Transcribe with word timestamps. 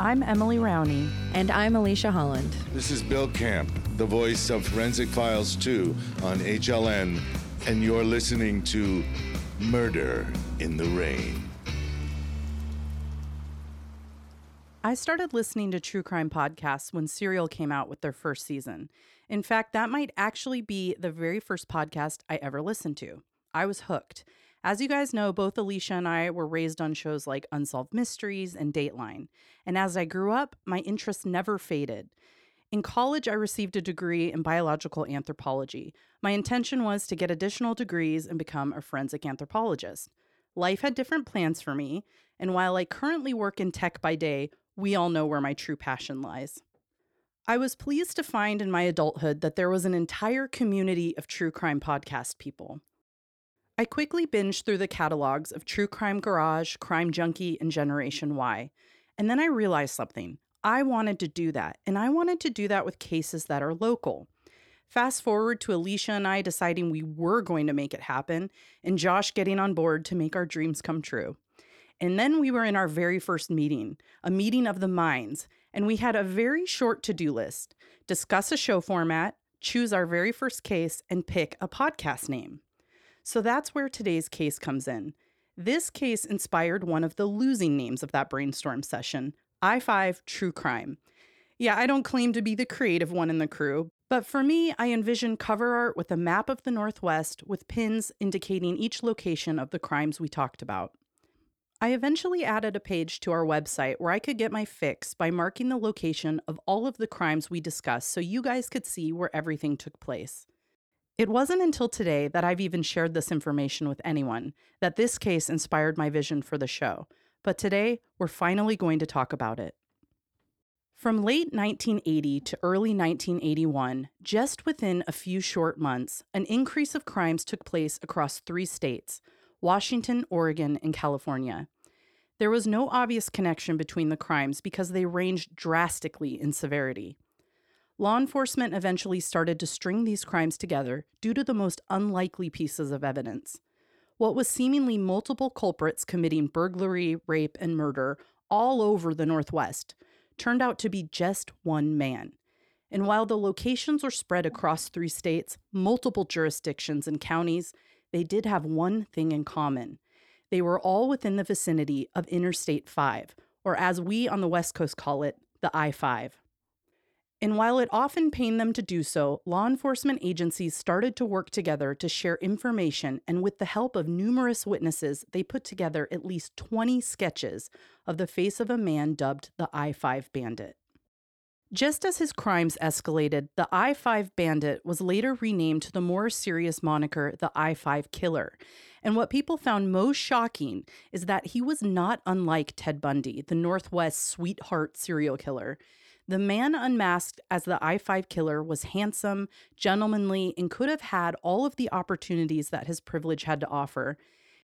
I'm 0.00 0.22
Emily 0.22 0.56
Rowney. 0.56 1.10
And 1.34 1.50
I'm 1.50 1.76
Alicia 1.76 2.10
Holland. 2.10 2.50
This 2.72 2.90
is 2.90 3.02
Bill 3.02 3.28
Camp, 3.28 3.70
the 3.98 4.06
voice 4.06 4.48
of 4.48 4.66
Forensic 4.66 5.10
Files 5.10 5.56
2 5.56 5.94
on 6.22 6.38
HLN, 6.38 7.20
and 7.66 7.82
you're 7.82 8.02
listening 8.02 8.62
to 8.62 9.04
Murder 9.58 10.26
in 10.58 10.78
the 10.78 10.86
Rain. 10.86 11.46
I 14.82 14.94
started 14.94 15.34
listening 15.34 15.70
to 15.72 15.80
true 15.80 16.02
crime 16.02 16.30
podcasts 16.30 16.94
when 16.94 17.06
Serial 17.06 17.46
came 17.46 17.70
out 17.70 17.90
with 17.90 18.00
their 18.00 18.10
first 18.10 18.46
season. 18.46 18.88
In 19.28 19.42
fact, 19.42 19.74
that 19.74 19.90
might 19.90 20.12
actually 20.16 20.62
be 20.62 20.96
the 20.98 21.10
very 21.10 21.40
first 21.40 21.68
podcast 21.68 22.20
I 22.26 22.36
ever 22.36 22.62
listened 22.62 22.96
to. 22.96 23.22
I 23.52 23.66
was 23.66 23.82
hooked. 23.82 24.24
As 24.62 24.80
you 24.82 24.88
guys 24.88 25.14
know, 25.14 25.32
both 25.32 25.56
Alicia 25.56 25.94
and 25.94 26.06
I 26.06 26.30
were 26.30 26.46
raised 26.46 26.82
on 26.82 26.92
shows 26.92 27.26
like 27.26 27.46
Unsolved 27.50 27.94
Mysteries 27.94 28.54
and 28.54 28.74
Dateline. 28.74 29.28
And 29.64 29.78
as 29.78 29.96
I 29.96 30.04
grew 30.04 30.32
up, 30.32 30.54
my 30.66 30.80
interest 30.80 31.24
never 31.24 31.56
faded. 31.58 32.10
In 32.70 32.82
college, 32.82 33.26
I 33.26 33.32
received 33.32 33.74
a 33.76 33.80
degree 33.80 34.30
in 34.30 34.42
biological 34.42 35.06
anthropology. 35.06 35.94
My 36.22 36.32
intention 36.32 36.84
was 36.84 37.06
to 37.06 37.16
get 37.16 37.30
additional 37.30 37.74
degrees 37.74 38.26
and 38.26 38.38
become 38.38 38.74
a 38.74 38.82
forensic 38.82 39.24
anthropologist. 39.24 40.10
Life 40.54 40.82
had 40.82 40.94
different 40.94 41.24
plans 41.24 41.62
for 41.62 41.74
me, 41.74 42.04
and 42.38 42.52
while 42.52 42.76
I 42.76 42.84
currently 42.84 43.32
work 43.32 43.60
in 43.60 43.72
tech 43.72 44.02
by 44.02 44.14
day, 44.14 44.50
we 44.76 44.94
all 44.94 45.08
know 45.08 45.24
where 45.24 45.40
my 45.40 45.54
true 45.54 45.76
passion 45.76 46.20
lies. 46.20 46.62
I 47.48 47.56
was 47.56 47.74
pleased 47.74 48.14
to 48.16 48.22
find 48.22 48.60
in 48.60 48.70
my 48.70 48.82
adulthood 48.82 49.40
that 49.40 49.56
there 49.56 49.70
was 49.70 49.86
an 49.86 49.94
entire 49.94 50.46
community 50.46 51.16
of 51.16 51.26
true 51.26 51.50
crime 51.50 51.80
podcast 51.80 52.38
people. 52.38 52.80
I 53.80 53.86
quickly 53.86 54.26
binged 54.26 54.64
through 54.64 54.76
the 54.76 54.86
catalogs 54.86 55.50
of 55.50 55.64
True 55.64 55.86
Crime 55.86 56.20
Garage, 56.20 56.76
Crime 56.80 57.10
Junkie, 57.10 57.58
and 57.62 57.72
Generation 57.72 58.36
Why. 58.36 58.72
And 59.16 59.30
then 59.30 59.40
I 59.40 59.46
realized 59.46 59.94
something. 59.94 60.36
I 60.62 60.82
wanted 60.82 61.18
to 61.20 61.28
do 61.28 61.50
that, 61.52 61.78
and 61.86 61.98
I 61.98 62.10
wanted 62.10 62.40
to 62.40 62.50
do 62.50 62.68
that 62.68 62.84
with 62.84 62.98
cases 62.98 63.46
that 63.46 63.62
are 63.62 63.72
local. 63.72 64.28
Fast 64.86 65.22
forward 65.22 65.62
to 65.62 65.72
Alicia 65.72 66.12
and 66.12 66.28
I 66.28 66.42
deciding 66.42 66.90
we 66.90 67.02
were 67.02 67.40
going 67.40 67.66
to 67.68 67.72
make 67.72 67.94
it 67.94 68.02
happen, 68.02 68.50
and 68.84 68.98
Josh 68.98 69.32
getting 69.32 69.58
on 69.58 69.72
board 69.72 70.04
to 70.04 70.14
make 70.14 70.36
our 70.36 70.44
dreams 70.44 70.82
come 70.82 71.00
true. 71.00 71.38
And 72.02 72.20
then 72.20 72.38
we 72.38 72.50
were 72.50 72.66
in 72.66 72.76
our 72.76 72.86
very 72.86 73.18
first 73.18 73.48
meeting, 73.48 73.96
a 74.22 74.30
meeting 74.30 74.66
of 74.66 74.80
the 74.80 74.88
minds, 74.88 75.48
and 75.72 75.86
we 75.86 75.96
had 75.96 76.16
a 76.16 76.22
very 76.22 76.66
short 76.66 77.02
to 77.04 77.14
do 77.14 77.32
list 77.32 77.74
discuss 78.06 78.52
a 78.52 78.58
show 78.58 78.82
format, 78.82 79.36
choose 79.62 79.90
our 79.90 80.04
very 80.04 80.32
first 80.32 80.64
case, 80.64 81.02
and 81.08 81.26
pick 81.26 81.56
a 81.62 81.66
podcast 81.66 82.28
name. 82.28 82.60
So 83.22 83.40
that's 83.40 83.74
where 83.74 83.88
today's 83.88 84.28
case 84.28 84.58
comes 84.58 84.88
in. 84.88 85.14
This 85.56 85.90
case 85.90 86.24
inspired 86.24 86.84
one 86.84 87.04
of 87.04 87.16
the 87.16 87.26
losing 87.26 87.76
names 87.76 88.02
of 88.02 88.12
that 88.12 88.30
brainstorm 88.30 88.82
session 88.82 89.34
I 89.62 89.78
5 89.78 90.24
True 90.24 90.52
Crime. 90.52 90.98
Yeah, 91.58 91.76
I 91.76 91.86
don't 91.86 92.02
claim 92.02 92.32
to 92.32 92.40
be 92.40 92.54
the 92.54 92.64
creative 92.64 93.12
one 93.12 93.28
in 93.28 93.36
the 93.36 93.46
crew, 93.46 93.90
but 94.08 94.24
for 94.24 94.42
me, 94.42 94.74
I 94.78 94.90
envision 94.90 95.36
cover 95.36 95.74
art 95.74 95.96
with 95.96 96.10
a 96.10 96.16
map 96.16 96.48
of 96.48 96.62
the 96.62 96.70
Northwest 96.70 97.42
with 97.46 97.68
pins 97.68 98.10
indicating 98.18 98.76
each 98.78 99.02
location 99.02 99.58
of 99.58 99.68
the 99.68 99.78
crimes 99.78 100.18
we 100.18 100.28
talked 100.28 100.62
about. 100.62 100.92
I 101.82 101.92
eventually 101.92 102.44
added 102.44 102.76
a 102.76 102.80
page 102.80 103.20
to 103.20 103.32
our 103.32 103.44
website 103.44 103.96
where 103.98 104.12
I 104.12 104.18
could 104.18 104.38
get 104.38 104.52
my 104.52 104.64
fix 104.64 105.14
by 105.14 105.30
marking 105.30 105.68
the 105.68 105.78
location 105.78 106.40
of 106.48 106.58
all 106.66 106.86
of 106.86 106.96
the 106.96 107.06
crimes 107.06 107.50
we 107.50 107.60
discussed 107.60 108.10
so 108.10 108.20
you 108.20 108.40
guys 108.42 108.68
could 108.68 108.86
see 108.86 109.12
where 109.12 109.34
everything 109.34 109.76
took 109.76 110.00
place. 110.00 110.46
It 111.18 111.28
wasn't 111.28 111.62
until 111.62 111.88
today 111.88 112.28
that 112.28 112.44
I've 112.44 112.60
even 112.60 112.82
shared 112.82 113.14
this 113.14 113.30
information 113.30 113.88
with 113.88 114.00
anyone 114.04 114.54
that 114.80 114.96
this 114.96 115.18
case 115.18 115.50
inspired 115.50 115.98
my 115.98 116.10
vision 116.10 116.42
for 116.42 116.56
the 116.56 116.66
show, 116.66 117.06
but 117.42 117.58
today 117.58 118.00
we're 118.18 118.26
finally 118.26 118.76
going 118.76 118.98
to 118.98 119.06
talk 119.06 119.32
about 119.32 119.60
it. 119.60 119.74
From 121.00 121.22
late 121.22 121.54
1980 121.54 122.40
to 122.40 122.58
early 122.62 122.94
1981, 122.94 124.10
just 124.22 124.66
within 124.66 125.02
a 125.06 125.12
few 125.12 125.40
short 125.40 125.78
months, 125.78 126.22
an 126.34 126.44
increase 126.44 126.94
of 126.94 127.06
crimes 127.06 127.42
took 127.42 127.64
place 127.64 127.98
across 128.02 128.40
three 128.40 128.66
states 128.66 129.22
Washington, 129.62 130.24
Oregon, 130.28 130.78
and 130.82 130.92
California. 130.92 131.68
There 132.38 132.50
was 132.50 132.66
no 132.66 132.88
obvious 132.88 133.28
connection 133.28 133.76
between 133.76 134.10
the 134.10 134.16
crimes 134.16 134.60
because 134.60 134.90
they 134.90 135.04
ranged 135.06 135.54
drastically 135.56 136.40
in 136.40 136.52
severity. 136.52 137.16
Law 138.00 138.16
enforcement 138.16 138.72
eventually 138.72 139.20
started 139.20 139.60
to 139.60 139.66
string 139.66 140.04
these 140.04 140.24
crimes 140.24 140.56
together 140.56 141.04
due 141.20 141.34
to 141.34 141.44
the 141.44 141.52
most 141.52 141.82
unlikely 141.90 142.48
pieces 142.48 142.92
of 142.92 143.04
evidence. 143.04 143.60
What 144.16 144.34
was 144.34 144.48
seemingly 144.48 144.96
multiple 144.96 145.50
culprits 145.50 146.06
committing 146.06 146.46
burglary, 146.46 147.18
rape, 147.26 147.58
and 147.60 147.76
murder 147.76 148.16
all 148.48 148.80
over 148.80 149.12
the 149.12 149.26
Northwest 149.26 149.94
turned 150.38 150.62
out 150.62 150.78
to 150.78 150.88
be 150.88 151.10
just 151.12 151.52
one 151.62 151.98
man. 151.98 152.32
And 152.90 153.06
while 153.06 153.26
the 153.26 153.36
locations 153.36 154.02
were 154.02 154.10
spread 154.10 154.46
across 154.46 154.88
three 154.88 155.10
states, 155.10 155.58
multiple 155.70 156.24
jurisdictions, 156.24 157.06
and 157.06 157.20
counties, 157.20 157.74
they 158.12 158.24
did 158.24 158.46
have 158.46 158.64
one 158.64 159.04
thing 159.12 159.30
in 159.30 159.44
common. 159.44 159.98
They 160.50 160.62
were 160.62 160.80
all 160.80 161.06
within 161.06 161.36
the 161.36 161.44
vicinity 161.44 162.08
of 162.14 162.26
Interstate 162.28 162.88
5, 162.88 163.34
or 163.62 163.76
as 163.76 164.00
we 164.00 164.26
on 164.26 164.40
the 164.40 164.48
West 164.48 164.74
Coast 164.74 164.96
call 164.96 165.22
it, 165.22 165.36
the 165.60 165.70
I 165.74 165.90
5. 165.90 166.39
And 167.42 167.56
while 167.56 167.78
it 167.78 167.88
often 167.90 168.30
pained 168.30 168.60
them 168.60 168.74
to 168.74 168.82
do 168.82 169.02
so, 169.02 169.40
law 169.46 169.66
enforcement 169.66 170.18
agencies 170.22 170.76
started 170.76 171.16
to 171.16 171.24
work 171.24 171.48
together 171.48 171.94
to 171.94 172.08
share 172.08 172.36
information, 172.42 173.22
and 173.26 173.42
with 173.42 173.58
the 173.58 173.64
help 173.64 173.96
of 173.96 174.06
numerous 174.06 174.66
witnesses, 174.66 175.24
they 175.32 175.42
put 175.42 175.64
together 175.64 176.06
at 176.12 176.24
least 176.24 176.56
20 176.56 177.00
sketches 177.00 177.70
of 178.06 178.18
the 178.18 178.26
face 178.26 178.60
of 178.60 178.68
a 178.68 178.76
man 178.76 179.14
dubbed 179.14 179.50
the 179.56 179.70
I 179.72 179.92
5 179.92 180.30
Bandit. 180.34 180.76
Just 181.72 182.04
as 182.04 182.18
his 182.18 182.32
crimes 182.32 182.76
escalated, 182.82 183.48
the 183.56 183.68
I 183.70 183.94
5 183.94 184.34
Bandit 184.36 184.84
was 184.84 185.00
later 185.00 185.34
renamed 185.34 185.82
to 185.82 185.92
the 185.92 186.00
more 186.00 186.28
serious 186.28 186.82
moniker, 186.82 187.34
the 187.38 187.52
I 187.54 187.74
5 187.74 188.10
Killer. 188.10 188.58
And 189.02 189.16
what 189.16 189.30
people 189.30 189.56
found 189.56 189.92
most 189.92 190.16
shocking 190.16 190.84
is 191.10 191.26
that 191.26 191.46
he 191.46 191.62
was 191.62 191.80
not 191.80 192.20
unlike 192.26 192.74
Ted 192.76 193.00
Bundy, 193.00 193.42
the 193.46 193.54
Northwest 193.54 194.26
sweetheart 194.26 194.98
serial 194.98 195.38
killer. 195.38 195.78
The 196.30 196.38
man 196.38 196.76
unmasked 196.76 197.40
as 197.50 197.64
the 197.64 197.84
I 197.84 197.98
5 197.98 198.28
killer 198.28 198.62
was 198.62 198.84
handsome, 198.84 199.48
gentlemanly, 199.76 200.54
and 200.56 200.70
could 200.70 200.88
have 200.88 201.00
had 201.00 201.34
all 201.42 201.66
of 201.66 201.74
the 201.74 201.90
opportunities 201.90 202.68
that 202.68 202.86
his 202.86 203.00
privilege 203.00 203.42
had 203.42 203.58
to 203.62 203.68
offer. 203.68 204.16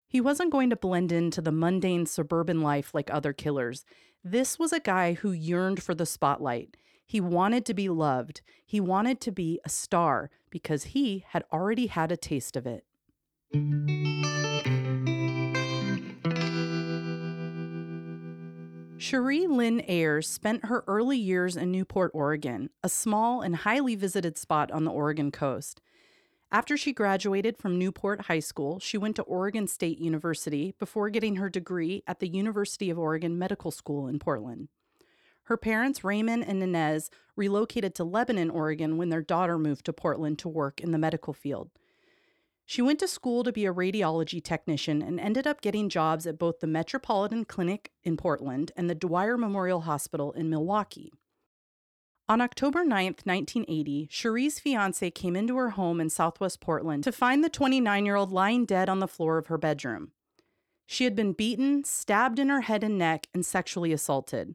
He 0.09 0.21
wasn't 0.21 0.50
going 0.50 0.71
to 0.71 0.77
blend 0.77 1.12
into 1.12 1.41
the 1.41 1.53
mundane 1.53 2.06
suburban 2.06 2.62
life 2.62 2.93
like 2.93 3.15
other 3.15 3.33
killers. 3.33 3.84
This 4.25 4.59
was 4.59 4.73
a 4.73 4.81
guy 4.81 5.12
who 5.12 5.31
yearned 5.31 5.81
for 5.81 5.95
the 5.95 6.05
spotlight. 6.05 6.77
He 7.06 7.21
wanted 7.21 7.65
to 7.67 7.75
be 7.75 7.89
loved. 7.89 8.41
He 8.67 8.81
wanted 8.81 9.21
to 9.21 9.31
be 9.31 9.61
a 9.65 9.69
star 9.69 10.31
because 10.50 10.83
he 10.83 11.25
had 11.29 11.44
already 11.53 11.87
had 11.87 12.11
a 12.11 12.17
taste 12.17 12.56
of 12.56 12.67
it. 12.67 12.84
Cherie 19.03 19.49
Lynn 19.49 19.83
Ayers 19.89 20.29
spent 20.29 20.67
her 20.67 20.85
early 20.87 21.19
years 21.19 21.57
in 21.57 21.73
Newport, 21.73 22.13
Oregon, 22.15 22.71
a 22.85 22.89
small 22.89 23.41
and 23.41 23.57
highly 23.57 23.97
visited 23.97 24.39
spot 24.39 24.71
on 24.71 24.85
the 24.85 24.93
Oregon 24.93 25.33
coast. 25.33 25.81
After 26.53 26.77
she 26.77 26.93
graduated 26.93 27.59
from 27.59 27.81
Newport 27.81 28.27
High 28.27 28.39
School, 28.39 28.79
she 28.79 28.97
went 28.97 29.17
to 29.17 29.23
Oregon 29.23 29.67
State 29.67 29.99
University 29.99 30.73
before 30.79 31.11
getting 31.11 31.35
her 31.35 31.51
degree 31.51 32.05
at 32.07 32.21
the 32.21 32.29
University 32.29 32.91
of 32.91 32.99
Oregon 32.99 33.37
Medical 33.37 33.73
School 33.73 34.07
in 34.07 34.21
Portland. 34.21 34.69
Her 35.47 35.57
parents, 35.57 36.05
Raymond 36.05 36.45
and 36.47 36.62
Inez, 36.62 37.11
relocated 37.35 37.97
to 37.97 38.05
Lebanon, 38.05 38.51
Oregon 38.51 38.99
when 38.99 39.09
their 39.09 39.21
daughter 39.21 39.59
moved 39.59 39.85
to 39.87 39.93
Portland 39.93 40.39
to 40.39 40.49
work 40.49 40.81
in 40.81 40.93
the 40.93 40.97
medical 40.97 41.33
field. 41.33 41.71
She 42.65 42.83
went 42.83 43.00
to 43.00 43.09
school 43.09 43.45
to 43.45 43.53
be 43.53 43.67
a 43.67 43.73
radiology 43.73 44.43
technician 44.43 45.03
and 45.03 45.21
ended 45.21 45.47
up 45.47 45.61
getting 45.61 45.89
jobs 45.89 46.27
at 46.27 46.39
both 46.39 46.61
the 46.61 46.67
Metropolitan 46.67 47.45
Clinic 47.45 47.93
in 48.03 48.17
Portland 48.17 48.73
and 48.77 48.89
the 48.89 48.95
Dwyer 48.95 49.37
Memorial 49.37 49.82
Hospital 49.82 50.32
in 50.32 50.49
Milwaukie. 50.49 51.11
On 52.29 52.41
October 52.41 52.85
9, 52.85 53.05
1980, 53.25 54.06
Cherie's 54.06 54.59
fiance 54.59 55.11
came 55.11 55.37
into 55.37 55.56
her 55.56 55.70
home 55.70 56.00
in 56.00 56.09
southwest 56.09 56.61
Portland 56.61 57.05
to 57.05 57.12
find 57.12 57.44
the 57.44 57.50
29 57.50 58.06
year 58.06 58.17
old 58.17 58.32
lying 58.32 58.64
dead 58.64 58.88
on 58.88 59.00
the 59.00 59.09
floor 59.09 59.38
of 59.38 59.49
her 59.49 59.59
bedroom. 59.59 60.12
She 60.87 61.05
had 61.05 61.17
been 61.17 61.32
beaten, 61.32 61.85
stabbed 61.85 62.38
in 62.38 62.49
her 62.49 62.62
head 62.62 62.85
and 62.85 62.97
neck, 62.97 63.26
and 63.35 63.44
sexually 63.44 63.93
assaulted. 63.93 64.55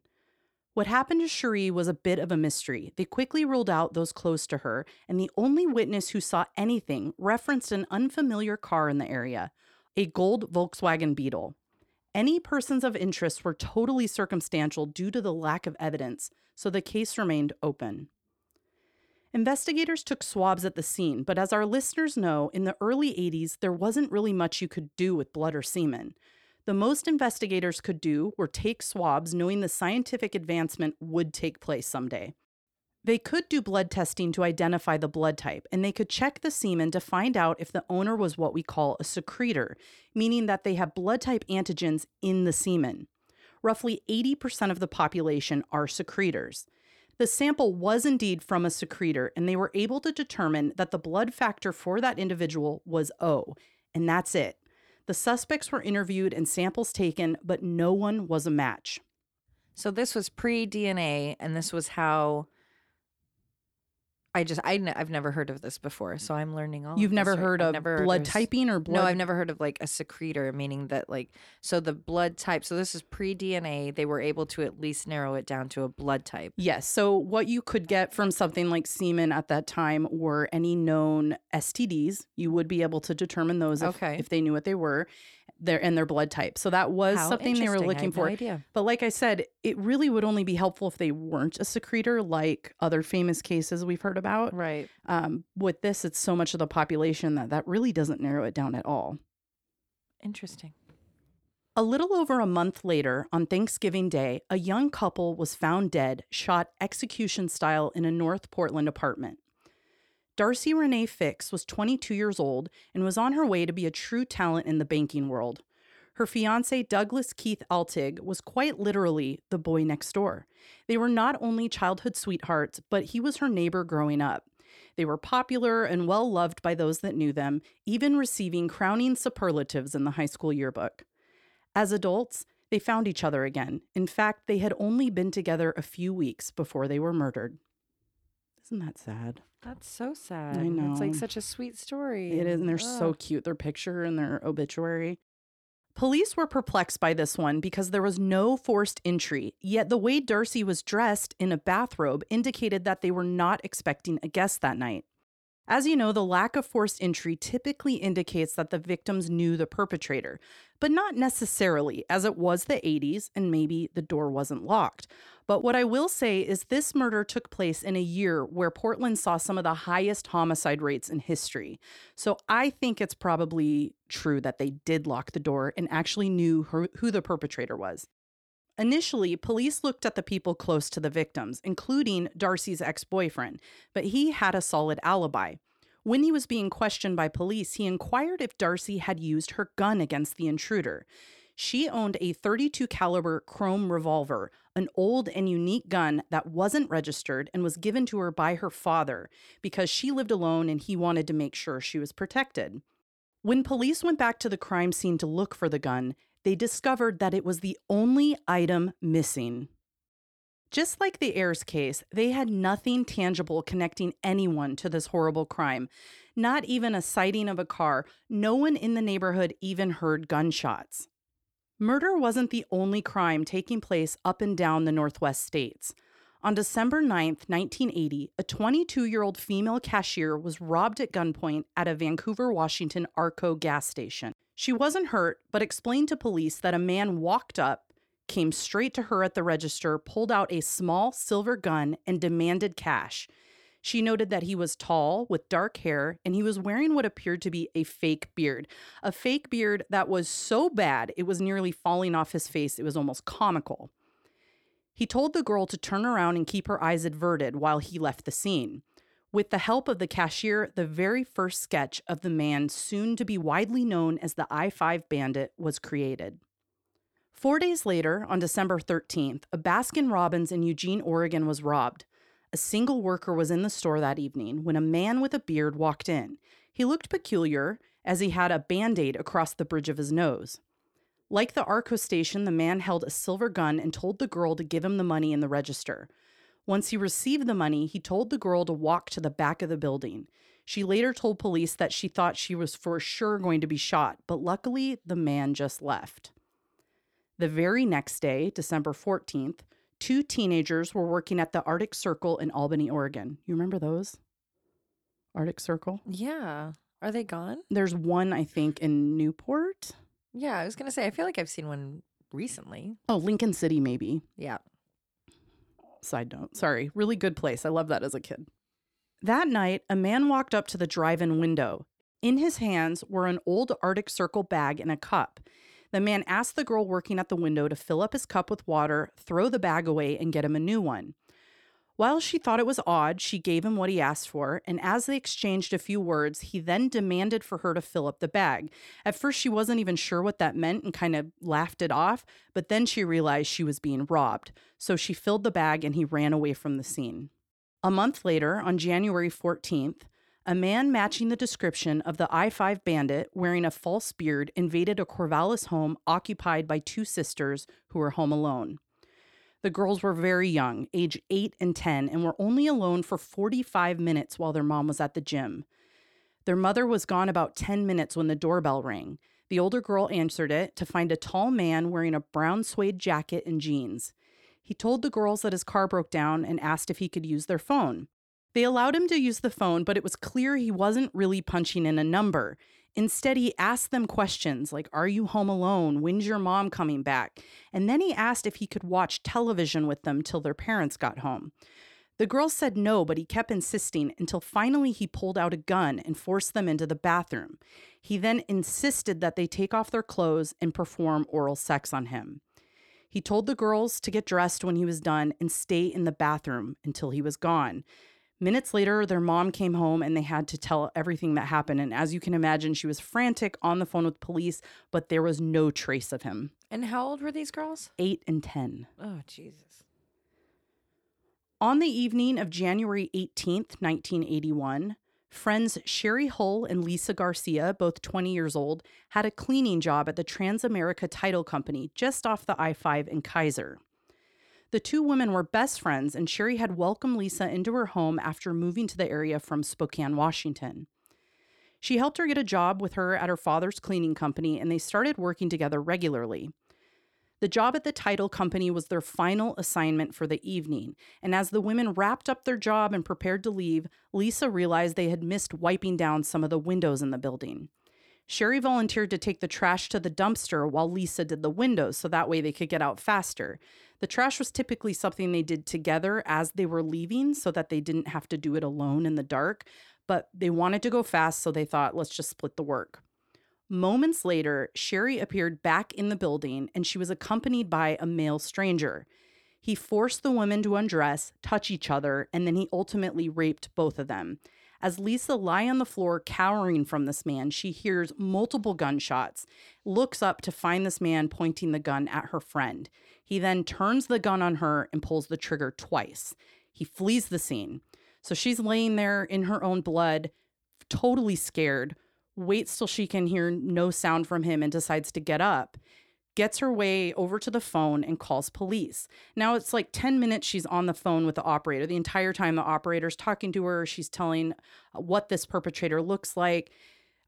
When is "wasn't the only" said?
222.17-223.01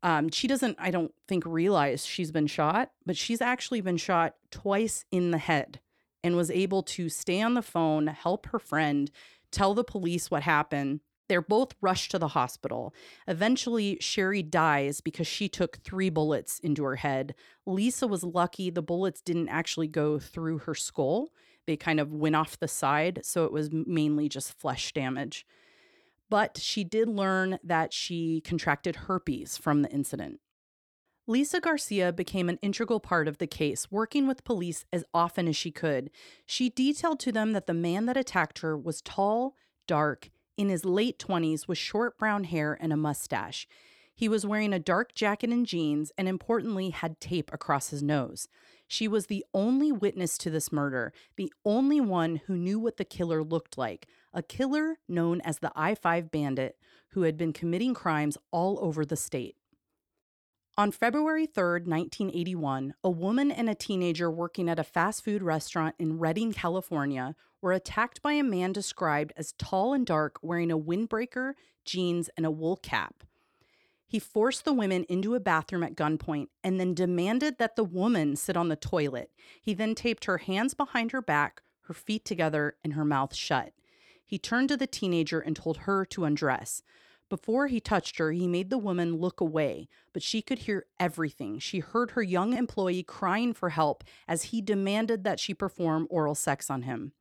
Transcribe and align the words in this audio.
Um, 0.04 0.30
she 0.30 0.48
doesn't, 0.48 0.78
I 0.80 0.92
don't 0.92 1.12
think, 1.28 1.44
realize 1.48 2.06
she's 2.06 2.32
been 2.32 2.46
shot, 2.46 2.92
but 3.04 3.18
she's 3.18 3.42
actually 3.42 3.82
been 3.82 3.98
shot 3.98 4.36
twice 4.52 5.06
in 5.12 5.32
the 5.32 5.40
head 5.40 5.80
and 6.24 6.36
was 6.36 6.52
able 6.52 6.84
to 6.84 7.10
stay 7.10 7.42
on 7.42 7.56
the 7.56 7.64
phone, 7.64 8.06
help 8.06 8.46
her 8.52 8.60
friend, 8.60 9.10
tell 9.52 9.74
the 9.74 9.84
police 9.84 10.30
what 10.30 10.44
happened. 10.44 11.00
They're 11.30 11.42
both 11.42 11.76
rushed 11.80 12.12
to 12.12 12.20
the 12.20 12.30
hospital. 12.30 12.94
Eventually, 13.28 13.98
Shari 14.02 14.42
dies 14.44 15.00
because 15.00 15.28
she 15.28 15.48
took 15.48 15.78
three 15.78 16.10
bullets 16.10 16.60
into 16.60 16.84
her 16.84 16.98
head. 16.98 17.36
Lisa 17.66 18.08
was 18.08 18.24
lucky 18.24 18.70
the 18.70 18.82
bullets 18.82 19.22
didn't 19.22 19.48
actually 19.48 19.88
go 19.88 20.20
through 20.20 20.60
her 20.60 20.76
skull. 20.76 21.30
They 21.68 21.78
kind 21.78 22.00
of 22.00 22.12
went 22.12 22.36
off 22.36 22.60
the 22.60 22.68
side, 22.68 23.22
so 23.24 23.46
it 23.46 23.54
was 23.54 23.70
mainly 23.72 24.28
just 24.28 24.60
flesh 24.60 24.92
damage. 24.92 25.46
But 26.32 26.58
she 26.58 26.84
did 26.84 27.08
learn 27.08 27.60
that 27.64 27.94
she 27.94 28.42
contracted 28.42 28.96
herpes 28.96 29.56
from 29.56 29.84
the 29.84 29.92
incident. 29.92 30.40
Lisa 31.28 31.60
Garcia 31.60 32.12
became 32.12 32.50
an 32.50 32.58
integral 32.64 33.00
part 33.00 33.28
of 33.28 33.38
the 33.38 33.46
case, 33.46 33.92
working 33.92 34.26
with 34.28 34.44
police 34.44 34.84
as 34.92 35.06
often 35.14 35.48
as 35.48 35.56
she 35.56 35.70
could. 35.70 36.10
She 36.48 36.72
detailed 36.72 37.20
to 37.20 37.32
them 37.32 37.54
that 37.54 37.68
the 37.68 37.74
man 37.76 38.08
that 38.08 38.18
attacked 38.18 38.60
her 38.60 38.76
was 38.76 39.04
tall, 39.04 39.56
dark, 39.86 40.32
in 40.60 40.68
his 40.68 40.84
late 40.84 41.18
20s 41.18 41.70
with 41.70 41.78
short 41.78 42.18
brown 42.18 42.44
hair 42.44 42.78
and 42.82 42.92
a 42.92 42.98
mustache. 42.98 43.66
He 44.14 44.28
was 44.28 44.46
wearing 44.46 44.74
a 44.74 44.80
dark 44.80 45.16
jacket 45.16 45.52
and 45.52 45.66
jeans, 45.66 46.12
and 46.18 46.28
importantly, 46.28 46.90
had 46.90 47.22
tape 47.22 47.50
across 47.54 47.92
his 47.92 48.04
nose. 48.04 48.50
She 48.86 49.08
was 49.08 49.28
the 49.28 49.46
only 49.54 49.94
witness 49.94 50.38
to 50.40 50.50
this 50.50 50.70
murder, 50.70 51.14
the 51.38 51.54
only 51.64 52.02
one 52.02 52.42
who 52.48 52.58
knew 52.58 52.78
what 52.78 52.98
the 52.98 53.06
killer 53.06 53.42
looked 53.42 53.78
like 53.78 54.08
a 54.34 54.44
killer 54.44 55.00
known 55.08 55.40
as 55.42 55.60
the 55.60 55.72
I 55.76 55.96
5 55.96 56.30
bandit 56.30 56.78
who 57.12 57.22
had 57.22 57.38
been 57.38 57.54
committing 57.54 57.94
crimes 57.94 58.38
all 58.52 58.78
over 58.82 59.06
the 59.06 59.16
state. 59.16 59.56
On 60.78 60.92
February 60.92 61.46
3, 61.46 61.64
1981, 61.86 62.94
a 63.04 63.10
woman 63.10 63.50
and 63.50 63.70
a 63.70 63.76
teenager 63.76 64.30
working 64.30 64.70
at 64.70 64.78
a 64.78 64.84
fast 64.84 65.24
food 65.24 65.42
restaurant 65.42 65.96
in 65.98 66.20
Redding, 66.20 66.52
California, 66.52 67.36
were 67.62 67.74
attacked 67.74 68.22
by 68.22 68.34
a 68.34 68.44
man 68.44 68.72
described 68.72 69.34
as 69.36 69.54
tall 69.54 69.94
and 69.94 70.06
dark, 70.06 70.40
wearing 70.42 70.72
a 70.72 70.78
windbreaker, 70.78 71.54
jeans, 71.86 72.30
and 72.38 72.46
a 72.46 72.52
wool 72.52 72.78
cap. 72.78 73.24
He 74.08 74.18
forced 74.18 74.66
the 74.66 74.74
women 74.74 75.04
into 75.08 75.36
a 75.36 75.40
bathroom 75.40 75.84
at 75.84 75.96
gunpoint 75.96 76.48
and 76.64 76.80
then 76.80 76.96
demanded 76.96 77.60
that 77.60 77.76
the 77.76 77.84
woman 77.84 78.36
sit 78.36 78.58
on 78.58 78.68
the 78.68 78.76
toilet. 78.76 79.30
He 79.62 79.76
then 79.76 79.94
taped 79.94 80.26
her 80.26 80.40
hands 80.40 80.74
behind 80.74 81.12
her 81.12 81.22
back, 81.22 81.62
her 81.82 81.94
feet 81.94 82.26
together, 82.26 82.76
and 82.84 82.94
her 82.94 83.06
mouth 83.06 83.36
shut. 83.36 83.74
He 84.26 84.40
turned 84.40 84.70
to 84.70 84.78
the 84.78 84.88
teenager 84.88 85.40
and 85.40 85.56
told 85.56 85.78
her 85.80 86.06
to 86.06 86.26
undress. 86.26 86.82
Before 87.30 87.68
he 87.68 87.80
touched 87.80 88.18
her, 88.18 88.32
he 88.32 88.48
made 88.48 88.72
the 88.72 88.80
woman 88.80 89.18
look 89.18 89.40
away, 89.40 89.88
but 90.14 90.24
she 90.24 90.42
could 90.42 90.60
hear 90.60 90.88
everything. 91.00 91.60
She 91.60 91.78
heard 91.78 92.12
her 92.12 92.24
young 92.24 92.58
employee 92.58 93.04
crying 93.04 93.54
for 93.54 93.70
help 93.70 94.04
as 94.28 94.46
he 94.46 94.62
demanded 94.62 95.24
that 95.24 95.40
she 95.40 95.54
perform 95.54 96.08
oral 96.10 96.34
sex 96.34 96.72
on 96.72 96.82
him. 96.82 97.14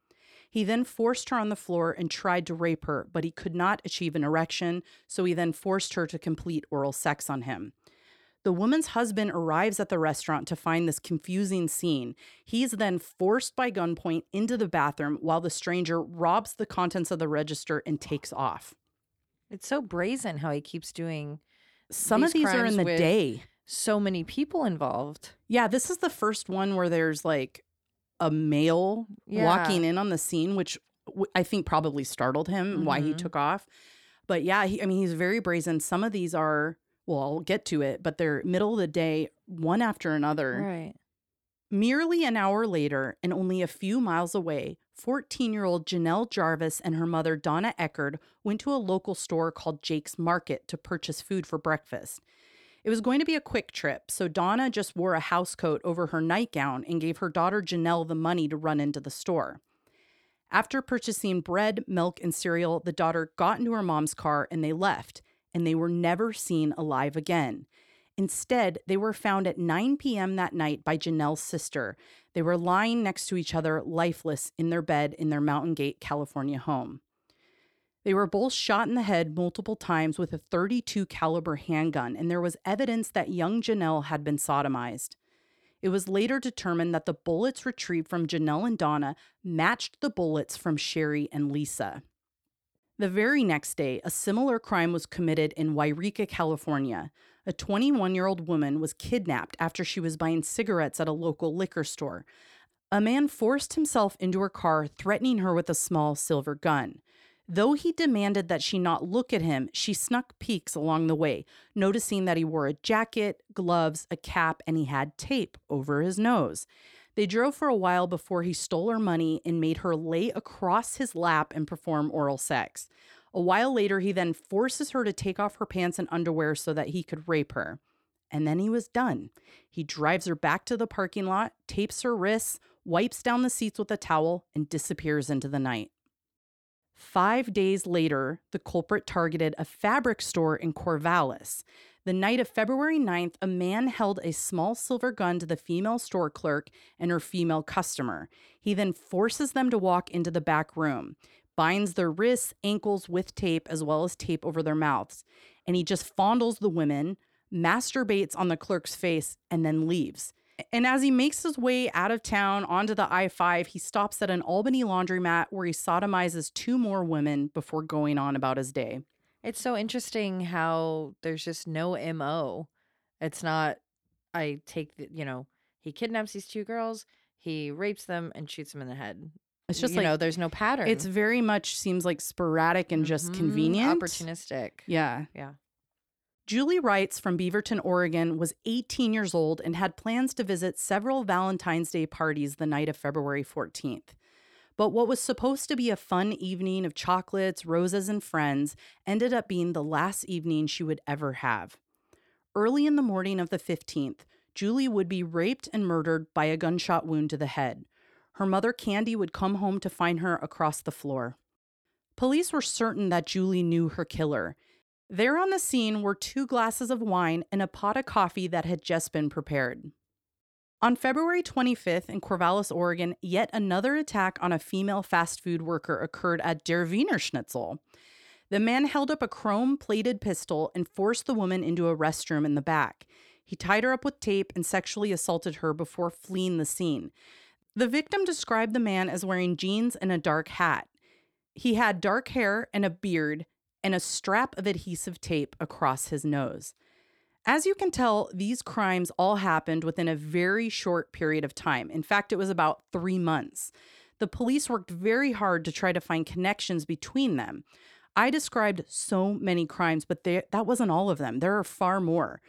He 0.50 0.64
then 0.64 0.84
forced 0.84 1.28
her 1.30 1.38
on 1.38 1.50
the 1.50 1.56
floor 1.56 1.92
and 1.92 2.10
tried 2.10 2.46
to 2.46 2.54
rape 2.54 2.86
her, 2.86 3.06
but 3.12 3.24
he 3.24 3.30
could 3.30 3.54
not 3.54 3.82
achieve 3.84 4.16
an 4.16 4.24
erection, 4.24 4.82
so 5.06 5.24
he 5.24 5.34
then 5.34 5.52
forced 5.52 5.94
her 5.94 6.06
to 6.06 6.18
complete 6.18 6.64
oral 6.70 6.92
sex 6.92 7.28
on 7.28 7.42
him. 7.42 7.72
The 8.44 8.52
woman's 8.52 8.88
husband 8.88 9.32
arrives 9.32 9.78
at 9.78 9.88
the 9.90 9.98
restaurant 9.98 10.48
to 10.48 10.56
find 10.56 10.88
this 10.88 10.98
confusing 11.00 11.68
scene. 11.68 12.14
He's 12.44 12.70
then 12.70 12.98
forced 12.98 13.56
by 13.56 13.70
gunpoint 13.70 14.22
into 14.32 14.56
the 14.56 14.68
bathroom 14.68 15.18
while 15.20 15.40
the 15.40 15.50
stranger 15.50 16.00
robs 16.00 16.54
the 16.54 16.64
contents 16.64 17.10
of 17.10 17.18
the 17.18 17.28
register 17.28 17.82
and 17.84 18.00
takes 18.00 18.32
off. 18.32 18.74
It's 19.50 19.66
so 19.66 19.82
brazen 19.82 20.38
how 20.38 20.52
he 20.52 20.60
keeps 20.60 20.92
doing 20.92 21.40
Some 21.90 22.22
of 22.22 22.32
These 22.32 22.44
these 22.44 22.54
are 22.54 22.64
in 22.64 22.76
the 22.76 22.84
day. 22.84 23.42
so 23.66 23.98
many 23.98 24.24
people 24.24 24.64
involved. 24.64 25.30
Yeah, 25.48 25.68
this 25.68 25.90
is 25.90 25.98
the 25.98 26.10
first 26.10 26.48
one 26.48 26.76
where 26.76 26.88
there's 26.88 27.24
like 27.24 27.64
a 28.20 28.30
male 28.30 29.06
Yeah. 29.26 29.44
walking 29.44 29.84
in 29.84 29.98
on 29.98 30.08
the 30.10 30.18
scene, 30.18 30.56
which 30.56 30.78
w- 31.06 31.26
I 31.34 31.42
think 31.42 31.66
probably 31.66 32.04
startled 32.04 32.48
him 32.48 32.72
and 32.74 32.86
why 32.86 33.00
he 33.00 33.12
Mhm. 33.12 33.18
took 33.18 33.36
off. 33.36 33.66
But 34.26 34.42
yeah, 34.42 34.66
he, 34.66 34.82
I 34.82 34.86
mean, 34.86 34.98
he's 34.98 35.12
very 35.14 35.38
brazen. 35.38 35.80
Some 35.80 36.04
of 36.04 36.12
these 36.12 36.34
are, 36.34 36.78
well, 37.06 37.20
I'll 37.20 37.40
get 37.40 37.64
to 37.66 37.80
it, 37.82 38.02
but 38.02 38.18
they're 38.18 38.42
middle 38.44 38.72
of 38.74 38.78
the 38.78 38.86
day, 38.86 39.28
one 39.46 39.80
after 39.80 40.12
another. 40.14 40.60
Right. 40.62 40.94
Merely 41.70 42.24
an 42.24 42.36
hour 42.36 42.66
later, 42.66 43.16
and 43.22 43.32
only 43.32 43.60
a 43.62 43.66
few 43.66 44.00
miles 44.00 44.34
away, 44.34 44.78
14 44.94 45.52
year 45.52 45.64
old 45.64 45.86
Janelle 45.86 46.28
Jarvis 46.30 46.80
and 46.80 46.94
her 46.96 47.06
mother, 47.06 47.36
Donna 47.36 47.74
Eckerd, 47.78 48.16
went 48.42 48.60
to 48.62 48.72
a 48.72 48.76
local 48.76 49.14
store 49.14 49.52
called 49.52 49.82
Jake's 49.82 50.18
Market 50.18 50.66
to 50.68 50.78
purchase 50.78 51.20
food 51.20 51.46
for 51.46 51.58
breakfast. 51.58 52.20
It 52.88 52.90
was 52.90 53.02
going 53.02 53.18
to 53.18 53.26
be 53.26 53.34
a 53.34 53.40
quick 53.42 53.70
trip, 53.70 54.10
so 54.10 54.28
Donna 54.28 54.70
just 54.70 54.96
wore 54.96 55.12
a 55.12 55.20
housecoat 55.20 55.82
over 55.84 56.06
her 56.06 56.22
nightgown 56.22 56.86
and 56.88 57.02
gave 57.02 57.18
her 57.18 57.28
daughter 57.28 57.60
Janelle 57.60 58.08
the 58.08 58.14
money 58.14 58.48
to 58.48 58.56
run 58.56 58.80
into 58.80 58.98
the 58.98 59.10
store. 59.10 59.60
After 60.50 60.80
purchasing 60.80 61.42
bread, 61.42 61.84
milk, 61.86 62.18
and 62.22 62.34
cereal, 62.34 62.80
the 62.80 62.90
daughter 62.90 63.30
got 63.36 63.58
into 63.58 63.72
her 63.72 63.82
mom's 63.82 64.14
car 64.14 64.48
and 64.50 64.64
they 64.64 64.72
left, 64.72 65.20
and 65.52 65.66
they 65.66 65.74
were 65.74 65.90
never 65.90 66.32
seen 66.32 66.72
alive 66.78 67.14
again. 67.14 67.66
Instead, 68.16 68.78
they 68.86 68.96
were 68.96 69.12
found 69.12 69.46
at 69.46 69.58
9 69.58 69.98
p.m. 69.98 70.36
that 70.36 70.54
night 70.54 70.82
by 70.82 70.96
Janelle's 70.96 71.42
sister. 71.42 71.94
They 72.32 72.40
were 72.40 72.56
lying 72.56 73.02
next 73.02 73.26
to 73.26 73.36
each 73.36 73.54
other, 73.54 73.82
lifeless, 73.84 74.50
in 74.56 74.70
their 74.70 74.80
bed 74.80 75.14
in 75.18 75.28
their 75.28 75.42
Mountain 75.42 75.74
Gate, 75.74 76.00
California 76.00 76.58
home. 76.58 77.02
They 78.08 78.14
were 78.14 78.26
both 78.26 78.54
shot 78.54 78.88
in 78.88 78.94
the 78.94 79.02
head 79.02 79.36
multiple 79.36 79.76
times 79.76 80.18
with 80.18 80.32
a 80.32 80.40
32 80.50 81.04
caliber 81.04 81.56
handgun, 81.56 82.16
and 82.16 82.30
there 82.30 82.40
was 82.40 82.56
evidence 82.64 83.10
that 83.10 83.28
young 83.28 83.60
Janelle 83.60 84.04
had 84.04 84.24
been 84.24 84.38
sodomized. 84.38 85.10
It 85.82 85.90
was 85.90 86.08
later 86.08 86.40
determined 86.40 86.94
that 86.94 87.04
the 87.04 87.12
bullets 87.12 87.66
retrieved 87.66 88.08
from 88.08 88.26
Janelle 88.26 88.66
and 88.66 88.78
Donna 88.78 89.14
matched 89.44 90.00
the 90.00 90.08
bullets 90.08 90.56
from 90.56 90.78
Shari 90.78 91.28
and 91.30 91.52
Lisa. 91.52 92.02
The 92.98 93.10
very 93.10 93.44
next 93.44 93.76
day, 93.76 94.00
a 94.02 94.10
similar 94.10 94.58
crime 94.58 94.94
was 94.94 95.04
committed 95.04 95.52
in 95.52 95.74
Yreka, 95.74 96.26
California. 96.26 97.10
A 97.44 97.52
21 97.52 98.14
year 98.14 98.24
old 98.24 98.48
woman 98.48 98.80
was 98.80 98.94
kidnapped 98.94 99.54
after 99.60 99.84
she 99.84 100.00
was 100.00 100.16
buying 100.16 100.42
cigarettes 100.42 100.98
at 100.98 101.08
a 101.08 101.12
local 101.12 101.54
liquor 101.54 101.84
store. 101.84 102.24
A 102.90 103.02
man 103.02 103.28
forced 103.28 103.74
himself 103.74 104.16
into 104.18 104.40
her 104.40 104.48
car, 104.48 104.86
threatening 104.86 105.40
her 105.40 105.52
with 105.52 105.68
a 105.68 105.74
small 105.74 106.14
silver 106.14 106.54
gun. 106.54 107.02
Though 107.50 107.72
he 107.72 107.92
demanded 107.92 108.48
that 108.48 108.62
she 108.62 108.78
not 108.78 109.08
look 109.08 109.32
at 109.32 109.40
him, 109.40 109.70
she 109.72 109.94
snuck 109.94 110.38
peeks 110.38 110.74
along 110.74 111.06
the 111.06 111.14
way, 111.14 111.46
noticing 111.74 112.26
that 112.26 112.36
he 112.36 112.44
wore 112.44 112.66
a 112.66 112.74
jacket, 112.74 113.42
gloves, 113.54 114.06
a 114.10 114.16
cap, 114.16 114.62
and 114.66 114.76
he 114.76 114.84
had 114.84 115.16
tape 115.16 115.56
over 115.70 116.02
his 116.02 116.18
nose. 116.18 116.66
They 117.14 117.24
drove 117.24 117.54
for 117.54 117.68
a 117.68 117.74
while 117.74 118.06
before 118.06 118.42
he 118.42 118.52
stole 118.52 118.90
her 118.90 118.98
money 118.98 119.40
and 119.46 119.60
made 119.60 119.78
her 119.78 119.96
lay 119.96 120.28
across 120.30 120.98
his 120.98 121.14
lap 121.14 121.54
and 121.56 121.66
perform 121.66 122.10
oral 122.12 122.36
sex. 122.36 122.86
A 123.32 123.40
while 123.40 123.72
later, 123.72 124.00
he 124.00 124.12
then 124.12 124.34
forces 124.34 124.90
her 124.90 125.02
to 125.02 125.12
take 125.12 125.40
off 125.40 125.56
her 125.56 125.66
pants 125.66 125.98
and 125.98 126.06
underwear 126.10 126.54
so 126.54 126.74
that 126.74 126.88
he 126.88 127.02
could 127.02 127.26
rape 127.26 127.52
her. 127.52 127.80
And 128.30 128.46
then 128.46 128.58
he 128.58 128.68
was 128.68 128.88
done. 128.88 129.30
He 129.70 129.82
drives 129.82 130.26
her 130.26 130.34
back 130.34 130.66
to 130.66 130.76
the 130.76 130.86
parking 130.86 131.24
lot, 131.24 131.54
tapes 131.66 132.02
her 132.02 132.14
wrists, 132.14 132.60
wipes 132.84 133.22
down 133.22 133.40
the 133.40 133.50
seats 133.50 133.78
with 133.78 133.90
a 133.90 133.96
towel, 133.96 134.44
and 134.54 134.68
disappears 134.68 135.30
into 135.30 135.48
the 135.48 135.58
night. 135.58 135.90
Five 136.98 137.52
days 137.52 137.86
later, 137.86 138.40
the 138.50 138.58
culprit 138.58 139.06
targeted 139.06 139.54
a 139.56 139.64
fabric 139.64 140.20
store 140.20 140.56
in 140.56 140.72
Corvallis. 140.72 141.62
The 142.04 142.12
night 142.12 142.40
of 142.40 142.48
February 142.48 142.98
9th, 142.98 143.36
a 143.40 143.46
man 143.46 143.86
held 143.86 144.18
a 144.24 144.32
small 144.32 144.74
silver 144.74 145.12
gun 145.12 145.38
to 145.38 145.46
the 145.46 145.56
female 145.56 146.00
store 146.00 146.28
clerk 146.28 146.70
and 146.98 147.12
her 147.12 147.20
female 147.20 147.62
customer. 147.62 148.28
He 148.60 148.74
then 148.74 148.92
forces 148.92 149.52
them 149.52 149.70
to 149.70 149.78
walk 149.78 150.10
into 150.10 150.32
the 150.32 150.40
back 150.40 150.76
room, 150.76 151.14
binds 151.56 151.94
their 151.94 152.10
wrists, 152.10 152.52
ankles 152.64 153.08
with 153.08 153.32
tape, 153.36 153.68
as 153.70 153.84
well 153.84 154.02
as 154.02 154.16
tape 154.16 154.44
over 154.44 154.60
their 154.60 154.74
mouths. 154.74 155.24
And 155.68 155.76
he 155.76 155.84
just 155.84 156.16
fondles 156.16 156.58
the 156.58 156.68
women, 156.68 157.16
masturbates 157.52 158.36
on 158.36 158.48
the 158.48 158.56
clerk's 158.56 158.96
face, 158.96 159.36
and 159.52 159.64
then 159.64 159.86
leaves. 159.86 160.32
And 160.72 160.86
as 160.86 161.02
he 161.02 161.10
makes 161.10 161.42
his 161.42 161.56
way 161.56 161.90
out 161.92 162.10
of 162.10 162.22
town 162.22 162.64
onto 162.64 162.94
the 162.94 163.12
I 163.12 163.28
5, 163.28 163.68
he 163.68 163.78
stops 163.78 164.20
at 164.22 164.30
an 164.30 164.42
Albany 164.42 164.82
laundromat 164.84 165.46
where 165.50 165.66
he 165.66 165.72
sodomizes 165.72 166.52
two 166.52 166.78
more 166.78 167.04
women 167.04 167.50
before 167.54 167.82
going 167.82 168.18
on 168.18 168.34
about 168.36 168.56
his 168.56 168.72
day. 168.72 169.00
It's 169.44 169.60
so 169.60 169.76
interesting 169.76 170.40
how 170.40 171.14
there's 171.22 171.44
just 171.44 171.66
no 171.68 171.94
MO. 171.94 172.68
It's 173.20 173.42
not, 173.42 173.76
I 174.34 174.60
take 174.66 174.96
the, 174.96 175.08
you 175.12 175.24
know, 175.24 175.46
he 175.80 175.92
kidnaps 175.92 176.32
these 176.32 176.46
two 176.48 176.64
girls, 176.64 177.06
he 177.38 177.70
rapes 177.70 178.04
them 178.04 178.32
and 178.34 178.50
shoots 178.50 178.72
them 178.72 178.82
in 178.82 178.88
the 178.88 178.94
head. 178.96 179.30
It's 179.68 179.80
just 179.80 179.92
you 179.92 179.98
like, 179.98 180.04
know, 180.04 180.16
there's 180.16 180.38
no 180.38 180.48
pattern. 180.48 180.88
it's 180.88 181.04
very 181.04 181.40
much 181.40 181.76
seems 181.76 182.04
like 182.04 182.20
sporadic 182.20 182.90
and 182.90 183.04
just 183.04 183.30
Mhm, 183.32 183.34
convenient. 183.36 184.00
opportunistic. 184.00 184.70
Yeah. 184.86 185.26
Yeah. 185.34 185.52
Julie 186.48 186.80
Reitz 186.80 187.20
from 187.20 187.36
Beaverton, 187.36 187.78
Oregon 187.84 188.38
was 188.38 188.54
18 188.64 189.12
years 189.12 189.34
old 189.34 189.60
and 189.62 189.76
had 189.76 189.98
plans 189.98 190.32
to 190.32 190.42
visit 190.42 190.78
several 190.78 191.22
Valentine's 191.22 191.90
Day 191.90 192.06
parties 192.06 192.56
the 192.56 192.64
night 192.64 192.88
of 192.88 192.96
February 192.96 193.44
14th. 193.44 194.14
But 194.74 194.88
what 194.88 195.06
was 195.06 195.20
supposed 195.20 195.68
to 195.68 195.76
be 195.76 195.90
a 195.90 195.94
fun 195.96 196.32
evening 196.32 196.86
of 196.86 196.94
chocolates, 196.94 197.66
roses, 197.66 198.08
and 198.08 198.24
friends 198.24 198.76
ended 199.06 199.34
up 199.34 199.46
being 199.46 199.74
the 199.74 199.84
last 199.84 200.24
evening 200.24 200.66
she 200.66 200.82
would 200.82 201.02
ever 201.06 201.34
have. 201.34 201.76
Early 202.54 202.86
in 202.86 202.96
the 202.96 203.02
morning 203.02 203.40
of 203.40 203.50
the 203.50 203.58
15th, 203.58 204.20
Julie 204.54 204.88
would 204.88 205.06
be 205.06 205.22
raped 205.22 205.68
and 205.74 205.86
murdered 205.86 206.32
by 206.32 206.46
a 206.46 206.56
gunshot 206.56 207.06
wound 207.06 207.28
to 207.28 207.36
the 207.36 207.44
head. 207.44 207.84
Her 208.36 208.46
mother, 208.46 208.72
Candy, 208.72 209.14
would 209.14 209.34
come 209.34 209.56
home 209.56 209.80
to 209.80 209.90
find 209.90 210.20
her 210.20 210.36
across 210.36 210.80
the 210.80 210.92
floor. 210.92 211.36
Police 212.16 212.54
were 212.54 212.62
certain 212.62 213.10
that 213.10 213.26
Julie 213.26 213.62
knew 213.62 213.90
her 213.90 214.06
killer. 214.06 214.56
There 215.10 215.38
on 215.38 215.50
the 215.50 215.58
scene 215.58 216.02
were 216.02 216.14
two 216.14 216.46
glasses 216.46 216.90
of 216.90 217.00
wine 217.00 217.44
and 217.50 217.62
a 217.62 217.66
pot 217.66 217.96
of 217.96 218.04
coffee 218.04 218.46
that 218.48 218.66
had 218.66 218.82
just 218.82 219.12
been 219.12 219.30
prepared. 219.30 219.90
On 220.82 220.94
February 220.94 221.42
25th 221.42 222.08
in 222.08 222.20
Corvallis, 222.20 222.70
Oregon, 222.70 223.16
yet 223.22 223.50
another 223.52 223.96
attack 223.96 224.38
on 224.42 224.52
a 224.52 224.58
female 224.58 225.02
fast 225.02 225.42
food 225.42 225.62
worker 225.62 225.98
occurred 225.98 226.40
at 226.42 226.62
Der 226.62 226.84
Wiener 226.84 227.18
Schnitzel. 227.18 227.82
The 228.50 228.60
man 228.60 228.86
held 228.86 229.10
up 229.10 229.22
a 229.22 229.28
chrome 229.28 229.76
plated 229.76 230.20
pistol 230.20 230.70
and 230.74 230.86
forced 230.86 231.26
the 231.26 231.34
woman 231.34 231.64
into 231.64 231.88
a 231.88 231.96
restroom 231.96 232.44
in 232.44 232.54
the 232.54 232.62
back. 232.62 233.06
He 233.44 233.56
tied 233.56 233.84
her 233.84 233.92
up 233.92 234.04
with 234.04 234.20
tape 234.20 234.52
and 234.54 234.64
sexually 234.64 235.10
assaulted 235.10 235.56
her 235.56 235.72
before 235.72 236.10
fleeing 236.10 236.58
the 236.58 236.64
scene. 236.64 237.12
The 237.74 237.88
victim 237.88 238.24
described 238.24 238.74
the 238.74 238.80
man 238.80 239.08
as 239.08 239.24
wearing 239.24 239.56
jeans 239.56 239.96
and 239.96 240.12
a 240.12 240.18
dark 240.18 240.48
hat. 240.48 240.86
He 241.54 241.74
had 241.74 242.00
dark 242.00 242.28
hair 242.28 242.68
and 242.72 242.84
a 242.84 242.90
beard 242.90 243.46
and 243.82 243.94
a 243.94 244.00
strap 244.00 244.56
of 244.58 244.66
adhesive 244.66 245.20
tape 245.20 245.56
across 245.60 246.08
his 246.08 246.24
nose. 246.24 246.74
As 247.46 247.64
you 247.64 247.74
can 247.74 247.90
tell, 247.90 248.28
these 248.34 248.60
crimes 248.60 249.10
all 249.18 249.36
happened 249.36 249.84
within 249.84 250.08
a 250.08 250.14
very 250.14 250.68
short 250.68 251.12
period 251.12 251.44
of 251.44 251.54
time. 251.54 251.90
In 251.90 252.02
fact, 252.02 252.32
it 252.32 252.36
was 252.36 252.50
about 252.50 252.82
three 252.92 253.18
months. 253.18 253.72
The 254.18 254.26
police 254.26 254.68
worked 254.68 254.90
very 254.90 255.32
hard 255.32 255.64
to 255.64 255.72
try 255.72 255.92
to 255.92 256.00
find 256.00 256.26
connections 256.26 256.84
between 256.84 257.36
them. 257.36 257.64
I 258.16 258.30
described 258.30 258.82
so 258.88 259.32
many 259.32 259.64
crimes, 259.64 260.04
but 260.04 260.24
they, 260.24 260.42
that 260.50 260.66
wasn't 260.66 260.90
all 260.90 261.08
of 261.08 261.18
them. 261.18 261.38
There 261.38 261.56
are 261.56 261.64
far 261.64 262.00
more. 262.00 262.40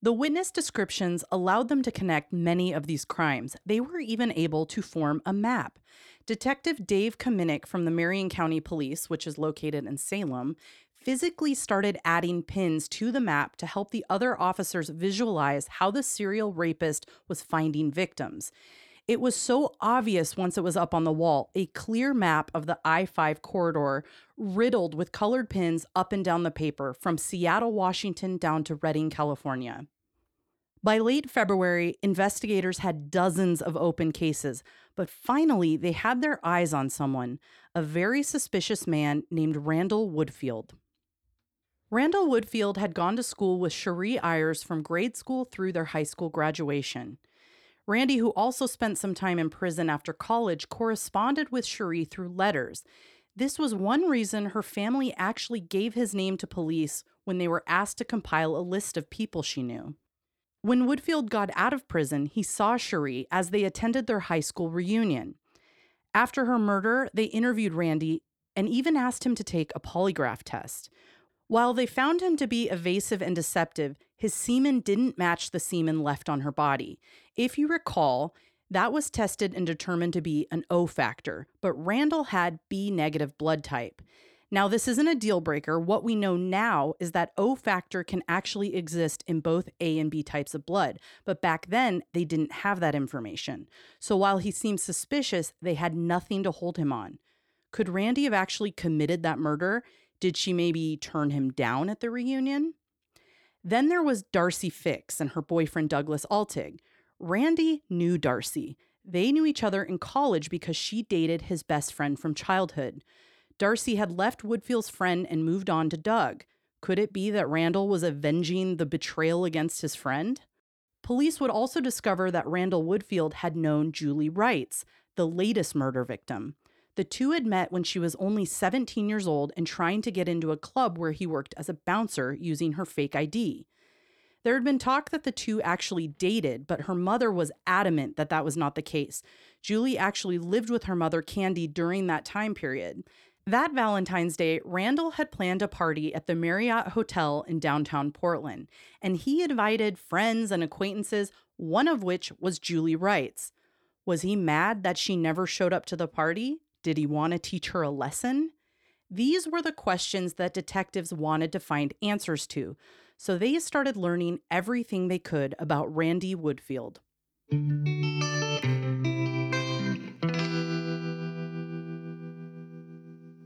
The 0.00 0.12
witness 0.12 0.50
descriptions 0.50 1.24
allowed 1.30 1.68
them 1.68 1.82
to 1.82 1.90
connect 1.90 2.32
many 2.32 2.72
of 2.72 2.86
these 2.86 3.04
crimes. 3.04 3.56
They 3.66 3.80
were 3.80 3.98
even 3.98 4.32
able 4.32 4.64
to 4.66 4.80
form 4.80 5.20
a 5.26 5.32
map. 5.32 5.78
Detective 6.28 6.86
Dave 6.86 7.16
Kaminick 7.16 7.64
from 7.64 7.86
the 7.86 7.90
Marion 7.90 8.28
County 8.28 8.60
Police, 8.60 9.08
which 9.08 9.26
is 9.26 9.38
located 9.38 9.86
in 9.86 9.96
Salem, 9.96 10.56
physically 10.94 11.54
started 11.54 11.96
adding 12.04 12.42
pins 12.42 12.86
to 12.86 13.10
the 13.10 13.18
map 13.18 13.56
to 13.56 13.64
help 13.64 13.92
the 13.92 14.04
other 14.10 14.38
officers 14.38 14.90
visualize 14.90 15.68
how 15.68 15.90
the 15.90 16.02
serial 16.02 16.52
rapist 16.52 17.08
was 17.28 17.40
finding 17.40 17.90
victims. 17.90 18.52
It 19.06 19.22
was 19.22 19.34
so 19.34 19.72
obvious 19.80 20.36
once 20.36 20.58
it 20.58 20.64
was 20.64 20.76
up 20.76 20.92
on 20.92 21.04
the 21.04 21.12
wall, 21.12 21.48
a 21.54 21.64
clear 21.64 22.12
map 22.12 22.50
of 22.52 22.66
the 22.66 22.78
I 22.84 23.06
5 23.06 23.40
corridor 23.40 24.04
riddled 24.36 24.94
with 24.94 25.12
colored 25.12 25.48
pins 25.48 25.86
up 25.96 26.12
and 26.12 26.22
down 26.22 26.42
the 26.42 26.50
paper 26.50 26.92
from 26.92 27.16
Seattle, 27.16 27.72
Washington 27.72 28.36
down 28.36 28.64
to 28.64 28.74
Redding, 28.74 29.08
California. 29.08 29.86
By 30.88 30.96
late 30.96 31.28
February, 31.28 31.98
investigators 32.02 32.78
had 32.78 33.10
dozens 33.10 33.60
of 33.60 33.76
open 33.76 34.10
cases, 34.10 34.62
but 34.96 35.10
finally 35.10 35.76
they 35.76 35.92
had 35.92 36.22
their 36.22 36.40
eyes 36.42 36.72
on 36.72 36.88
someone, 36.88 37.40
a 37.74 37.82
very 37.82 38.22
suspicious 38.22 38.86
man 38.86 39.24
named 39.30 39.66
Randall 39.66 40.10
Woodfield. 40.10 40.70
Randall 41.90 42.26
Woodfield 42.26 42.78
had 42.78 42.94
gone 42.94 43.16
to 43.16 43.22
school 43.22 43.60
with 43.60 43.74
Cherie 43.74 44.18
Ayers 44.20 44.62
from 44.62 44.80
grade 44.80 45.14
school 45.14 45.44
through 45.44 45.74
their 45.74 45.84
high 45.84 46.04
school 46.04 46.30
graduation. 46.30 47.18
Randy, 47.86 48.16
who 48.16 48.30
also 48.30 48.64
spent 48.64 48.96
some 48.96 49.14
time 49.14 49.38
in 49.38 49.50
prison 49.50 49.90
after 49.90 50.14
college, 50.14 50.70
corresponded 50.70 51.52
with 51.52 51.66
Cherie 51.66 52.06
through 52.06 52.30
letters. 52.30 52.82
This 53.36 53.58
was 53.58 53.74
one 53.74 54.08
reason 54.08 54.46
her 54.46 54.62
family 54.62 55.12
actually 55.18 55.60
gave 55.60 55.92
his 55.92 56.14
name 56.14 56.38
to 56.38 56.46
police 56.46 57.04
when 57.24 57.36
they 57.36 57.46
were 57.46 57.62
asked 57.66 57.98
to 57.98 58.06
compile 58.06 58.56
a 58.56 58.64
list 58.64 58.96
of 58.96 59.10
people 59.10 59.42
she 59.42 59.62
knew. 59.62 59.94
When 60.62 60.86
Woodfield 60.86 61.30
got 61.30 61.50
out 61.54 61.72
of 61.72 61.86
prison, 61.86 62.26
he 62.26 62.42
saw 62.42 62.76
Cherie 62.76 63.26
as 63.30 63.50
they 63.50 63.64
attended 63.64 64.06
their 64.06 64.20
high 64.20 64.40
school 64.40 64.70
reunion. 64.70 65.36
After 66.14 66.46
her 66.46 66.58
murder, 66.58 67.08
they 67.14 67.24
interviewed 67.24 67.74
Randy 67.74 68.22
and 68.56 68.68
even 68.68 68.96
asked 68.96 69.24
him 69.24 69.36
to 69.36 69.44
take 69.44 69.70
a 69.74 69.80
polygraph 69.80 70.42
test. 70.44 70.90
While 71.46 71.74
they 71.74 71.86
found 71.86 72.20
him 72.20 72.36
to 72.36 72.46
be 72.46 72.68
evasive 72.68 73.22
and 73.22 73.36
deceptive, 73.36 73.98
his 74.16 74.34
semen 74.34 74.80
didn't 74.80 75.16
match 75.16 75.52
the 75.52 75.60
semen 75.60 76.02
left 76.02 76.28
on 76.28 76.40
her 76.40 76.50
body. 76.50 76.98
If 77.36 77.56
you 77.56 77.68
recall, 77.68 78.34
that 78.70 78.92
was 78.92 79.10
tested 79.10 79.54
and 79.54 79.66
determined 79.66 80.12
to 80.14 80.20
be 80.20 80.46
an 80.50 80.64
O 80.70 80.86
factor, 80.86 81.46
but 81.60 81.72
Randall 81.72 82.24
had 82.24 82.58
B 82.68 82.90
negative 82.90 83.38
blood 83.38 83.62
type. 83.62 84.02
Now, 84.50 84.66
this 84.66 84.88
isn't 84.88 85.08
a 85.08 85.14
deal 85.14 85.42
breaker. 85.42 85.78
What 85.78 86.02
we 86.02 86.14
know 86.14 86.36
now 86.36 86.94
is 86.98 87.12
that 87.12 87.32
O 87.36 87.54
factor 87.54 88.02
can 88.02 88.22
actually 88.28 88.74
exist 88.74 89.22
in 89.26 89.40
both 89.40 89.68
A 89.78 89.98
and 89.98 90.10
B 90.10 90.22
types 90.22 90.54
of 90.54 90.64
blood, 90.64 90.98
but 91.26 91.42
back 91.42 91.66
then 91.66 92.02
they 92.14 92.24
didn't 92.24 92.52
have 92.52 92.80
that 92.80 92.94
information. 92.94 93.68
So 93.98 94.16
while 94.16 94.38
he 94.38 94.50
seemed 94.50 94.80
suspicious, 94.80 95.52
they 95.60 95.74
had 95.74 95.94
nothing 95.94 96.42
to 96.44 96.50
hold 96.50 96.78
him 96.78 96.92
on. 96.92 97.18
Could 97.72 97.90
Randy 97.90 98.24
have 98.24 98.32
actually 98.32 98.70
committed 98.70 99.22
that 99.22 99.38
murder? 99.38 99.84
Did 100.18 100.36
she 100.36 100.54
maybe 100.54 100.96
turn 100.96 101.28
him 101.30 101.50
down 101.50 101.90
at 101.90 102.00
the 102.00 102.10
reunion? 102.10 102.72
Then 103.62 103.88
there 103.88 104.02
was 104.02 104.22
Darcy 104.22 104.70
Fix 104.70 105.20
and 105.20 105.30
her 105.30 105.42
boyfriend 105.42 105.90
Douglas 105.90 106.24
Altig. 106.30 106.78
Randy 107.18 107.82
knew 107.90 108.16
Darcy. 108.16 108.78
They 109.04 109.30
knew 109.30 109.44
each 109.44 109.62
other 109.62 109.82
in 109.82 109.98
college 109.98 110.48
because 110.48 110.76
she 110.76 111.02
dated 111.02 111.42
his 111.42 111.62
best 111.62 111.92
friend 111.92 112.18
from 112.18 112.34
childhood. 112.34 113.04
Darcy 113.58 113.96
had 113.96 114.16
left 114.16 114.44
Woodfield's 114.44 114.88
friend 114.88 115.26
and 115.28 115.44
moved 115.44 115.68
on 115.68 115.90
to 115.90 115.96
Doug. 115.96 116.44
Could 116.80 116.98
it 116.98 117.12
be 117.12 117.30
that 117.30 117.48
Randall 117.48 117.88
was 117.88 118.04
avenging 118.04 118.76
the 118.76 118.86
betrayal 118.86 119.44
against 119.44 119.82
his 119.82 119.96
friend? 119.96 120.40
Police 121.02 121.40
would 121.40 121.50
also 121.50 121.80
discover 121.80 122.30
that 122.30 122.46
Randall 122.46 122.84
Woodfield 122.84 123.34
had 123.34 123.56
known 123.56 123.92
Julie 123.92 124.30
Reitz, 124.30 124.84
the 125.16 125.26
latest 125.26 125.74
murder 125.74 126.04
victim. 126.04 126.54
The 126.94 127.04
two 127.04 127.32
had 127.32 127.46
met 127.46 127.72
when 127.72 127.84
she 127.84 127.98
was 127.98 128.16
only 128.16 128.44
17 128.44 129.08
years 129.08 129.26
old 129.26 129.52
and 129.56 129.66
trying 129.66 130.02
to 130.02 130.10
get 130.10 130.28
into 130.28 130.52
a 130.52 130.56
club 130.56 130.98
where 130.98 131.12
he 131.12 131.26
worked 131.26 131.54
as 131.56 131.68
a 131.68 131.74
bouncer 131.74 132.34
using 132.34 132.72
her 132.72 132.84
fake 132.84 133.16
ID. 133.16 133.66
There 134.44 134.54
had 134.54 134.64
been 134.64 134.78
talk 134.78 135.10
that 135.10 135.24
the 135.24 135.32
two 135.32 135.60
actually 135.62 136.08
dated, 136.08 136.66
but 136.66 136.82
her 136.82 136.94
mother 136.94 137.30
was 137.30 137.52
adamant 137.66 138.16
that 138.16 138.30
that 138.30 138.44
was 138.44 138.56
not 138.56 138.76
the 138.76 138.82
case. 138.82 139.22
Julie 139.62 139.98
actually 139.98 140.38
lived 140.38 140.70
with 140.70 140.84
her 140.84 140.96
mother, 140.96 141.22
Candy, 141.22 141.66
during 141.66 142.06
that 142.06 142.24
time 142.24 142.54
period. 142.54 143.02
That 143.48 143.72
Valentine's 143.72 144.36
Day, 144.36 144.60
Randall 144.62 145.12
had 145.12 145.32
planned 145.32 145.62
a 145.62 145.68
party 145.68 146.14
at 146.14 146.26
the 146.26 146.34
Marriott 146.34 146.88
Hotel 146.88 147.46
in 147.48 147.60
downtown 147.60 148.12
Portland, 148.12 148.68
and 149.00 149.16
he 149.16 149.42
invited 149.42 149.98
friends 149.98 150.52
and 150.52 150.62
acquaintances, 150.62 151.32
one 151.56 151.88
of 151.88 152.02
which 152.02 152.30
was 152.38 152.58
Julie 152.58 152.94
Reitz. 152.94 153.52
Was 154.04 154.20
he 154.20 154.36
mad 154.36 154.82
that 154.82 154.98
she 154.98 155.16
never 155.16 155.46
showed 155.46 155.72
up 155.72 155.86
to 155.86 155.96
the 155.96 156.06
party? 156.06 156.58
Did 156.82 156.98
he 156.98 157.06
want 157.06 157.32
to 157.32 157.38
teach 157.38 157.70
her 157.70 157.80
a 157.80 157.88
lesson? 157.88 158.50
These 159.10 159.48
were 159.48 159.62
the 159.62 159.72
questions 159.72 160.34
that 160.34 160.52
detectives 160.52 161.14
wanted 161.14 161.50
to 161.52 161.58
find 161.58 161.94
answers 162.02 162.46
to, 162.48 162.76
so 163.16 163.38
they 163.38 163.58
started 163.60 163.96
learning 163.96 164.40
everything 164.50 165.08
they 165.08 165.18
could 165.18 165.54
about 165.58 165.96
Randy 165.96 166.34
Woodfield. 166.34 166.98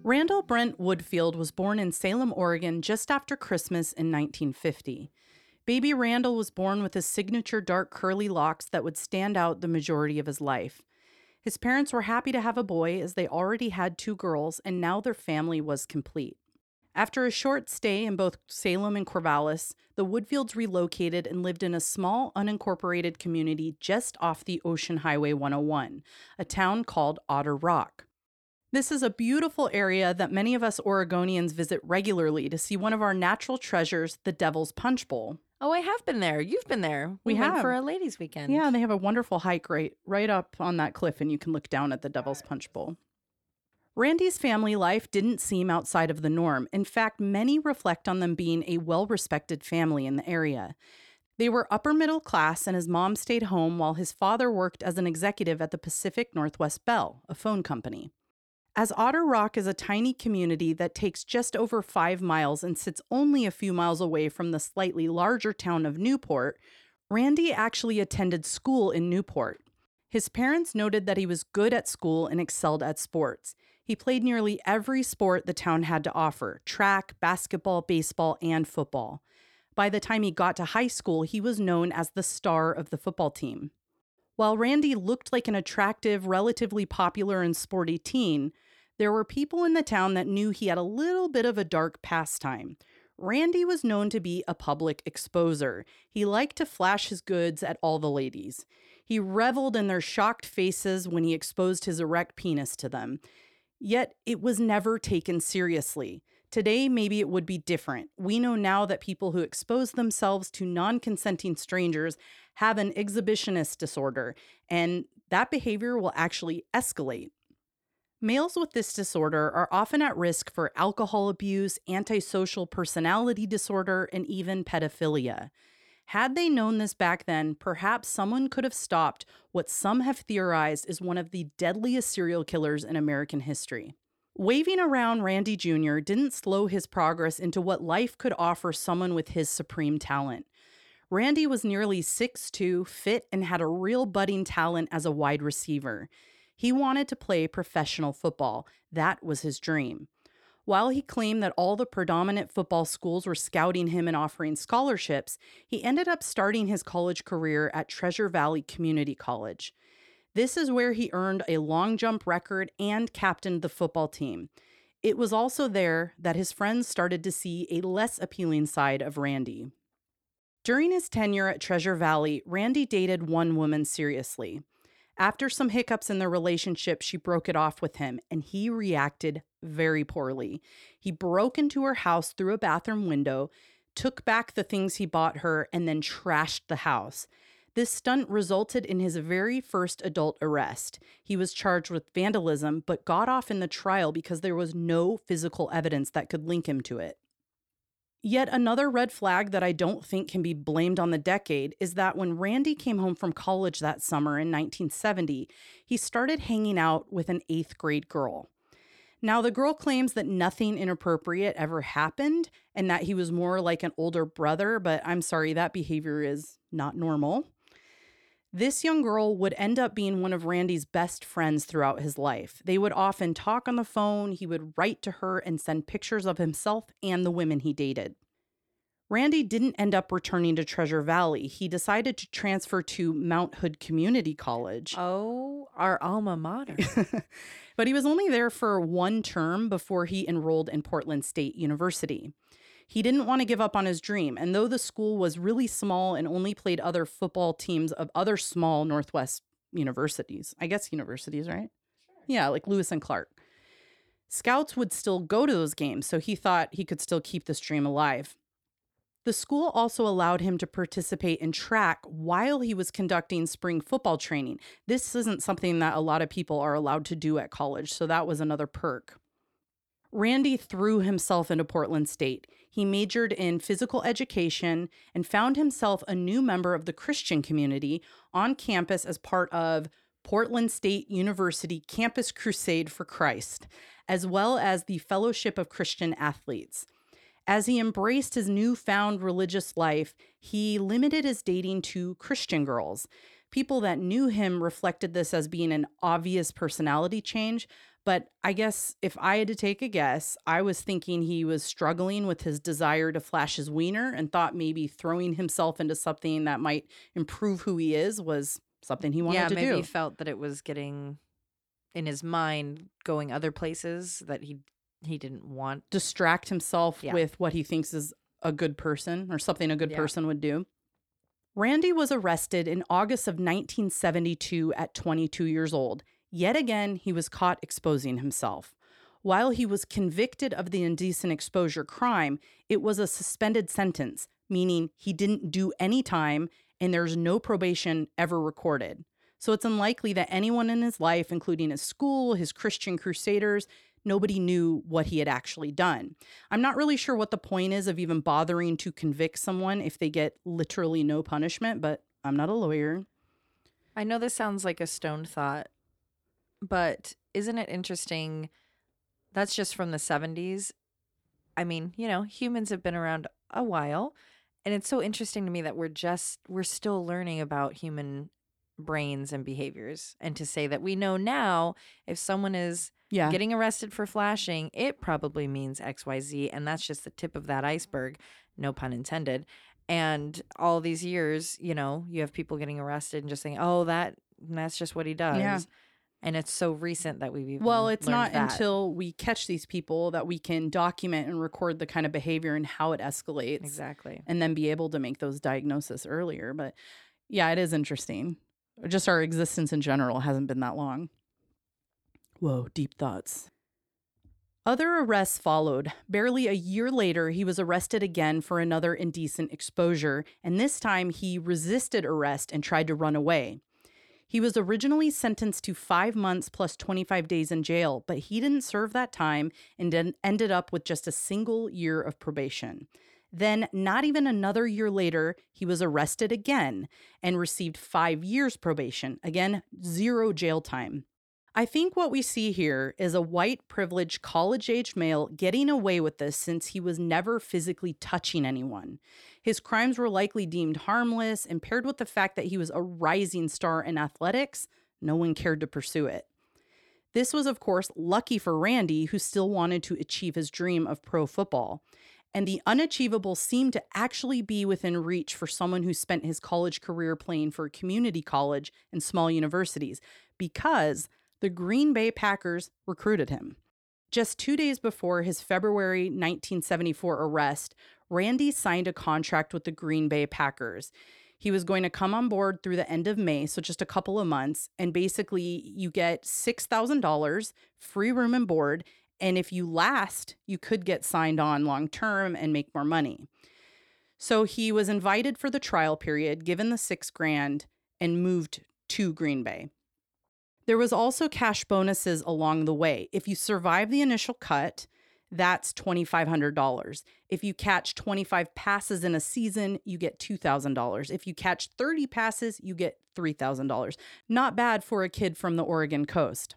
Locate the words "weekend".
38.18-38.50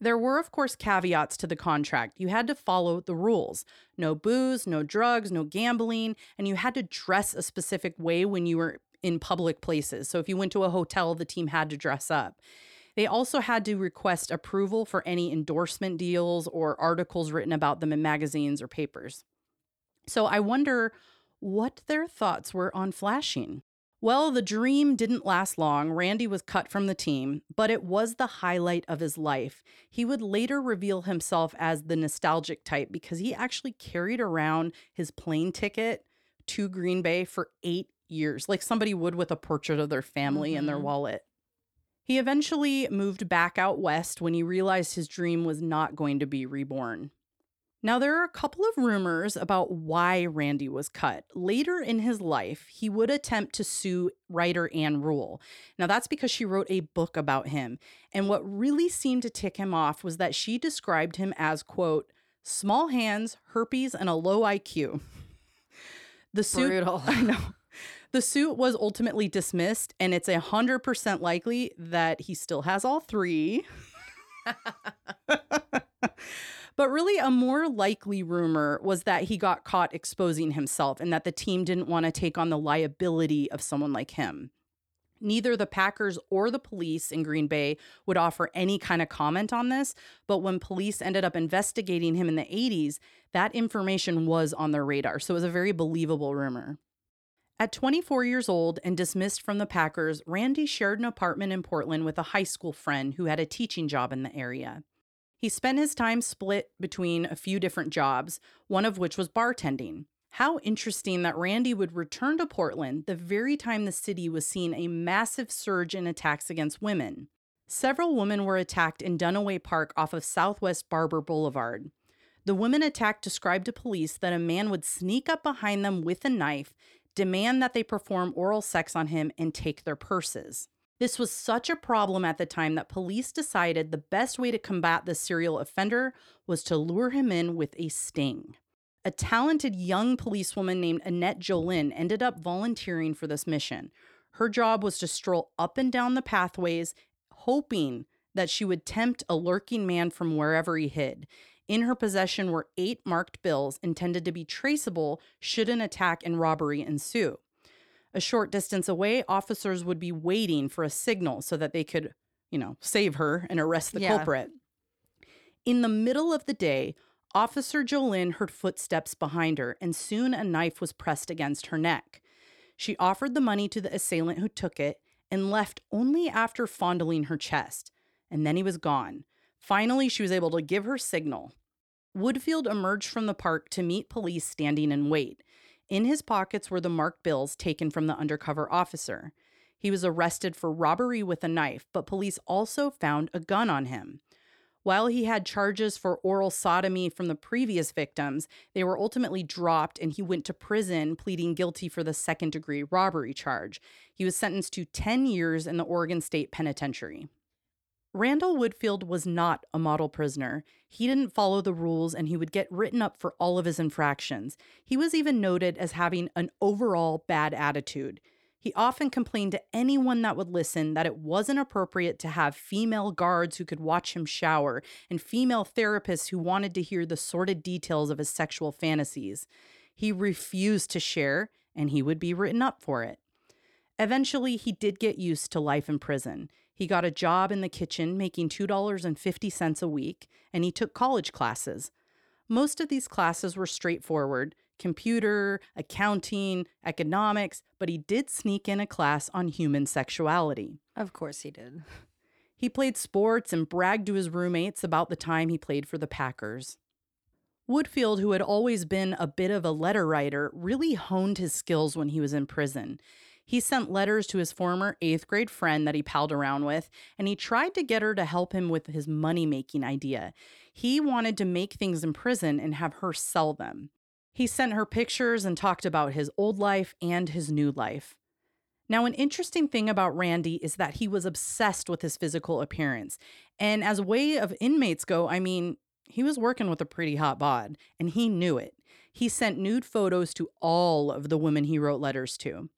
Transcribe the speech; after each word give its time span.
There 0.00 0.18
were, 0.18 0.40
of 0.40 0.50
course, 0.50 0.74
caveats 0.74 1.36
to 1.36 1.46
the 1.46 1.54
contract. 1.54 2.14
You 2.18 2.26
had 2.26 2.48
to 2.48 2.56
follow 2.56 3.00
the 3.00 3.14
rules 3.14 3.64
no 3.96 4.16
booze, 4.16 4.66
no 4.66 4.82
drugs, 4.82 5.30
no 5.30 5.44
gambling, 5.44 6.16
and 6.36 6.48
you 6.48 6.56
had 6.56 6.74
to 6.74 6.82
dress 6.82 7.34
a 7.34 7.42
specific 7.42 7.94
way 7.98 8.24
when 8.24 8.44
you 8.44 8.58
were 8.58 8.80
in 9.04 9.20
public 9.20 9.60
places. 9.60 10.08
So 10.08 10.18
if 10.18 10.28
you 10.28 10.36
went 10.36 10.50
to 10.52 10.64
a 10.64 10.70
hotel, 10.70 11.14
the 11.14 11.24
team 11.24 11.48
had 11.48 11.70
to 11.70 11.76
dress 11.76 12.10
up. 12.10 12.40
They 12.96 13.06
also 13.06 13.40
had 13.40 13.64
to 13.64 13.76
request 13.76 14.30
approval 14.30 14.84
for 14.84 15.06
any 15.06 15.32
endorsement 15.32 15.98
deals 15.98 16.46
or 16.48 16.80
articles 16.80 17.32
written 17.32 17.52
about 17.52 17.80
them 17.80 17.92
in 17.92 18.02
magazines 18.02 18.60
or 18.60 18.68
papers. 18.68 19.24
So 20.06 20.26
I 20.26 20.40
wonder 20.40 20.92
what 21.40 21.82
their 21.86 22.06
thoughts 22.06 22.52
were 22.52 22.74
on 22.76 22.92
flashing. 22.92 23.62
Well, 24.00 24.32
the 24.32 24.42
dream 24.42 24.96
didn't 24.96 25.24
last 25.24 25.58
long. 25.58 25.92
Randy 25.92 26.26
was 26.26 26.42
cut 26.42 26.68
from 26.68 26.88
the 26.88 26.94
team, 26.94 27.42
but 27.54 27.70
it 27.70 27.84
was 27.84 28.16
the 28.16 28.26
highlight 28.26 28.84
of 28.88 28.98
his 28.98 29.16
life. 29.16 29.62
He 29.88 30.04
would 30.04 30.20
later 30.20 30.60
reveal 30.60 31.02
himself 31.02 31.54
as 31.56 31.84
the 31.84 31.94
nostalgic 31.94 32.64
type 32.64 32.88
because 32.90 33.20
he 33.20 33.32
actually 33.32 33.72
carried 33.72 34.20
around 34.20 34.72
his 34.92 35.12
plane 35.12 35.52
ticket 35.52 36.04
to 36.48 36.68
Green 36.68 37.00
Bay 37.00 37.24
for 37.24 37.50
eight 37.62 37.90
years, 38.08 38.48
like 38.48 38.60
somebody 38.60 38.92
would 38.92 39.14
with 39.14 39.30
a 39.30 39.36
portrait 39.36 39.78
of 39.78 39.88
their 39.88 40.02
family 40.02 40.50
mm-hmm. 40.50 40.58
in 40.58 40.66
their 40.66 40.80
wallet. 40.80 41.22
He 42.04 42.18
eventually 42.18 42.88
moved 42.90 43.28
back 43.28 43.58
out 43.58 43.78
west 43.78 44.20
when 44.20 44.34
he 44.34 44.42
realized 44.42 44.94
his 44.94 45.08
dream 45.08 45.44
was 45.44 45.62
not 45.62 45.96
going 45.96 46.18
to 46.20 46.26
be 46.26 46.46
reborn. 46.46 47.10
Now, 47.84 47.98
there 47.98 48.16
are 48.16 48.24
a 48.24 48.28
couple 48.28 48.64
of 48.64 48.82
rumors 48.84 49.36
about 49.36 49.72
why 49.72 50.24
Randy 50.24 50.68
was 50.68 50.88
cut. 50.88 51.24
Later 51.34 51.80
in 51.80 51.98
his 51.98 52.20
life, 52.20 52.66
he 52.68 52.88
would 52.88 53.10
attempt 53.10 53.54
to 53.56 53.64
sue 53.64 54.10
writer 54.28 54.70
Ann 54.72 55.02
Rule. 55.02 55.40
Now, 55.78 55.88
that's 55.88 56.06
because 56.06 56.30
she 56.30 56.44
wrote 56.44 56.68
a 56.70 56.80
book 56.80 57.16
about 57.16 57.48
him. 57.48 57.80
And 58.12 58.28
what 58.28 58.48
really 58.48 58.88
seemed 58.88 59.22
to 59.22 59.30
tick 59.30 59.56
him 59.56 59.74
off 59.74 60.04
was 60.04 60.18
that 60.18 60.34
she 60.34 60.58
described 60.58 61.16
him 61.16 61.34
as, 61.36 61.64
quote, 61.64 62.12
small 62.44 62.88
hands, 62.88 63.36
herpes, 63.48 63.96
and 63.96 64.08
a 64.08 64.14
low 64.14 64.42
IQ. 64.42 65.00
The 66.32 66.44
suit, 66.44 66.68
Brutal. 66.68 67.02
I 67.06 67.20
know. 67.22 67.38
The 68.12 68.20
suit 68.20 68.58
was 68.58 68.74
ultimately 68.74 69.26
dismissed, 69.26 69.94
and 69.98 70.12
it's 70.12 70.28
a 70.28 70.36
100% 70.36 71.20
likely 71.22 71.72
that 71.78 72.20
he 72.20 72.34
still 72.34 72.62
has 72.62 72.84
all 72.84 73.00
three. 73.00 73.64
but 75.26 76.90
really, 76.90 77.16
a 77.16 77.30
more 77.30 77.70
likely 77.70 78.22
rumor 78.22 78.78
was 78.82 79.04
that 79.04 79.24
he 79.24 79.38
got 79.38 79.64
caught 79.64 79.94
exposing 79.94 80.50
himself 80.50 81.00
and 81.00 81.10
that 81.10 81.24
the 81.24 81.32
team 81.32 81.64
didn't 81.64 81.88
want 81.88 82.04
to 82.04 82.12
take 82.12 82.36
on 82.36 82.50
the 82.50 82.58
liability 82.58 83.50
of 83.50 83.62
someone 83.62 83.94
like 83.94 84.10
him. 84.10 84.50
Neither 85.18 85.56
the 85.56 85.66
Packers 85.66 86.18
or 86.28 86.50
the 86.50 86.58
police 86.58 87.12
in 87.12 87.22
Green 87.22 87.46
Bay 87.46 87.78
would 88.04 88.18
offer 88.18 88.50
any 88.52 88.78
kind 88.78 89.00
of 89.00 89.08
comment 89.08 89.54
on 89.54 89.70
this, 89.70 89.94
but 90.26 90.38
when 90.38 90.58
police 90.58 91.00
ended 91.00 91.24
up 91.24 91.34
investigating 91.34 92.16
him 92.16 92.28
in 92.28 92.34
the 92.34 92.42
80s, 92.42 92.98
that 93.32 93.54
information 93.54 94.26
was 94.26 94.52
on 94.52 94.72
their 94.72 94.84
radar. 94.84 95.18
So 95.18 95.32
it 95.32 95.36
was 95.36 95.44
a 95.44 95.48
very 95.48 95.72
believable 95.72 96.34
rumor. 96.34 96.78
At 97.62 97.70
24 97.70 98.24
years 98.24 98.48
old 98.48 98.80
and 98.82 98.96
dismissed 98.96 99.40
from 99.40 99.58
the 99.58 99.66
Packers, 99.66 100.20
Randy 100.26 100.66
shared 100.66 100.98
an 100.98 101.04
apartment 101.04 101.52
in 101.52 101.62
Portland 101.62 102.04
with 102.04 102.18
a 102.18 102.34
high 102.34 102.42
school 102.42 102.72
friend 102.72 103.14
who 103.14 103.26
had 103.26 103.38
a 103.38 103.46
teaching 103.46 103.86
job 103.86 104.12
in 104.12 104.24
the 104.24 104.34
area. 104.34 104.82
He 105.38 105.48
spent 105.48 105.78
his 105.78 105.94
time 105.94 106.22
split 106.22 106.72
between 106.80 107.24
a 107.24 107.36
few 107.36 107.60
different 107.60 107.92
jobs, 107.92 108.40
one 108.66 108.84
of 108.84 108.98
which 108.98 109.16
was 109.16 109.28
bartending. 109.28 110.06
How 110.30 110.58
interesting 110.64 111.22
that 111.22 111.36
Randy 111.36 111.72
would 111.72 111.94
return 111.94 112.36
to 112.38 112.48
Portland 112.48 113.04
the 113.06 113.14
very 113.14 113.56
time 113.56 113.84
the 113.84 113.92
city 113.92 114.28
was 114.28 114.44
seeing 114.44 114.74
a 114.74 114.88
massive 114.88 115.52
surge 115.52 115.94
in 115.94 116.08
attacks 116.08 116.50
against 116.50 116.82
women. 116.82 117.28
Several 117.68 118.16
women 118.16 118.44
were 118.44 118.56
attacked 118.56 119.02
in 119.02 119.16
Duniway 119.16 119.62
Park 119.62 119.92
off 119.96 120.12
of 120.12 120.24
Southwest 120.24 120.90
Barbur 120.90 121.24
Boulevard. 121.24 121.92
The 122.44 122.56
women 122.56 122.82
attacked 122.82 123.22
described 123.22 123.66
to 123.66 123.72
police 123.72 124.16
that 124.16 124.32
a 124.32 124.38
man 124.38 124.68
would 124.68 124.84
sneak 124.84 125.28
up 125.28 125.44
behind 125.44 125.84
them 125.84 126.02
with 126.02 126.24
a 126.24 126.28
knife 126.28 126.74
demand 127.14 127.62
that 127.62 127.74
they 127.74 127.82
perform 127.82 128.32
oral 128.36 128.62
sex 128.62 128.96
on 128.96 129.08
him, 129.08 129.32
and 129.38 129.52
take 129.52 129.84
their 129.84 129.96
purses. 129.96 130.68
This 130.98 131.18
was 131.18 131.32
such 131.32 131.68
a 131.68 131.76
problem 131.76 132.24
at 132.24 132.38
the 132.38 132.46
time 132.46 132.76
that 132.76 132.88
police 132.88 133.32
decided 133.32 133.90
the 133.90 133.98
best 133.98 134.38
way 134.38 134.50
to 134.52 134.58
combat 134.58 135.04
the 135.04 135.14
serial 135.14 135.58
offender 135.58 136.14
was 136.46 136.62
to 136.64 136.76
lure 136.76 137.10
him 137.10 137.32
in 137.32 137.56
with 137.56 137.74
a 137.76 137.88
sting. 137.88 138.54
A 139.04 139.10
talented 139.10 139.74
young 139.74 140.16
policewoman 140.16 140.80
named 140.80 141.02
Annette 141.04 141.40
Jolin 141.40 141.92
ended 141.94 142.22
up 142.22 142.38
volunteering 142.38 143.14
for 143.14 143.26
this 143.26 143.48
mission. 143.48 143.90
Her 144.34 144.48
job 144.48 144.84
was 144.84 144.96
to 144.98 145.08
stroll 145.08 145.50
up 145.58 145.76
and 145.76 145.90
down 145.90 146.14
the 146.14 146.22
pathways, 146.22 146.94
hoping 147.32 148.06
that 148.34 148.48
she 148.48 148.64
would 148.64 148.86
tempt 148.86 149.24
a 149.28 149.34
lurking 149.34 149.86
man 149.86 150.10
from 150.10 150.36
wherever 150.36 150.76
he 150.76 150.86
hid. 150.86 151.26
In 151.68 151.82
her 151.82 151.94
possession 151.94 152.50
were 152.50 152.68
eight 152.76 153.00
marked 153.04 153.42
bills 153.42 153.78
intended 153.82 154.24
to 154.24 154.32
be 154.32 154.44
traceable 154.44 155.20
should 155.40 155.68
an 155.68 155.80
attack 155.80 156.22
and 156.24 156.40
robbery 156.40 156.82
ensue. 156.82 157.38
A 158.14 158.20
short 158.20 158.50
distance 158.50 158.88
away, 158.88 159.24
officers 159.28 159.84
would 159.84 159.98
be 159.98 160.12
waiting 160.12 160.68
for 160.68 160.84
a 160.84 160.90
signal 160.90 161.40
so 161.40 161.56
that 161.56 161.72
they 161.72 161.84
could, 161.84 162.12
you 162.50 162.58
know, 162.58 162.76
save 162.80 163.14
her 163.14 163.46
and 163.48 163.58
arrest 163.58 163.92
the 163.92 164.00
yeah. 164.00 164.16
culprit. 164.16 164.50
In 165.64 165.82
the 165.82 165.88
middle 165.88 166.32
of 166.32 166.44
the 166.44 166.54
day, 166.54 166.94
Officer 167.34 167.82
Jolin 167.82 168.34
heard 168.34 168.50
footsteps 168.50 169.14
behind 169.14 169.56
her, 169.58 169.78
and 169.80 169.96
soon 169.96 170.34
a 170.34 170.44
knife 170.44 170.80
was 170.80 170.92
pressed 170.92 171.30
against 171.30 171.68
her 171.68 171.78
neck. 171.78 172.20
She 172.76 172.96
offered 172.98 173.34
the 173.34 173.40
money 173.40 173.68
to 173.68 173.80
the 173.80 173.94
assailant 173.94 174.38
who 174.38 174.48
took 174.48 174.78
it 174.78 174.98
and 175.30 175.50
left 175.50 175.80
only 175.90 176.28
after 176.28 176.66
fondling 176.66 177.24
her 177.24 177.38
chest. 177.38 177.90
And 178.30 178.46
then 178.46 178.56
he 178.56 178.62
was 178.62 178.76
gone. 178.76 179.24
Finally, 179.62 180.08
she 180.08 180.22
was 180.22 180.32
able 180.32 180.50
to 180.50 180.60
give 180.60 180.84
her 180.84 180.98
signal. 180.98 181.52
Woodfield 182.16 182.66
emerged 182.66 183.08
from 183.08 183.26
the 183.26 183.34
park 183.34 183.68
to 183.70 183.82
meet 183.82 184.10
police 184.10 184.44
standing 184.44 184.90
in 184.90 185.08
wait. 185.08 185.42
In 185.88 186.04
his 186.04 186.20
pockets 186.20 186.70
were 186.70 186.80
the 186.80 186.88
marked 186.88 187.22
bills 187.22 187.54
taken 187.54 187.90
from 187.90 188.06
the 188.06 188.16
undercover 188.16 188.70
officer. 188.72 189.32
He 189.78 189.90
was 189.90 190.04
arrested 190.04 190.56
for 190.56 190.70
robbery 190.70 191.22
with 191.22 191.44
a 191.44 191.48
knife, 191.48 191.86
but 191.92 192.06
police 192.06 192.38
also 192.46 192.90
found 192.90 193.30
a 193.32 193.40
gun 193.40 193.70
on 193.70 193.86
him. 193.86 194.20
While 194.82 195.06
he 195.06 195.24
had 195.24 195.46
charges 195.46 195.96
for 195.96 196.16
oral 196.18 196.50
sodomy 196.50 197.08
from 197.08 197.26
the 197.26 197.36
previous 197.36 197.92
victims, 197.92 198.48
they 198.74 198.82
were 198.82 198.98
ultimately 198.98 199.44
dropped 199.44 199.98
and 200.00 200.12
he 200.12 200.22
went 200.22 200.44
to 200.46 200.54
prison 200.54 201.14
pleading 201.14 201.54
guilty 201.54 201.88
for 201.88 202.02
the 202.02 202.12
second 202.12 202.50
degree 202.50 202.82
robbery 202.82 203.32
charge. 203.32 203.80
He 204.12 204.24
was 204.24 204.34
sentenced 204.34 204.72
to 204.72 204.84
10 204.84 205.26
years 205.26 205.68
in 205.68 205.76
the 205.76 205.84
Oregon 205.84 206.20
State 206.20 206.50
Penitentiary. 206.50 207.28
Randall 208.14 208.56
Woodfield 208.56 209.04
was 209.04 209.26
not 209.26 209.64
a 209.72 209.78
model 209.78 210.08
prisoner. 210.08 210.64
He 210.86 211.06
didn't 211.06 211.32
follow 211.32 211.62
the 211.62 211.72
rules 211.72 212.14
and 212.14 212.28
he 212.28 212.36
would 212.36 212.52
get 212.52 212.70
written 212.70 213.00
up 213.00 213.16
for 213.16 213.34
all 213.38 213.58
of 213.58 213.64
his 213.64 213.78
infractions. 213.78 214.58
He 214.84 214.98
was 214.98 215.14
even 215.14 215.40
noted 215.40 215.78
as 215.78 215.92
having 215.92 216.28
an 216.36 216.50
overall 216.60 217.24
bad 217.26 217.54
attitude. 217.54 218.20
He 218.58 218.72
often 218.74 219.08
complained 219.10 219.52
to 219.52 219.62
anyone 219.72 220.22
that 220.22 220.36
would 220.36 220.50
listen 220.50 220.94
that 220.94 221.06
it 221.06 221.16
wasn't 221.16 221.58
appropriate 221.58 222.18
to 222.20 222.28
have 222.28 222.54
female 222.54 223.12
guards 223.12 223.56
who 223.56 223.64
could 223.64 223.80
watch 223.80 224.14
him 224.14 224.26
shower 224.26 224.82
and 225.10 225.20
female 225.20 225.64
therapists 225.64 226.28
who 226.28 226.38
wanted 226.38 226.74
to 226.74 226.82
hear 226.82 227.06
the 227.06 227.16
sordid 227.16 227.62
details 227.62 228.10
of 228.10 228.18
his 228.18 228.28
sexual 228.28 228.70
fantasies. 228.70 229.46
He 229.94 230.12
refused 230.12 230.90
to 230.90 231.00
share 231.00 231.50
and 231.74 231.90
he 231.90 232.02
would 232.02 232.20
be 232.20 232.34
written 232.34 232.60
up 232.60 232.82
for 232.82 233.02
it. 233.02 233.18
Eventually, 233.98 234.56
he 234.56 234.72
did 234.72 234.98
get 234.98 235.18
used 235.18 235.50
to 235.52 235.60
life 235.60 235.88
in 235.88 235.98
prison. 235.98 236.50
He 236.82 236.88
got 236.88 237.04
a 237.04 237.12
job 237.12 237.52
in 237.52 237.60
the 237.60 237.68
kitchen 237.68 238.18
making 238.18 238.48
$2.50 238.48 239.82
a 239.82 239.86
week, 239.86 240.26
and 240.52 240.64
he 240.64 240.72
took 240.72 240.94
college 240.94 241.30
classes. 241.30 241.92
Most 242.48 242.80
of 242.80 242.88
these 242.88 243.06
classes 243.06 243.56
were 243.56 243.68
straightforward 243.68 244.56
computer, 244.80 245.60
accounting, 245.76 246.66
economics, 246.84 247.62
but 247.78 247.88
he 247.88 247.98
did 247.98 248.28
sneak 248.28 248.68
in 248.68 248.80
a 248.80 248.86
class 248.88 249.30
on 249.32 249.46
human 249.46 249.86
sexuality. 249.86 250.80
Of 250.96 251.12
course, 251.12 251.42
he 251.42 251.52
did. 251.52 251.84
He 252.56 252.68
played 252.68 252.96
sports 252.96 253.52
and 253.52 253.68
bragged 253.68 254.08
to 254.08 254.14
his 254.14 254.28
roommates 254.28 254.82
about 254.82 255.08
the 255.08 255.14
time 255.14 255.50
he 255.50 255.58
played 255.58 255.86
for 255.86 255.98
the 255.98 256.08
Packers. 256.08 256.78
Woodfield, 257.70 258.18
who 258.18 258.32
had 258.32 258.42
always 258.42 258.84
been 258.84 259.14
a 259.20 259.28
bit 259.28 259.52
of 259.52 259.64
a 259.64 259.70
letter 259.70 260.04
writer, 260.04 260.50
really 260.52 260.94
honed 260.94 261.38
his 261.38 261.52
skills 261.52 261.96
when 261.96 262.08
he 262.08 262.20
was 262.20 262.32
in 262.32 262.46
prison. 262.46 263.00
He 263.44 263.60
sent 263.60 263.90
letters 263.90 264.26
to 264.28 264.38
his 264.38 264.52
former 264.52 264.96
eighth 265.02 265.26
grade 265.26 265.50
friend 265.50 265.86
that 265.86 265.94
he 265.94 266.02
palled 266.02 266.32
around 266.32 266.64
with, 266.64 266.88
and 267.18 267.28
he 267.28 267.36
tried 267.36 267.74
to 267.74 267.82
get 267.82 268.02
her 268.02 268.14
to 268.14 268.24
help 268.24 268.52
him 268.52 268.68
with 268.68 268.86
his 268.86 269.08
money 269.08 269.46
making 269.46 269.84
idea. 269.84 270.32
He 270.72 271.00
wanted 271.00 271.36
to 271.38 271.44
make 271.44 271.74
things 271.74 272.04
in 272.04 272.12
prison 272.12 272.60
and 272.60 272.76
have 272.76 272.94
her 272.94 273.12
sell 273.12 273.52
them. 273.52 273.90
He 274.32 274.46
sent 274.46 274.72
her 274.72 274.86
pictures 274.86 275.44
and 275.44 275.56
talked 275.56 275.84
about 275.84 276.14
his 276.14 276.30
old 276.38 276.58
life 276.58 276.94
and 277.02 277.28
his 277.28 277.52
new 277.52 277.70
life. 277.72 278.14
Now, 278.88 279.04
an 279.04 279.14
interesting 279.14 279.68
thing 279.68 279.88
about 279.88 280.16
Randy 280.16 280.56
is 280.56 280.76
that 280.76 280.94
he 280.94 281.08
was 281.08 281.24
obsessed 281.24 281.88
with 281.88 282.02
his 282.02 282.16
physical 282.16 282.60
appearance. 282.60 283.18
And 283.58 283.82
as 283.82 284.00
way 284.00 284.36
of 284.36 284.54
inmates 284.60 285.04
go, 285.04 285.28
I 285.28 285.40
mean, 285.40 285.76
he 286.04 286.22
was 286.22 286.38
working 286.38 286.68
with 286.68 286.80
a 286.80 286.86
pretty 286.86 287.16
hot 287.16 287.38
bod, 287.38 287.78
and 287.98 288.10
he 288.10 288.28
knew 288.28 288.58
it. 288.58 288.74
He 289.12 289.28
sent 289.28 289.58
nude 289.58 289.84
photos 289.84 290.34
to 290.34 290.50
all 290.60 291.10
of 291.10 291.28
the 291.28 291.38
women 291.38 291.64
he 291.64 291.78
wrote 291.78 292.00
letters 292.00 292.36
to. 292.38 292.68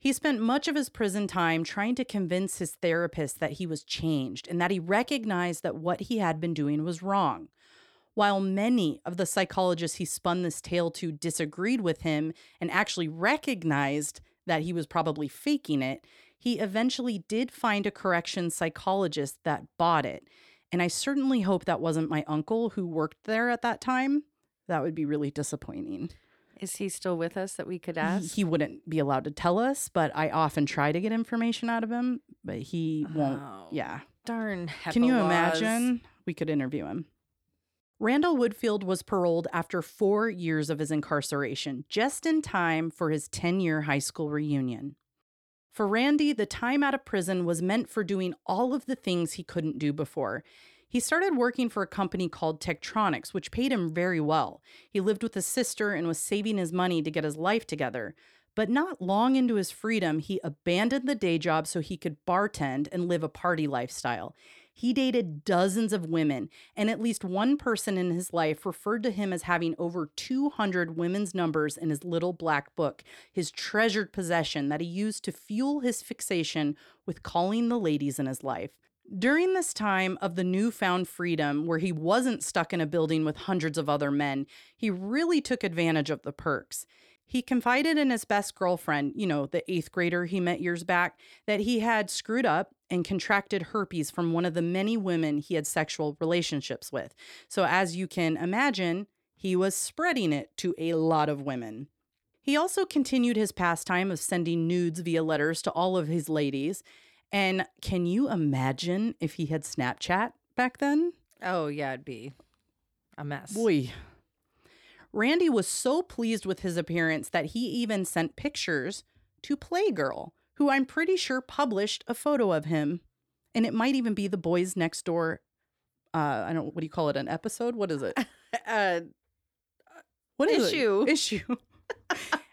He 0.00 0.12
spent 0.12 0.40
much 0.40 0.68
of 0.68 0.76
his 0.76 0.88
prison 0.88 1.26
time 1.26 1.64
trying 1.64 1.96
to 1.96 2.04
convince 2.04 2.58
his 2.58 2.76
therapist 2.76 3.40
that 3.40 3.52
he 3.52 3.66
was 3.66 3.82
changed 3.82 4.46
and 4.48 4.60
that 4.60 4.70
he 4.70 4.78
recognized 4.78 5.62
that 5.64 5.74
what 5.74 6.02
he 6.02 6.18
had 6.18 6.40
been 6.40 6.54
doing 6.54 6.84
was 6.84 7.02
wrong. 7.02 7.48
While 8.14 8.40
many 8.40 9.00
of 9.04 9.16
the 9.16 9.26
psychologists 9.26 9.98
he 9.98 10.04
spun 10.04 10.42
this 10.42 10.60
tale 10.60 10.90
to 10.92 11.12
disagreed 11.12 11.80
with 11.80 12.02
him 12.02 12.32
and 12.60 12.70
actually 12.70 13.08
recognized 13.08 14.20
that 14.46 14.62
he 14.62 14.72
was 14.72 14.86
probably 14.86 15.28
faking 15.28 15.82
it, 15.82 16.04
he 16.38 16.58
eventually 16.58 17.24
did 17.28 17.50
find 17.50 17.86
a 17.86 17.90
correction 17.90 18.50
psychologist 18.50 19.38
that 19.44 19.64
bought 19.78 20.06
it. 20.06 20.28
And 20.70 20.80
I 20.80 20.88
certainly 20.88 21.40
hope 21.40 21.64
that 21.64 21.80
wasn't 21.80 22.10
my 22.10 22.24
uncle 22.26 22.70
who 22.70 22.86
worked 22.86 23.24
there 23.24 23.50
at 23.50 23.62
that 23.62 23.80
time. 23.80 24.24
That 24.68 24.82
would 24.82 24.94
be 24.94 25.04
really 25.04 25.30
disappointing. 25.30 26.10
Is 26.60 26.76
he 26.76 26.88
still 26.88 27.16
with 27.16 27.36
us 27.36 27.54
that 27.54 27.66
we 27.66 27.78
could 27.78 27.96
ask? 27.98 28.34
he 28.34 28.44
wouldn't 28.44 28.88
be 28.88 28.98
allowed 28.98 29.24
to 29.24 29.30
tell 29.30 29.58
us, 29.58 29.88
but 29.88 30.10
I 30.14 30.30
often 30.30 30.66
try 30.66 30.92
to 30.92 31.00
get 31.00 31.12
information 31.12 31.68
out 31.70 31.84
of 31.84 31.90
him, 31.90 32.20
but 32.44 32.58
he 32.58 33.06
won't. 33.14 33.40
Oh, 33.42 33.68
Yeah. 33.70 34.00
Darn. 34.24 34.70
Can 34.90 35.02
you 35.04 35.14
laws. 35.14 35.24
imagine? 35.24 36.00
We 36.26 36.34
could 36.34 36.50
interview 36.50 36.84
him. 36.84 37.06
Randall 38.00 38.36
Woodfield 38.36 38.84
was 38.84 39.02
paroled 39.02 39.48
after 39.52 39.80
four 39.82 40.28
years 40.30 40.68
of 40.70 40.78
his 40.78 40.90
incarceration, 40.90 41.84
just 41.88 42.26
in 42.26 42.42
time 42.42 42.90
for 42.90 43.10
his 43.10 43.28
10 43.28 43.60
year 43.60 43.82
high 43.82 43.98
school 43.98 44.30
reunion. 44.30 44.94
For 45.72 45.86
Randy, 45.88 46.32
the 46.32 46.46
time 46.46 46.82
out 46.82 46.94
of 46.94 47.04
prison 47.04 47.44
was 47.44 47.62
meant 47.62 47.88
for 47.88 48.04
doing 48.04 48.34
all 48.46 48.74
of 48.74 48.86
the 48.86 48.94
things 48.96 49.32
he 49.34 49.42
couldn't 49.44 49.78
do 49.78 49.92
before. 49.92 50.44
He 50.88 51.00
started 51.00 51.36
working 51.36 51.68
for 51.68 51.82
a 51.82 51.86
company 51.86 52.28
called 52.28 52.60
Tektronix, 52.60 53.34
which 53.34 53.50
paid 53.50 53.72
him 53.72 53.92
very 53.92 54.20
well. 54.20 54.62
He 54.88 55.00
lived 55.00 55.22
with 55.22 55.34
his 55.34 55.46
sister 55.46 55.92
and 55.92 56.08
was 56.08 56.18
saving 56.18 56.56
his 56.56 56.72
money 56.72 57.02
to 57.02 57.10
get 57.10 57.24
his 57.24 57.36
life 57.36 57.66
together. 57.66 58.14
But 58.54 58.70
not 58.70 59.02
long 59.02 59.36
into 59.36 59.56
his 59.56 59.70
freedom, 59.70 60.18
he 60.18 60.40
abandoned 60.42 61.06
the 61.06 61.14
day 61.14 61.38
job 61.38 61.66
so 61.66 61.80
he 61.80 61.96
could 61.96 62.16
bartend 62.26 62.88
and 62.90 63.06
live 63.06 63.22
a 63.22 63.28
party 63.28 63.66
lifestyle. 63.66 64.34
He 64.72 64.92
dated 64.92 65.44
dozens 65.44 65.92
of 65.92 66.06
women, 66.06 66.48
and 66.74 66.88
at 66.88 67.02
least 67.02 67.22
one 67.22 67.56
person 67.56 67.98
in 67.98 68.10
his 68.10 68.32
life 68.32 68.64
referred 68.64 69.02
to 69.02 69.10
him 69.10 69.32
as 69.32 69.42
having 69.42 69.74
over 69.78 70.10
200 70.16 70.96
women's 70.96 71.34
numbers 71.34 71.76
in 71.76 71.90
his 71.90 72.02
little 72.02 72.32
black 72.32 72.74
book, 72.76 73.04
his 73.30 73.50
treasured 73.50 74.12
possession 74.12 74.68
that 74.70 74.80
he 74.80 74.86
used 74.86 75.24
to 75.24 75.32
fuel 75.32 75.80
his 75.80 76.00
fixation 76.00 76.76
with 77.06 77.22
calling 77.22 77.68
the 77.68 77.78
ladies 77.78 78.18
in 78.18 78.26
his 78.26 78.42
life. 78.42 78.70
During 79.16 79.54
this 79.54 79.72
time 79.72 80.18
of 80.20 80.34
the 80.34 80.44
newfound 80.44 81.08
freedom, 81.08 81.66
where 81.66 81.78
he 81.78 81.92
wasn't 81.92 82.42
stuck 82.42 82.74
in 82.74 82.80
a 82.80 82.86
building 82.86 83.24
with 83.24 83.36
hundreds 83.36 83.78
of 83.78 83.88
other 83.88 84.10
men, 84.10 84.46
he 84.76 84.90
really 84.90 85.40
took 85.40 85.64
advantage 85.64 86.10
of 86.10 86.22
the 86.22 86.32
perks. 86.32 86.84
He 87.24 87.40
confided 87.40 87.96
in 87.96 88.10
his 88.10 88.24
best 88.24 88.54
girlfriend, 88.54 89.12
you 89.14 89.26
know, 89.26 89.46
the 89.46 89.70
eighth 89.70 89.92
grader 89.92 90.26
he 90.26 90.40
met 90.40 90.60
years 90.60 90.84
back, 90.84 91.18
that 91.46 91.60
he 91.60 91.80
had 91.80 92.10
screwed 92.10 92.46
up 92.46 92.74
and 92.90 93.04
contracted 93.04 93.64
herpes 93.64 94.10
from 94.10 94.32
one 94.32 94.44
of 94.44 94.54
the 94.54 94.62
many 94.62 94.96
women 94.96 95.38
he 95.38 95.54
had 95.54 95.66
sexual 95.66 96.16
relationships 96.20 96.90
with. 96.90 97.14
So, 97.48 97.64
as 97.64 97.96
you 97.96 98.08
can 98.08 98.36
imagine, 98.36 99.06
he 99.34 99.56
was 99.56 99.74
spreading 99.74 100.32
it 100.32 100.56
to 100.58 100.74
a 100.78 100.94
lot 100.94 101.28
of 101.28 101.42
women. 101.42 101.88
He 102.40 102.56
also 102.56 102.86
continued 102.86 103.36
his 103.36 103.52
pastime 103.52 104.10
of 104.10 104.18
sending 104.18 104.66
nudes 104.66 105.00
via 105.00 105.22
letters 105.22 105.60
to 105.62 105.70
all 105.72 105.98
of 105.98 106.08
his 106.08 106.30
ladies. 106.30 106.82
And 107.32 107.66
can 107.82 108.06
you 108.06 108.30
imagine 108.30 109.14
if 109.20 109.34
he 109.34 109.46
had 109.46 109.62
Snapchat 109.62 110.32
back 110.56 110.78
then? 110.78 111.12
Oh, 111.42 111.66
yeah, 111.66 111.92
it'd 111.92 112.04
be 112.04 112.32
a 113.16 113.24
mess. 113.24 113.52
Boy. 113.52 113.92
Randy 115.12 115.48
was 115.48 115.66
so 115.68 116.02
pleased 116.02 116.46
with 116.46 116.60
his 116.60 116.76
appearance 116.76 117.28
that 117.30 117.46
he 117.46 117.60
even 117.60 118.04
sent 118.04 118.36
pictures 118.36 119.04
to 119.42 119.56
Playgirl, 119.56 120.30
who 120.56 120.70
I'm 120.70 120.84
pretty 120.84 121.16
sure 121.16 121.40
published 121.40 122.04
a 122.06 122.14
photo 122.14 122.52
of 122.52 122.66
him. 122.66 123.00
And 123.54 123.64
it 123.66 123.74
might 123.74 123.94
even 123.94 124.14
be 124.14 124.26
the 124.28 124.36
boys 124.36 124.76
next 124.76 125.04
door. 125.04 125.40
Uh, 126.14 126.44
I 126.48 126.52
don't. 126.52 126.66
What 126.74 126.80
do 126.80 126.84
you 126.84 126.90
call 126.90 127.08
it? 127.08 127.16
An 127.16 127.28
episode? 127.28 127.74
What 127.76 127.90
is 127.90 128.02
it? 128.02 128.18
Uh, 128.66 129.00
What 130.38 130.48
is 130.48 130.72
Issue. 130.72 131.02
it? 131.06 131.10
Issue. 131.10 131.56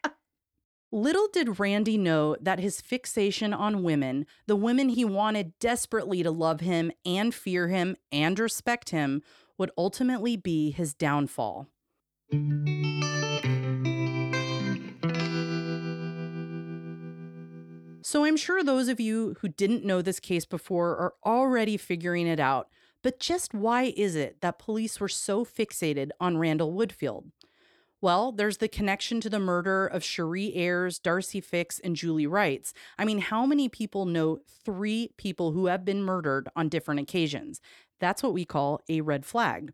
Little 0.95 1.27
did 1.27 1.59
Randy 1.59 1.97
know 1.97 2.37
that 2.39 2.61
his 2.61 2.79
fixation 2.79 3.53
on 3.53 3.83
women, 3.83 4.25
the 4.47 4.55
women 4.55 4.87
he 4.87 5.03
wanted 5.03 5.59
desperately 5.59 6.23
to 6.23 6.31
love 6.31 6.61
him 6.61 6.89
and 7.05 7.35
fear 7.35 7.67
him 7.67 7.97
and 8.13 8.39
respect 8.39 8.91
him, 8.91 9.21
would 9.57 9.71
ultimately 9.77 10.37
be 10.37 10.71
his 10.71 10.93
downfall. 10.93 11.67
So 18.01 18.23
I'm 18.23 18.37
sure 18.37 18.63
those 18.63 18.87
of 18.87 19.01
you 19.01 19.35
who 19.41 19.49
didn't 19.49 19.83
know 19.83 20.01
this 20.01 20.21
case 20.21 20.45
before 20.45 20.91
are 20.91 21.15
already 21.25 21.75
figuring 21.75 22.25
it 22.25 22.39
out. 22.39 22.69
But 23.03 23.19
just 23.19 23.53
why 23.53 23.93
is 23.97 24.15
it 24.15 24.39
that 24.39 24.59
police 24.59 25.01
were 25.01 25.09
so 25.09 25.43
fixated 25.43 26.11
on 26.21 26.37
Randall 26.37 26.73
Woodfield? 26.73 27.31
Well, 28.05 28.31
there's 28.31 28.57
the 28.57 28.67
connection 28.67 29.19
to 29.21 29.31
the 29.31 29.39
murder 29.39 29.87
of 29.87 30.03
Cherie 30.03 30.55
Ayers, 30.55 30.99
Darcy 30.99 31.41
Fix, 31.41 31.79
and 31.79 31.95
Julie 31.95 32.27
Reitz. 32.27 32.71
I 32.99 33.03
mean, 33.03 33.17
how 33.17 33.47
many 33.47 33.67
people 33.67 34.05
know 34.05 34.41
three 34.63 35.09
people 35.17 35.53
who 35.53 35.65
have 35.65 35.83
been 35.83 36.03
murdered 36.03 36.47
on 36.55 36.69
different 36.69 36.99
occasions? 36.99 37.61
That's 37.99 38.21
what 38.21 38.35
we 38.35 38.45
call 38.45 38.83
a 38.87 39.01
red 39.01 39.25
flag. 39.25 39.73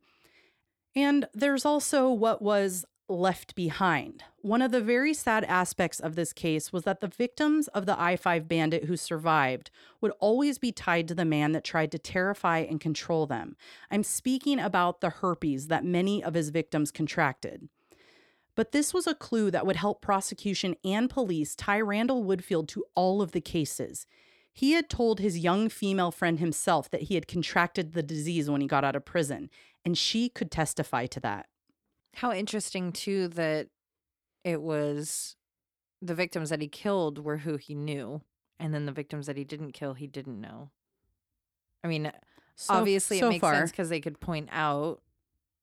And 0.95 1.27
there's 1.33 1.65
also 1.65 2.09
what 2.09 2.41
was 2.41 2.85
left 3.09 3.53
behind. 3.53 4.23
One 4.37 4.61
of 4.61 4.71
the 4.71 4.79
very 4.79 5.13
sad 5.13 5.43
aspects 5.43 5.99
of 5.99 6.15
this 6.15 6.31
case 6.31 6.71
was 6.71 6.85
that 6.85 7.01
the 7.01 7.09
victims 7.09 7.67
of 7.67 7.85
the 7.85 8.01
I 8.01 8.15
5 8.15 8.47
bandit 8.47 8.85
who 8.85 8.95
survived 8.95 9.71
would 9.99 10.13
always 10.21 10.57
be 10.57 10.71
tied 10.71 11.09
to 11.09 11.15
the 11.15 11.25
man 11.25 11.51
that 11.51 11.65
tried 11.65 11.91
to 11.91 11.99
terrify 11.99 12.59
and 12.59 12.79
control 12.79 13.25
them. 13.25 13.57
I'm 13.91 14.05
speaking 14.05 14.57
about 14.57 15.01
the 15.01 15.09
herpes 15.09 15.67
that 15.67 15.83
many 15.83 16.23
of 16.23 16.33
his 16.33 16.47
victims 16.47 16.91
contracted. 16.91 17.67
But 18.55 18.71
this 18.71 18.93
was 18.93 19.07
a 19.07 19.15
clue 19.15 19.49
that 19.51 19.65
would 19.65 19.77
help 19.77 20.01
prosecution 20.01 20.75
and 20.83 21.09
police 21.09 21.55
tie 21.55 21.79
Randall 21.79 22.23
Woodfield 22.23 22.67
to 22.69 22.83
all 22.95 23.21
of 23.21 23.31
the 23.31 23.41
cases. 23.41 24.05
He 24.53 24.73
had 24.73 24.89
told 24.89 25.19
his 25.19 25.39
young 25.39 25.69
female 25.69 26.11
friend 26.11 26.39
himself 26.39 26.89
that 26.89 27.03
he 27.03 27.15
had 27.15 27.27
contracted 27.27 27.93
the 27.93 28.03
disease 28.03 28.49
when 28.49 28.59
he 28.59 28.67
got 28.67 28.83
out 28.83 28.97
of 28.97 29.05
prison, 29.05 29.49
and 29.85 29.97
she 29.97 30.27
could 30.27 30.51
testify 30.51 31.05
to 31.07 31.19
that. 31.21 31.47
How 32.15 32.33
interesting, 32.33 32.91
too, 32.91 33.29
that 33.29 33.69
it 34.43 34.61
was 34.61 35.37
the 36.01 36.15
victims 36.15 36.49
that 36.49 36.61
he 36.61 36.67
killed 36.67 37.19
were 37.23 37.37
who 37.37 37.55
he 37.55 37.73
knew. 37.75 38.21
And 38.59 38.73
then 38.73 38.85
the 38.85 38.91
victims 38.91 39.25
that 39.27 39.37
he 39.37 39.43
didn't 39.43 39.71
kill, 39.71 39.93
he 39.93 40.05
didn't 40.07 40.39
know. 40.39 40.69
I 41.83 41.87
mean, 41.87 42.11
So- 42.55 42.73
obviously 42.73 43.19
so 43.19 43.27
it 43.27 43.29
makes 43.29 43.41
far, 43.41 43.55
sense 43.55 43.71
because 43.71 43.89
they 43.89 44.01
could 44.01 44.19
point 44.19 44.49
out 44.51 45.01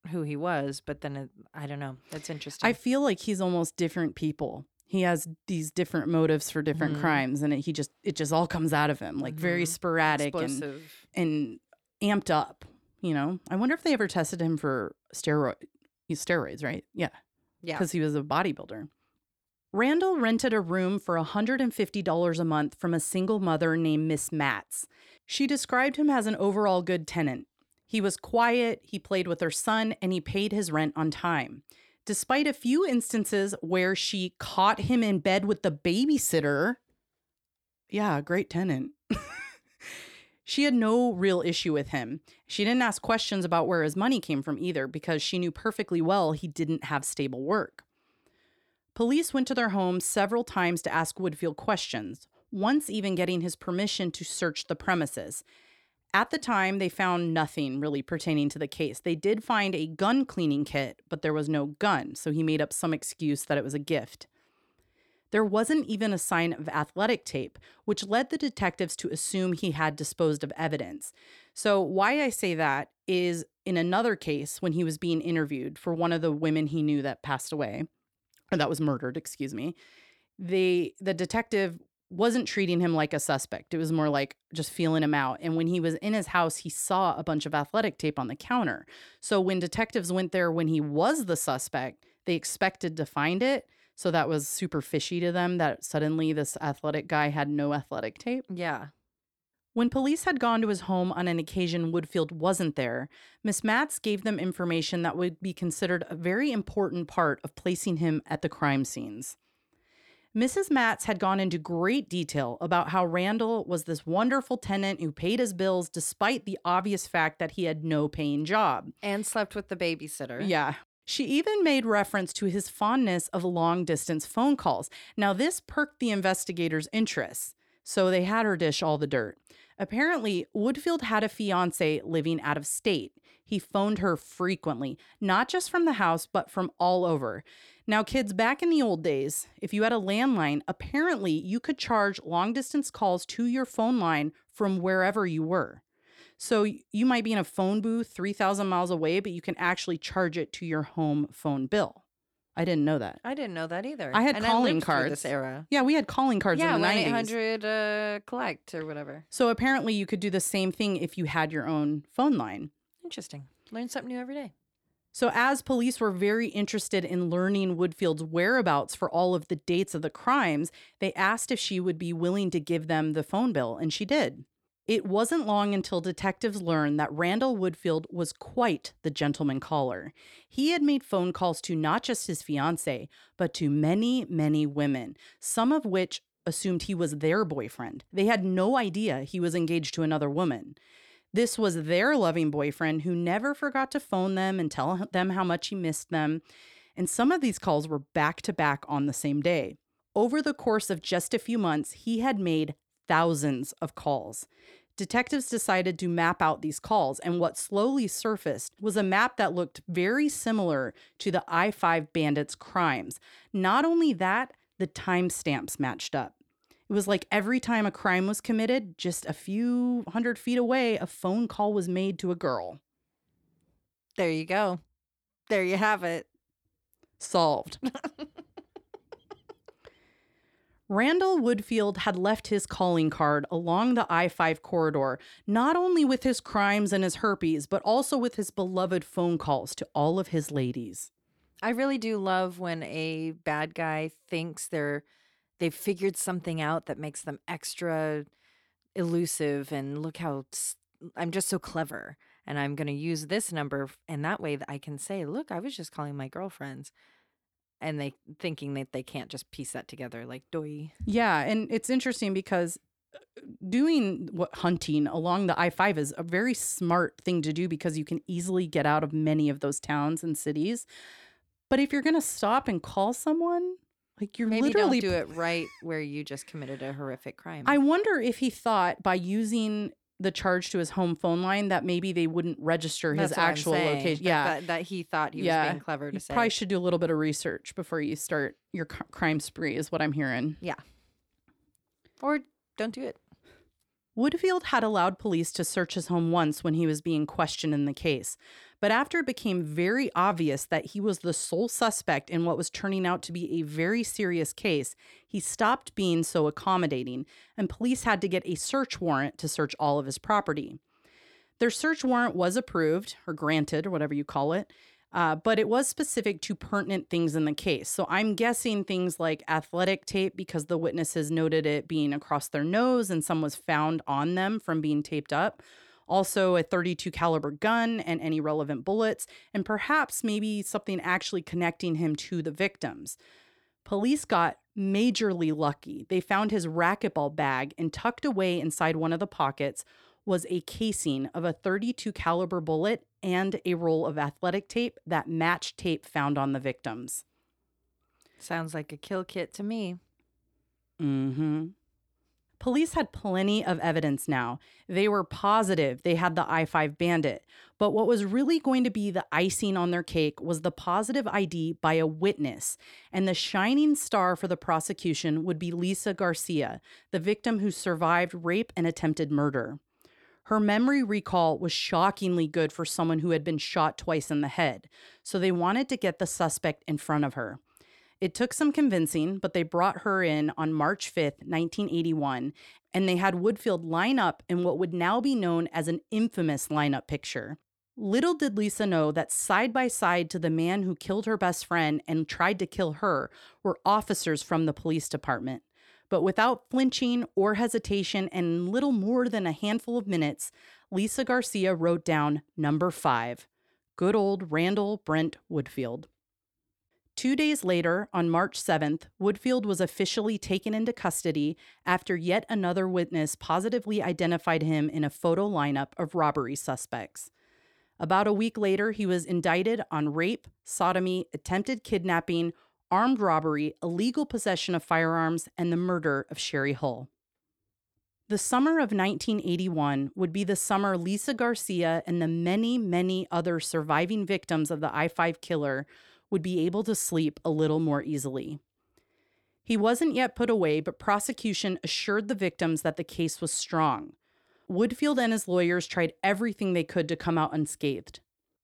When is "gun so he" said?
61.67-62.43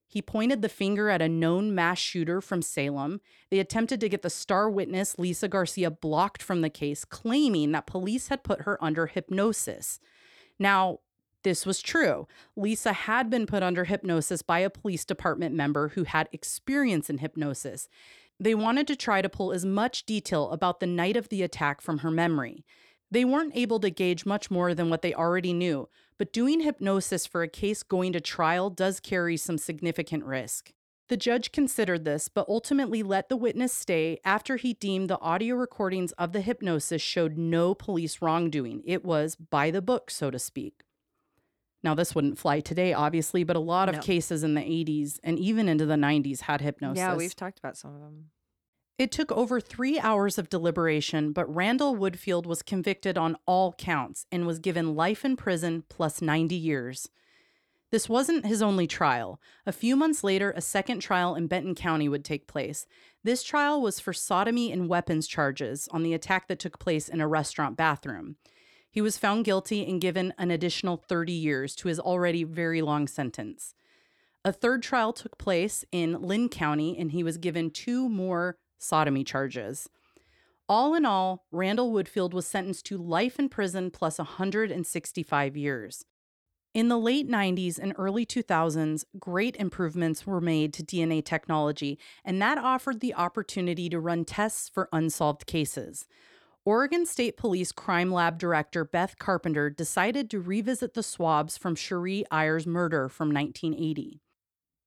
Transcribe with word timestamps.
He 0.06 0.22
pointed 0.22 0.62
the 0.62 0.68
finger 0.68 1.10
at 1.10 1.22
a 1.22 1.28
known 1.28 1.74
mass 1.74 1.98
shooter 1.98 2.40
from 2.40 2.62
Salem. 2.62 3.20
They 3.50 3.58
attempted 3.58 4.00
to 4.00 4.08
get 4.08 4.22
the 4.22 4.30
star 4.30 4.70
witness, 4.70 5.18
Lisa 5.18 5.48
Garcia, 5.48 5.90
blocked 5.90 6.42
from 6.42 6.60
the 6.60 6.70
case, 6.70 7.04
claiming 7.04 7.72
that 7.72 7.86
police 7.86 8.28
had 8.28 8.44
put 8.44 8.62
her 8.62 8.82
under 8.82 9.06
hypnosis. 9.06 9.98
Now, 10.58 11.00
this 11.44 11.64
was 11.64 11.80
true. 11.80 12.26
Lisa 12.56 12.92
had 12.92 13.30
been 13.30 13.46
put 13.46 13.62
under 13.62 13.84
hypnosis 13.84 14.42
by 14.42 14.58
a 14.58 14.70
police 14.70 15.04
department 15.04 15.54
member 15.54 15.90
who 15.90 16.04
had 16.04 16.28
experience 16.32 17.08
in 17.08 17.18
hypnosis. 17.18 17.88
They 18.40 18.54
wanted 18.54 18.88
to 18.88 18.96
try 18.96 19.22
to 19.22 19.28
pull 19.28 19.52
as 19.52 19.64
much 19.64 20.06
detail 20.06 20.50
about 20.50 20.80
the 20.80 20.86
night 20.86 21.16
of 21.16 21.28
the 21.28 21.42
attack 21.42 21.80
from 21.80 21.98
her 21.98 22.10
memory. 22.10 22.64
They 23.10 23.24
weren't 23.24 23.56
able 23.56 23.78
to 23.80 23.90
gauge 23.90 24.26
much 24.26 24.50
more 24.50 24.74
than 24.74 24.90
what 24.90 25.02
they 25.02 25.14
already 25.14 25.52
knew, 25.52 25.88
but 26.18 26.32
doing 26.32 26.60
hypnosis 26.60 27.26
for 27.26 27.42
a 27.42 27.48
case 27.48 27.82
going 27.82 28.12
to 28.14 28.20
trial 28.20 28.70
does 28.70 28.98
carry 28.98 29.36
some 29.36 29.58
significant 29.58 30.24
risk. 30.24 30.72
The 31.08 31.16
judge 31.18 31.52
considered 31.52 32.06
this, 32.06 32.28
but 32.28 32.48
ultimately 32.48 33.02
let 33.02 33.28
the 33.28 33.36
witness 33.36 33.74
stay 33.74 34.18
after 34.24 34.56
he 34.56 34.72
deemed 34.72 35.10
the 35.10 35.20
audio 35.20 35.54
recordings 35.54 36.12
of 36.12 36.32
the 36.32 36.40
hypnosis 36.40 37.02
showed 37.02 37.36
no 37.36 37.74
police 37.74 38.22
wrongdoing. 38.22 38.82
It 38.86 39.04
was 39.04 39.36
by 39.36 39.70
the 39.70 39.82
book, 39.82 40.10
so 40.10 40.30
to 40.30 40.38
speak. 40.38 40.83
Now, 41.84 41.94
this 41.94 42.14
wouldn't 42.14 42.38
fly 42.38 42.60
today, 42.60 42.94
obviously, 42.94 43.44
but 43.44 43.56
a 43.56 43.60
lot 43.60 43.90
of 43.90 43.96
No. 43.96 44.00
cases 44.00 44.42
in 44.42 44.54
the 44.54 44.62
80s 44.62 45.20
and 45.22 45.38
even 45.38 45.68
into 45.68 45.84
the 45.84 45.96
90s 45.96 46.40
had 46.40 46.62
hypnosis. 46.62 46.96
Yeah, 46.96 47.14
we've 47.14 47.36
talked 47.36 47.58
about 47.58 47.76
some 47.76 47.94
of 47.94 48.00
them. 48.00 48.30
It 48.96 49.12
took 49.12 49.30
over 49.30 49.60
three 49.60 49.98
hours 50.00 50.38
of 50.38 50.48
deliberation, 50.48 51.32
but 51.32 51.52
Randall 51.54 51.94
Woodfield 51.94 52.46
was 52.46 52.62
convicted 52.62 53.18
on 53.18 53.36
all 53.44 53.74
counts 53.74 54.24
and 54.32 54.46
was 54.46 54.58
given 54.60 54.94
life 54.94 55.24
in 55.24 55.36
prison 55.36 55.84
plus 55.90 56.22
90 56.22 56.54
years. 56.54 57.08
This 57.90 58.08
wasn't 58.08 58.46
his 58.46 58.62
only 58.62 58.86
trial. 58.86 59.40
A 59.66 59.72
few 59.72 59.94
months 59.94 60.24
later, 60.24 60.52
a 60.56 60.60
second 60.60 61.00
trial 61.00 61.34
in 61.34 61.48
Benton 61.48 61.74
County 61.74 62.08
would 62.08 62.24
take 62.24 62.46
place. 62.48 62.86
This 63.22 63.42
trial 63.42 63.82
was 63.82 64.00
for 64.00 64.12
sodomy 64.12 64.72
and 64.72 64.88
weapons 64.88 65.26
charges 65.26 65.86
on 65.92 66.02
the 66.02 66.14
attack 66.14 66.48
that 66.48 66.58
took 66.58 66.78
place 66.78 67.08
in 67.08 67.20
a 67.20 67.28
restaurant 67.28 67.76
bathroom. 67.76 68.36
He 68.94 69.00
was 69.00 69.18
found 69.18 69.44
guilty 69.44 69.84
and 69.84 70.00
given 70.00 70.32
an 70.38 70.52
additional 70.52 70.96
30 70.96 71.32
years 71.32 71.74
to 71.74 71.88
his 71.88 71.98
already 71.98 72.44
very 72.44 72.80
long 72.80 73.08
sentence. 73.08 73.74
A 74.44 74.52
third 74.52 74.84
trial 74.84 75.12
took 75.12 75.36
place 75.36 75.84
in 75.90 76.22
Linn 76.22 76.48
County, 76.48 76.96
and 76.96 77.10
he 77.10 77.24
was 77.24 77.36
given 77.36 77.72
two 77.72 78.08
more 78.08 78.56
sodomy 78.78 79.24
charges. 79.24 79.88
All 80.68 80.94
in 80.94 81.04
all, 81.04 81.44
Randall 81.50 81.92
Woodfield 81.92 82.32
was 82.32 82.46
sentenced 82.46 82.86
to 82.86 82.96
life 82.96 83.40
in 83.40 83.48
prison 83.48 83.90
plus 83.90 84.18
165 84.18 85.56
years. 85.56 86.04
In 86.72 86.86
the 86.86 86.96
late 86.96 87.28
90s 87.28 87.80
and 87.80 87.94
early 87.98 88.24
2000s, 88.24 89.04
great 89.18 89.56
improvements 89.56 90.24
were 90.24 90.40
made 90.40 90.72
to 90.72 90.84
DNA 90.84 91.24
technology, 91.24 91.98
and 92.24 92.40
that 92.40 92.58
offered 92.58 93.00
the 93.00 93.14
opportunity 93.14 93.88
to 93.88 93.98
run 93.98 94.24
tests 94.24 94.68
for 94.68 94.88
unsolved 94.92 95.46
cases. 95.46 96.06
Oregon 96.66 97.04
State 97.04 97.36
Police 97.36 97.72
Crime 97.72 98.10
Lab 98.10 98.38
Director 98.38 98.86
Beth 98.86 99.18
Carpenter 99.18 99.68
decided 99.68 100.30
to 100.30 100.40
revisit 100.40 100.94
the 100.94 101.02
swabs 101.02 101.58
from 101.58 101.74
Cherie 101.74 102.24
Ayers' 102.32 102.66
murder 102.66 103.10
from 103.10 103.34
1980. 103.34 104.22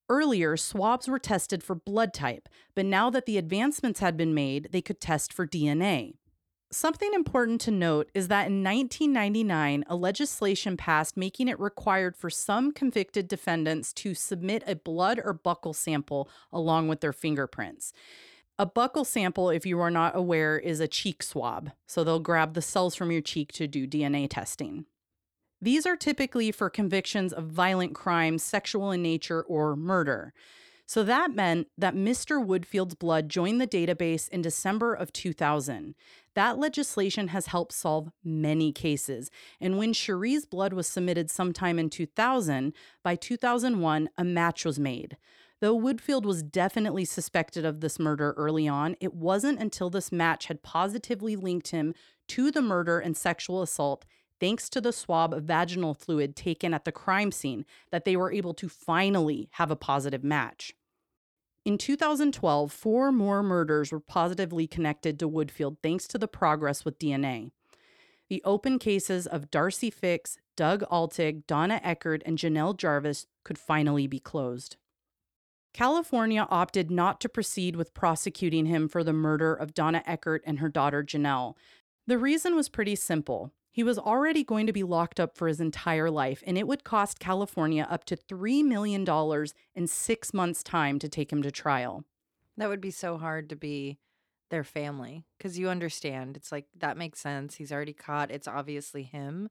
Earlier, 0.10 0.58
swabs 0.58 1.08
were 1.08 1.20
tested 1.20 1.62
for 1.62 1.76
blood 1.76 2.16
type, 2.16 2.50
but 2.74 2.88
now 2.88 3.12
that 3.12 3.28
the 3.28 3.38
advancements 3.38 4.00
had 4.00 4.18
been 4.18 4.34
made, 4.34 4.70
they 4.72 4.82
could 4.82 5.00
test 5.00 5.32
for 5.32 5.46
DNA. 5.46 6.16
Something 6.72 7.14
important 7.14 7.62
to 7.62 7.72
note 7.72 8.10
is 8.16 8.28
that 8.28 8.48
in 8.48 8.64
1999, 8.64 9.86
a 9.88 9.96
legislation 9.96 10.78
passed 10.78 11.16
making 11.16 11.48
it 11.48 11.60
required 11.60 12.18
for 12.18 12.32
some 12.32 12.72
convicted 12.72 13.28
defendants 13.28 13.94
to 13.94 14.16
submit 14.16 14.64
a 14.66 14.76
blood 14.76 15.22
or 15.24 15.34
buccal 15.36 15.76
sample 15.76 16.28
along 16.52 16.88
with 16.88 17.02
their 17.02 17.14
fingerprints. 17.14 17.94
A 18.60 18.66
buccal 18.66 19.06
sample, 19.06 19.52
if 19.52 19.68
you 19.68 19.80
are 19.80 19.92
not 19.92 20.16
aware, 20.16 20.58
is 20.58 20.80
a 20.80 20.88
cheek 20.88 21.22
swab. 21.22 21.72
So 21.86 22.04
they'll 22.04 22.20
grab 22.20 22.56
the 22.56 22.62
cells 22.62 22.96
from 22.96 23.12
your 23.12 23.22
cheek 23.22 23.52
to 23.54 23.68
do 23.68 23.86
DNA 23.86 24.28
testing. 24.28 24.86
These 25.62 25.86
are 25.86 25.96
typically 25.96 26.52
for 26.52 26.70
convictions 26.70 27.34
of 27.34 27.46
violent 27.46 27.94
crimes, 27.94 28.42
sexual 28.42 28.92
in 28.92 29.04
nature, 29.04 29.44
or 29.44 29.76
murder. 29.76 30.34
So 30.88 31.04
that 31.04 31.36
meant 31.36 31.68
that 31.78 31.96
Mr. 31.96 32.44
Woodfield's 32.44 32.96
blood 32.96 33.30
joined 33.30 33.60
the 33.60 33.68
database 33.68 34.30
in 34.30 34.42
December 34.42 34.94
of 34.94 35.12
2000. 35.14 35.94
That 36.34 36.58
legislation 36.58 37.28
has 37.28 37.48
helped 37.48 37.74
solve 37.74 38.10
many 38.24 38.72
cases. 38.72 39.30
And 39.60 39.78
when 39.78 39.94
Cherie's 39.94 40.46
blood 40.46 40.74
was 40.74 40.88
submitted 40.88 41.30
sometime 41.30 41.78
in 41.78 41.90
2000, 41.90 42.74
by 43.04 43.16
2001, 43.16 44.10
a 44.18 44.24
match 44.24 44.64
was 44.64 44.80
made. 44.80 45.18
Though 45.60 45.78
Woodfield 45.78 46.24
was 46.24 46.44
definitely 46.44 47.04
suspected 47.06 47.66
of 47.66 47.80
this 47.80 47.98
murder 47.98 48.34
early 48.38 48.68
on, 48.68 48.96
it 49.02 49.16
wasn't 49.16 49.60
until 49.60 49.90
this 49.90 50.12
match 50.12 50.46
had 50.46 50.62
positively 50.62 51.36
linked 51.36 51.70
him 51.70 51.96
to 52.28 52.52
the 52.52 52.62
murder 52.62 53.00
and 53.00 53.18
sexual 53.18 53.64
assault, 53.64 54.06
thanks 54.40 54.70
to 54.70 54.80
the 54.80 54.94
swab 54.94 55.34
of 55.34 55.46
vaginal 55.46 55.96
fluid 55.96 56.36
taken 56.36 56.76
at 56.76 56.86
the 56.86 56.92
crime 56.92 57.32
scene, 57.32 57.66
that 57.92 58.06
they 58.06 58.16
were 58.16 58.32
able 58.32 58.54
to 58.54 58.70
finally 58.70 59.50
have 59.54 59.72
a 59.72 59.76
positive 59.76 60.24
match. 60.24 60.74
In 61.66 61.80
2012, 61.80 62.72
four 62.72 63.12
more 63.12 63.42
murders 63.42 63.92
were 63.92 64.00
positively 64.00 64.68
connected 64.68 65.18
to 65.20 65.28
Woodfield 65.28 65.78
thanks 65.82 66.08
to 66.08 66.20
the 66.20 66.28
progress 66.28 66.86
with 66.86 67.00
DNA. 67.00 67.50
The 68.30 68.44
open 68.46 68.78
cases 68.78 69.26
of 69.26 69.50
Darcy 69.50 69.90
Fix, 69.90 70.38
Doug 70.56 70.84
Altig, 70.92 71.48
Donna 71.48 71.82
Eckert, 71.84 72.22
and 72.26 72.38
Janelle 72.38 72.78
Jarvis 72.78 73.26
could 73.44 73.58
finally 73.58 74.06
be 74.06 74.20
closed. 74.20 74.78
California 75.74 76.48
opted 76.50 76.90
not 76.90 77.20
to 77.22 77.30
proceed 77.30 77.76
with 77.76 77.94
prosecuting 77.94 78.66
him 78.66 78.88
for 78.88 79.04
the 79.04 79.14
murder 79.14 79.54
of 79.54 79.74
Donna 79.74 80.04
Eckert 80.06 80.44
and 80.46 80.60
her 80.60 80.70
daughter 80.70 81.04
Janelle. 81.04 81.56
The 82.08 82.18
reason 82.18 82.56
was 82.56 82.70
pretty 82.70 82.96
simple. 82.96 83.52
He 83.72 83.84
was 83.84 84.00
already 84.00 84.44
going 84.44 84.66
to 84.66 84.74
be 84.74 84.82
locked 84.82 85.20
up 85.20 85.38
for 85.38 85.48
his 85.48 85.60
entire 85.60 86.10
life, 86.10 86.42
and 86.48 86.58
it 86.58 86.68
would 86.68 86.84
cost 86.84 87.20
California 87.20 87.86
up 87.90 88.06
to 88.06 88.16
$3 88.16 88.64
million 88.64 89.06
in 89.76 89.88
six 89.88 90.34
months' 90.34 90.64
time 90.64 90.98
to 90.98 91.08
take 91.08 91.32
him 91.32 91.44
to 91.44 91.52
trial. 91.52 92.04
That 92.58 92.70
would 92.70 92.82
be 92.82 92.90
so 92.90 93.20
hard 93.20 93.50
to 93.50 93.56
be 93.56 94.00
their 94.50 94.64
family 94.64 95.26
because 95.38 95.60
you 95.60 95.70
understand. 95.70 96.38
It's 96.38 96.52
like 96.52 96.66
that 96.78 96.98
makes 96.98 97.20
sense. 97.20 97.56
He's 97.56 97.72
already 97.72 97.94
caught. 97.94 98.32
It's 98.32 98.48
obviously 98.48 99.04
him. 99.04 99.50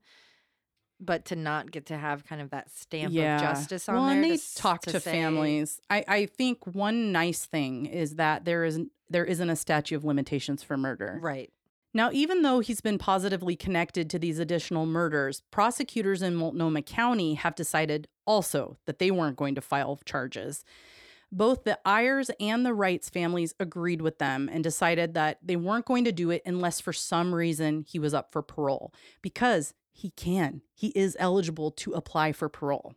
But 0.99 1.26
to 1.26 1.36
not 1.36 1.70
get 1.70 1.86
to 1.86 1.99
have 1.99 2.24
kind 2.24 2.40
of 2.40 2.51
that 2.51 2.70
stamp 2.70 3.09
of 3.09 3.12
justice 3.12 3.86
on 3.88 3.94
well, 3.97 4.07
there. 4.07 4.22
they 4.22 4.32
s- 4.32 4.55
talk 4.55 4.80
to, 4.82 4.99
say- 4.99 5.12
families. 5.12 5.78
I, 5.90 6.05
I 6.09 6.26
think 6.26 6.66
one 6.66 7.12
nice 7.12 7.44
thing 7.44 7.84
is 7.86 8.14
that 8.16 8.44
there 8.47 8.64
is 8.64 8.80
there 9.11 9.24
isn't 9.24 9.51
a 9.51 9.57
statute 9.57 9.97
of 9.97 10.05
limitations 10.05 10.62
for 10.62 10.76
murder. 10.76 11.18
Right. 11.22 11.53
Now, 11.94 12.11
even 12.12 12.42
though 12.42 12.61
he's 12.61 12.80
been 12.80 12.99
positively 12.99 13.57
connected 13.57 14.11
to 14.11 14.18
these 14.18 14.38
additional 14.38 14.84
murders, 14.84 15.42
prosecutors 15.51 16.22
in 16.22 16.34
Multnomah 16.34 16.82
County 16.82 17.34
have 17.34 17.55
decided 17.55 18.09
also 18.26 18.76
that 18.86 18.99
they 18.99 19.11
weren't 19.11 19.36
going 19.36 19.55
to 19.55 19.61
file 19.61 19.99
charges. 20.05 20.64
Both 21.32 21.64
the 21.64 21.78
Ayers 21.86 22.30
and 22.38 22.66
the 22.66 22.70
Reitz 22.70 23.11
families 23.11 23.55
agreed 23.59 24.03
with 24.03 24.18
them 24.18 24.51
and 24.53 24.62
decided 24.62 25.14
that 25.14 25.38
they 25.42 25.57
weren't 25.57 25.86
going 25.86 26.05
to 26.05 26.12
do 26.12 26.30
it 26.30 26.42
unless 26.44 26.80
for 26.80 26.92
some 26.92 27.34
reason 27.34 27.82
he 27.82 27.99
was 27.99 28.12
up 28.14 28.30
for 28.30 28.42
parole, 28.42 28.92
because 29.22 29.74
he 29.97 30.11
can. 30.11 30.62
He 30.74 30.88
is 30.88 31.16
eligible 31.18 31.70
to 31.72 31.92
apply 31.92 32.32
for 32.32 32.49
parole. 32.49 32.94